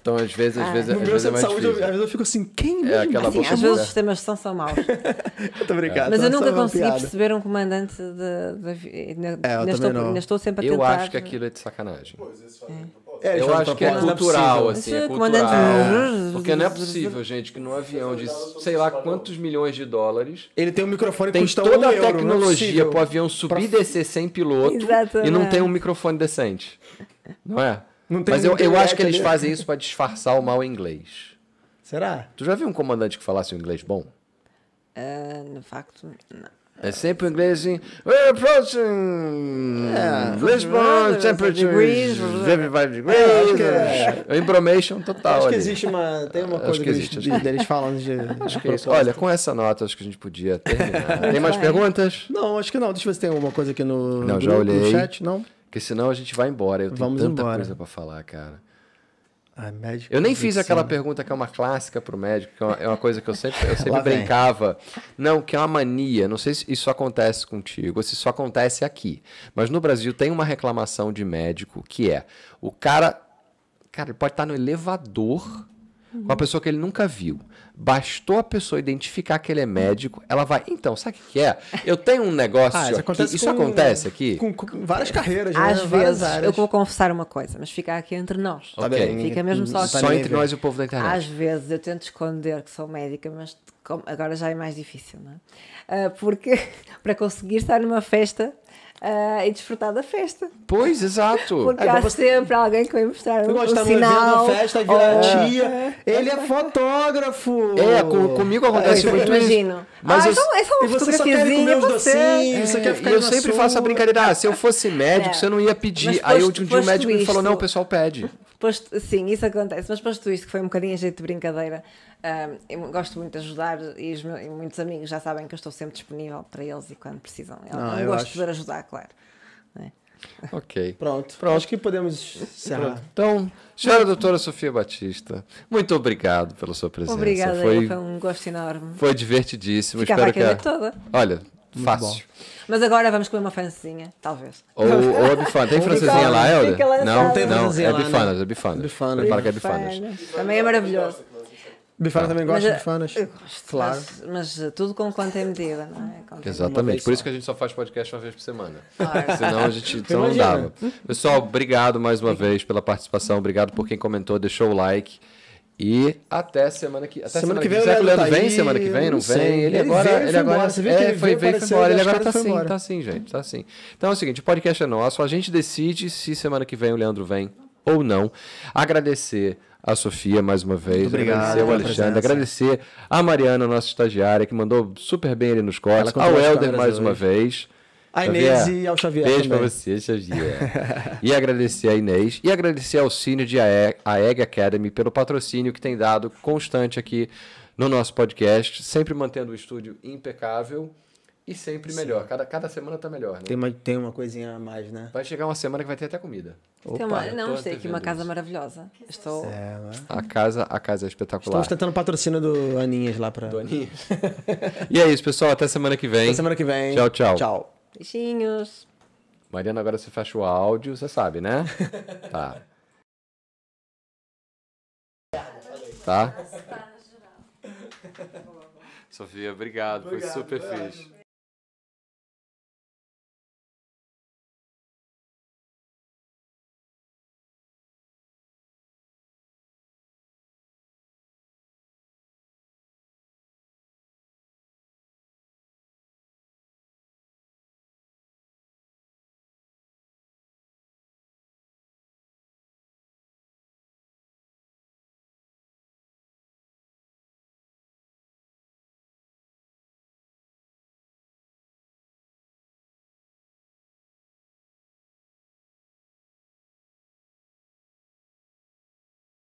Então, 0.00 0.16
às 0.16 0.32
vezes, 0.32 0.58
às 0.58 0.68
Ah. 0.68 0.72
vezes, 0.72 0.90
às 0.90 1.08
vezes 1.08 1.24
é 1.26 1.30
mais 1.30 1.40
saúde, 1.42 1.64
eu- 1.64 1.70
às 1.70 1.76
difícil. 1.76 1.86
vezes 1.86 2.00
eu 2.02 2.08
fico 2.08 2.22
assim, 2.24 2.44
quem 2.44 2.80
É 2.80 2.82
mesmo? 2.82 3.02
aquela 3.04 3.30
Sim, 3.30 3.38
boca 3.38 3.54
às 3.54 3.60
vezes 3.60 3.76
os 3.78 3.84
sistemas 3.84 4.18
de 4.18 4.24
são 4.36 4.54
maus. 4.54 4.72
Muito 5.56 5.72
obrigado. 5.72 6.10
Eu 6.24 6.30
nunca 6.30 6.50
uma 6.50 6.62
consegui 6.62 6.84
piada. 6.84 7.00
perceber 7.00 7.32
um 7.34 7.40
comandante 7.40 7.94
de. 7.96 8.58
de, 8.62 8.70
avi- 8.70 9.06
ainda, 9.10 9.28
É, 9.28 9.32
eu 9.32 9.38
também 9.60 9.74
estou, 9.74 9.92
não. 9.92 10.06
ainda 10.08 10.18
estou 10.18 10.38
sempre 10.38 10.66
a 10.66 10.70
tentar. 10.70 10.82
Eu 10.84 10.86
acho 10.88 11.10
que 11.10 11.16
aquilo 11.16 11.44
é 11.44 11.50
de 11.50 11.58
sacanagem. 11.58 12.14
Pois, 12.18 12.38
de 12.38 12.44
propósito. 12.44 12.94
É, 13.22 13.40
Eu 13.40 13.46
já 13.46 13.58
acho 13.58 13.76
que 13.76 13.84
é 13.84 13.90
cultural, 14.00 14.68
assim, 14.68 14.94
é 14.94 15.06
cultural. 15.08 15.30
comandante- 15.48 16.32
Porque 16.34 16.56
não 16.56 16.66
é 16.66 16.70
possível, 16.70 17.24
gente, 17.24 17.52
que 17.52 17.60
num 17.60 17.74
avião 17.74 18.14
de 18.16 18.28
sei 18.60 18.76
lá 18.76 18.90
quantos 18.90 19.36
milhões 19.38 19.74
de 19.76 19.84
dólares 19.84 20.50
Ele 20.56 20.70
tem 20.72 20.84
um 20.84 20.88
microfone 20.88 21.30
que 21.30 21.38
tem 21.38 21.42
custa 21.42 21.62
toda 21.62 21.86
um 21.86 21.90
a 21.90 21.94
é 21.94 22.00
tecnologia 22.00 22.66
possível. 22.66 22.90
pro 22.90 23.00
avião 23.00 23.28
subir 23.28 23.62
e 23.64 23.68
descer 23.68 24.04
sem 24.04 24.28
piloto 24.28 24.76
Exatamente. 24.76 25.28
e 25.28 25.30
não 25.30 25.46
tem 25.48 25.62
um 25.62 25.68
microfone 25.68 26.18
decente. 26.18 26.78
Não 27.46 27.58
é? 27.62 27.82
Não 28.10 28.22
tem 28.22 28.34
Mas 28.34 28.44
eu, 28.44 28.56
eu 28.58 28.76
acho 28.76 28.94
que 28.94 29.02
eles 29.02 29.16
fazem 29.18 29.50
isso 29.50 29.64
pra 29.64 29.76
disfarçar 29.76 30.38
o 30.38 30.42
mau 30.42 30.62
inglês. 30.62 31.32
Será? 31.82 32.28
Tu 32.36 32.44
já 32.44 32.54
viu 32.54 32.68
um 32.68 32.72
comandante 32.72 33.16
que 33.16 33.24
falasse 33.24 33.54
um 33.54 33.58
inglês 33.58 33.82
bom? 33.82 34.04
Ah, 34.96 35.42
no 35.52 35.62
facto, 35.62 36.06
não. 36.32 36.48
É 36.82 36.90
sempre 36.90 37.26
o 37.26 37.30
inglês 37.30 37.60
assim. 37.60 37.80
We're 38.04 38.30
approaching 38.30 39.94
Lisbon, 40.44 41.14
temperature 41.20 41.66
Degrees. 41.66 42.16
25 42.16 42.44
degrees. 42.88 43.16
É, 43.16 43.40
acho 43.42 43.54
que 43.54 43.62
é. 43.62 44.24
É 44.28 44.38
Embromation 44.38 45.00
total. 45.00 45.34
acho 45.38 45.42
que 45.42 45.54
ali. 45.54 45.56
existe 45.56 45.86
uma. 45.86 46.28
Tem 46.32 46.42
uma 46.44 46.56
Acho 46.56 46.64
coisa 46.64 46.78
que 46.78 46.84
que 46.84 46.88
eles, 46.90 46.98
existe, 46.98 47.20
de- 47.20 47.40
deles 47.40 47.64
falando 47.64 47.98
de. 47.98 48.12
Acho 48.44 48.60
que 48.60 48.68
é 48.68 48.74
isso. 48.74 48.90
Olha, 48.90 49.14
com 49.14 49.30
essa 49.30 49.54
nota, 49.54 49.84
acho 49.84 49.96
que 49.96 50.02
a 50.02 50.06
gente 50.06 50.18
podia 50.18 50.58
terminar. 50.58 51.20
Tem 51.30 51.40
mais 51.40 51.56
perguntas? 51.56 52.24
Não, 52.28 52.58
acho 52.58 52.70
que 52.72 52.78
não. 52.78 52.92
Deixa 52.92 53.08
eu 53.08 53.10
ver 53.10 53.14
se 53.14 53.20
tem 53.20 53.30
alguma 53.30 53.52
coisa 53.52 53.70
aqui 53.70 53.84
no, 53.84 54.24
Não, 54.24 54.40
já 54.40 54.50
no 54.50 54.58
olhei. 54.58 54.90
chat. 54.90 55.22
Não? 55.22 55.44
Porque 55.66 55.78
senão 55.80 56.10
a 56.10 56.14
gente 56.14 56.34
vai 56.34 56.48
embora. 56.48 56.82
Eu 56.82 56.88
tenho 56.90 56.98
Vamos 56.98 57.22
tanta 57.22 57.40
embora. 57.40 57.56
coisa 57.56 57.76
pra 57.76 57.86
falar, 57.86 58.22
cara. 58.24 58.60
Ah, 59.56 59.70
médico. 59.70 60.12
Eu 60.12 60.20
nem 60.20 60.34
fiz 60.34 60.56
aquela 60.56 60.82
pergunta 60.82 61.22
que 61.22 61.30
é 61.30 61.34
uma 61.34 61.46
clássica 61.46 62.00
pro 62.00 62.18
médico, 62.18 62.52
que 62.56 62.62
é 62.62 62.66
uma, 62.66 62.74
é 62.74 62.88
uma 62.88 62.96
coisa 62.96 63.20
que 63.20 63.30
eu 63.30 63.34
sempre, 63.36 63.68
eu 63.68 63.76
sempre 63.76 64.02
brincava. 64.02 64.76
Não, 65.16 65.40
que 65.40 65.54
é 65.54 65.58
uma 65.58 65.68
mania. 65.68 66.26
Não 66.26 66.36
sei 66.36 66.54
se 66.54 66.64
isso 66.70 66.90
acontece 66.90 67.46
contigo 67.46 68.00
ou 68.00 68.02
se 68.02 68.14
isso 68.14 68.28
acontece 68.28 68.84
aqui. 68.84 69.22
Mas 69.54 69.70
no 69.70 69.80
Brasil 69.80 70.12
tem 70.12 70.30
uma 70.30 70.44
reclamação 70.44 71.12
de 71.12 71.24
médico 71.24 71.84
que 71.88 72.10
é 72.10 72.26
o 72.60 72.72
cara. 72.72 73.20
Cara, 73.92 74.10
ele 74.10 74.18
pode 74.18 74.32
estar 74.32 74.44
no 74.44 74.56
elevador 74.56 75.68
com 76.10 76.18
uma 76.18 76.36
pessoa 76.36 76.60
que 76.60 76.68
ele 76.68 76.78
nunca 76.78 77.06
viu. 77.06 77.38
Bastou 77.76 78.38
a 78.38 78.42
pessoa 78.44 78.78
identificar 78.78 79.36
que 79.40 79.50
ele 79.50 79.60
é 79.60 79.66
médico, 79.66 80.22
ela 80.28 80.44
vai. 80.44 80.62
Então, 80.68 80.94
sabe 80.94 81.16
o 81.18 81.32
que 81.32 81.40
é? 81.40 81.58
Eu 81.84 81.96
tenho 81.96 82.22
um 82.22 82.30
negócio. 82.30 82.78
Ah, 82.78 82.82
isso 82.90 82.92
aqui. 82.92 83.00
acontece, 83.00 83.36
Isso 83.36 83.44
com- 83.46 83.50
acontece 83.62 84.08
aqui? 84.08 84.36
Com, 84.36 84.54
com 84.54 84.86
várias 84.86 85.10
carreiras, 85.10 85.56
Às 85.56 85.82
né? 85.82 85.86
Várias 85.86 85.90
vezes, 85.90 86.22
áreas. 86.22 86.44
eu 86.44 86.52
vou 86.52 86.68
confessar 86.68 87.10
uma 87.10 87.24
coisa, 87.24 87.56
mas 87.58 87.70
fica 87.72 87.96
aqui 87.96 88.14
entre 88.14 88.38
nós. 88.38 88.72
Tá 88.76 88.86
Ok. 88.86 88.96
bem, 88.98 89.18
Fica 89.28 89.42
mesmo 89.42 89.66
só 89.66 89.78
não 89.78 89.82
aqui. 89.84 89.92
tá 89.92 89.98
Só 89.98 90.12
entre 90.12 90.32
nós 90.32 90.52
e 90.52 90.54
o 90.54 90.58
povo 90.58 90.78
da 90.78 90.84
internet. 90.84 91.16
Às 91.16 91.24
vezes 91.26 91.70
eu 91.70 91.78
tento 91.80 92.02
esconder 92.02 92.62
que 92.62 92.70
sou 92.70 92.86
médica, 92.86 93.28
mas 93.30 93.56
agora 94.06 94.36
já 94.36 94.48
é 94.50 94.54
mais 94.54 94.76
difícil, 94.76 95.18
não 95.24 95.32
é? 95.32 96.04
Ah, 96.06 96.10
porque 96.10 96.56
para 97.02 97.14
conseguir 97.14 97.56
estar 97.56 97.80
numa 97.80 98.00
festa 98.00 98.52
ah, 99.06 99.46
e 99.46 99.50
desfrutar 99.52 99.92
da 99.92 100.02
festa. 100.02 100.48
Pois, 100.66 101.02
exato. 101.02 101.56
Porque 101.64 101.84
É, 101.84 101.88
há 101.88 101.94
vamos- 101.96 102.12
sempre 102.14 102.54
alguém 102.54 102.84
que 102.86 102.92
vai 102.92 103.04
mostrar 103.04 103.44
Eu 103.44 103.54
um, 103.54 103.60
um 103.62 103.84
sinal. 103.84 104.48
na 104.48 104.54
festa, 104.54 104.80
e 104.80 104.84
virar 104.84 105.14
ou- 105.16 105.20
tia. 105.20 105.94
Ele 106.06 106.30
é 106.30 106.36
fotógrafo. 106.38 107.74
É, 107.78 108.02
com- 108.02 108.28
comigo 108.34 108.66
acontece 108.66 109.06
Eu 109.06 109.10
muito 109.14 109.24
isso. 109.32 109.36
imagino. 109.36 109.86
Mas 110.02 110.24
ah, 110.24 110.28
eu- 110.28 110.32
então 110.32 110.56
é 110.56 110.64
só 110.64 110.74
uma 110.80 110.84
E 110.84 110.88
você 110.88 110.98
só 110.98 111.04
quer 111.06 111.18
fotografiazinha 111.18 111.58
comer 111.60 111.76
os 111.76 111.84
pra 111.84 111.98
você. 111.98 112.12
docinhos, 112.14 112.68
você 112.70 112.80
quer 112.80 112.88
É, 112.90 112.94
ficar 112.94 113.10
e 113.10 113.14
eu 113.14 113.22
sempre 113.22 113.52
sua. 113.52 113.62
faço 113.62 113.78
a 113.78 113.80
brincadeira, 113.80 114.26
ah, 114.26 114.34
se 114.34 114.46
eu 114.46 114.52
fosse 114.52 114.88
médico, 114.88 115.34
É. 115.34 115.38
você 115.38 115.48
não 115.48 115.60
ia 115.60 115.74
pedir. 115.74 116.06
Mas 116.06 116.20
Aí 116.24 116.40
posto- 116.42 116.62
um 116.62 116.64
dia 116.64 116.64
um 116.64 116.68
posto 116.80 116.86
médico 116.90 117.12
me 117.12 117.26
falou, 117.26 117.42
não, 117.42 117.52
o 117.52 117.56
pessoal 117.56 117.84
pede. 117.84 118.30
Posto, 118.58 118.98
sim, 119.00 119.26
isso 119.26 119.44
acontece, 119.44 119.86
mas 119.90 120.00
posto 120.00 120.30
isto, 120.30 120.46
que 120.46 120.50
foi 120.50 120.60
um 120.60 120.64
bocadinho 120.64 120.94
a 120.94 120.96
jeito 120.96 121.16
de 121.18 121.22
brincadeira, 121.22 121.82
eu 122.68 122.80
gosto 122.90 123.18
muito 123.18 123.32
de 123.32 123.38
ajudar 123.38 123.78
e, 123.98 124.12
os 124.14 124.22
meus, 124.22 124.40
e 124.40 124.48
muitos 124.48 124.78
amigos 124.80 125.08
já 125.10 125.20
sabem 125.20 125.46
que 125.46 125.54
eu 125.54 125.56
estou 125.56 125.70
sempre 125.70 125.94
disponível 125.94 126.44
para 126.50 126.64
eles 126.64 126.90
e 126.90 126.94
quando 126.94 127.20
precisam. 127.20 127.58
Eu, 127.70 127.78
Ah, 127.78 128.00
eu 128.00 128.06
gosto 128.06 128.22
acho. 128.22 128.32
de 128.32 128.38
poder 128.38 128.50
ajudar, 128.50 128.82
claro. 128.84 129.08
É. 129.80 129.90
Ok. 130.52 130.94
Pronto. 130.98 131.36
Pronto. 131.38 131.56
Acho 131.56 131.68
que 131.68 131.76
podemos 131.76 132.36
encerrar. 132.36 132.98
Então, 133.12 133.50
senhora 133.76 134.04
doutora 134.06 134.38
Sofia 134.38 134.72
Batista, 134.72 135.44
muito 135.70 135.94
obrigado 135.94 136.54
pela 136.54 136.72
sua 136.72 136.88
presença. 136.88 137.14
Obrigada, 137.14 137.60
Foi, 137.60 137.86
foi 137.86 137.96
um 137.98 138.18
gosto 138.18 138.46
enorme. 138.46 138.94
foi 138.96 139.12
divertidíssimo. 139.14 140.00
Ficava 140.00 140.20
Espero 140.28 140.32
que 140.32 140.40
a 140.42 140.46
noite 140.46 140.62
toda. 140.62 140.94
Olha, 141.12 141.40
fácil. 141.82 142.24
Mas 142.66 142.82
agora 142.82 143.10
vamos 143.10 143.28
comer 143.28 143.40
uma 143.42 143.50
francesinha, 143.50 144.14
talvez. 144.22 144.64
Ou, 144.74 144.86
ou 144.88 145.32
a 145.32 145.36
bifana. 145.36 145.66
Tem 145.66 145.82
francesinha 145.82 146.28
lá, 146.30 146.48
Helder? 146.50 146.78
Não, 147.04 147.24
Não 147.24 147.32
tem 147.32 147.46
não, 147.46 147.58
francesinha 147.58 147.88
é 147.88 147.92
lá, 147.92 147.98
né? 147.98 148.04
bifanas, 148.06 148.40
é 148.40 148.44
bifanas. 148.46 148.82
Bifana. 148.82 149.20
Prepara 149.22 149.42
que 149.42 149.48
é 149.48 149.52
bifanas. 149.52 149.98
Bifanas. 149.98 150.20
Também 150.32 150.58
é 150.58 150.62
maravilhoso. 150.62 151.18
Bifana 151.96 152.26
também 152.28 152.44
gosta 152.44 152.68
de 152.68 152.74
bifanas? 152.76 153.14
Eu 153.14 153.26
gosto, 153.28 153.68
Claro. 153.68 153.94
mas, 153.94 154.22
mas, 154.28 154.58
uh, 154.58 154.70
tudo 154.72 154.94
com 154.94 155.12
quanto 155.12 155.36
é 155.38 155.44
medida, 155.44 155.86
não 155.86 156.06
é? 156.08 156.22
Com 156.28 156.48
Exatamente, 156.48 157.04
por 157.04 157.12
isso 157.12 157.22
que 157.22 157.28
a 157.28 157.32
gente 157.32 157.44
só 157.44 157.54
faz 157.54 157.72
podcast 157.72 158.12
uma 158.14 158.20
vez 158.20 158.34
por 158.34 158.40
semana. 158.40 158.80
Claro. 158.96 159.36
Senão 159.38 159.58
a 159.64 159.70
gente 159.70 159.98
então 159.98 160.28
não 160.28 160.36
dava. 160.36 160.72
Pessoal, 161.06 161.38
obrigado 161.38 162.00
mais 162.00 162.20
uma 162.20 162.34
vez 162.34 162.64
pela 162.64 162.82
participação. 162.82 163.38
Obrigado 163.38 163.72
por 163.72 163.86
quem 163.86 163.96
comentou, 163.96 164.38
deixou 164.40 164.70
o 164.70 164.74
like. 164.74 165.20
E 165.78 166.16
até 166.30 166.70
semana 166.70 167.06
que 167.08 167.20
até 167.20 167.40
Semana 167.40 167.60
que 167.60 167.68
vem 167.68 167.80
Será 167.80 167.96
que 167.96 168.02
o 168.02 168.04
Leandro 168.04 168.24
tá 168.24 168.30
vem 168.30 168.42
aí? 168.42 168.50
semana 168.50 168.78
que 168.78 168.88
vem? 168.88 169.04
Não 169.10 169.18
Não 169.18 169.20
vem? 169.20 169.40
Ele, 169.60 169.64
Ele 169.64 169.78
agora. 169.78 170.02
veio 170.04 170.28
ele 170.28 170.36
agora. 170.38 170.70
Você 170.70 170.82
viu 170.82 170.92
é, 170.92 170.96
que 170.96 171.02
ele 171.02 171.18
foi, 171.18 171.28
veio, 171.34 171.38
veio 171.38 171.38
e 171.38 171.38
foi 171.38 171.48
apareceu, 171.48 171.76
embora. 171.76 171.92
Ele 171.92 172.00
agora 172.00 172.20
tá 172.20 172.28
assim, 172.30 172.48
embora. 172.48 172.64
tá 172.64 172.74
assim, 172.76 173.02
gente. 173.02 173.32
Tá 173.32 173.38
assim. 173.40 173.64
Então 173.96 174.10
é 174.10 174.12
o 174.12 174.16
seguinte: 174.16 174.40
o 174.40 174.44
podcast 174.44 174.82
é 174.82 174.86
nosso. 174.86 175.20
A 175.20 175.26
gente 175.26 175.50
decide 175.50 176.10
se 176.10 176.34
semana 176.36 176.64
que 176.64 176.76
vem 176.76 176.92
o 176.92 176.96
Leandro 176.96 177.24
vem 177.24 177.50
ou 177.84 178.04
não. 178.04 178.30
Agradecer 178.72 179.58
a 179.86 179.94
Sofia 179.94 180.40
mais 180.40 180.62
uma 180.62 180.76
vez. 180.76 181.08
Obrigado 181.08 181.36
agradecer 181.36 181.60
ao 181.60 181.70
Alexandre. 181.70 182.18
Agradecer 182.18 182.80
a 183.10 183.22
Mariana, 183.22 183.66
nossa 183.66 183.86
estagiária, 183.86 184.46
que 184.46 184.54
mandou 184.54 184.94
super 184.96 185.36
bem 185.36 185.52
ali 185.52 185.62
nos 185.62 185.78
cortes. 185.78 186.16
Ao 186.16 186.40
Helder 186.40 186.74
mais 186.74 186.98
uma 186.98 187.12
vez. 187.12 187.68
A 188.10 188.24
Xavier, 188.24 188.44
Inês 188.44 188.68
e 188.68 188.86
ao 188.86 188.96
Xavier 188.96 189.24
Beijo 189.24 189.42
também. 189.42 189.58
pra 189.58 189.68
você, 189.68 190.00
Xavier. 190.00 191.18
e 191.20 191.34
agradecer 191.34 191.88
a 191.88 191.94
Inês 191.94 192.40
e 192.44 192.50
agradecer 192.50 192.98
ao 192.98 193.10
Cine 193.10 193.44
de 193.44 193.58
AE 193.58 193.96
a 194.04 194.20
Egg 194.20 194.40
Academy 194.40 194.90
pelo 194.90 195.10
patrocínio 195.10 195.72
que 195.72 195.80
tem 195.80 195.96
dado 195.96 196.30
constante 196.40 196.98
aqui 196.98 197.28
no 197.76 197.88
nosso 197.88 198.14
podcast, 198.14 198.84
sempre 198.84 199.12
mantendo 199.14 199.50
o 199.50 199.54
estúdio 199.54 199.96
impecável 200.02 200.94
e 201.46 201.54
sempre 201.54 201.92
melhor. 201.94 202.26
Cada, 202.26 202.46
cada 202.46 202.68
semana 202.70 202.96
tá 202.96 203.10
melhor, 203.10 203.34
né? 203.34 203.42
Tem 203.44 203.56
uma, 203.56 203.70
tem 203.70 203.96
uma 203.98 204.10
coisinha 204.10 204.56
a 204.56 204.58
mais, 204.58 204.90
né? 204.90 205.10
Vai 205.12 205.24
chegar 205.24 205.46
uma 205.46 205.54
semana 205.54 205.84
que 205.84 205.88
vai 205.88 205.96
ter 205.96 206.06
até 206.06 206.16
comida. 206.16 206.56
Tem 206.96 207.04
uma, 207.04 207.22
não, 207.32 207.62
tem 207.62 207.74
aqui 207.74 207.86
uma 207.86 208.00
casa 208.00 208.20
isso. 208.20 208.28
maravilhosa. 208.28 208.90
Estou. 209.08 209.44
É, 209.44 209.78
né? 209.78 209.90
A 210.08 210.22
casa, 210.22 210.62
a 210.62 210.80
casa 210.80 211.06
é 211.06 211.08
espetacular. 211.08 211.60
Estamos 211.60 211.68
tentando 211.68 211.92
patrocínio 211.92 212.40
do 212.40 212.78
Aninhas 212.78 213.18
lá 213.18 213.30
pra. 213.30 213.48
Do 213.48 213.58
Aninha. 213.58 213.88
e 214.90 215.00
é 215.00 215.08
isso, 215.08 215.22
pessoal. 215.22 215.50
Até 215.50 215.68
semana 215.68 215.96
que 215.96 216.08
vem. 216.08 216.28
Até 216.28 216.34
semana 216.34 216.56
que 216.56 216.64
vem. 216.64 216.94
Tchau, 216.94 217.10
tchau. 217.10 217.34
Tchau. 217.36 217.74
Beijinhos. 217.94 218.86
Mariana, 219.52 219.80
agora 219.80 219.98
você 219.98 220.10
fecha 220.10 220.36
o 220.36 220.44
áudio, 220.44 220.96
você 220.96 221.08
sabe, 221.08 221.40
né? 221.40 221.64
Tá. 222.30 222.60
Tá? 226.04 226.34
Sofia, 229.10 229.52
obrigado. 229.52 230.08
Foi 230.08 230.20
super 230.20 230.60
fixe. 230.60 231.13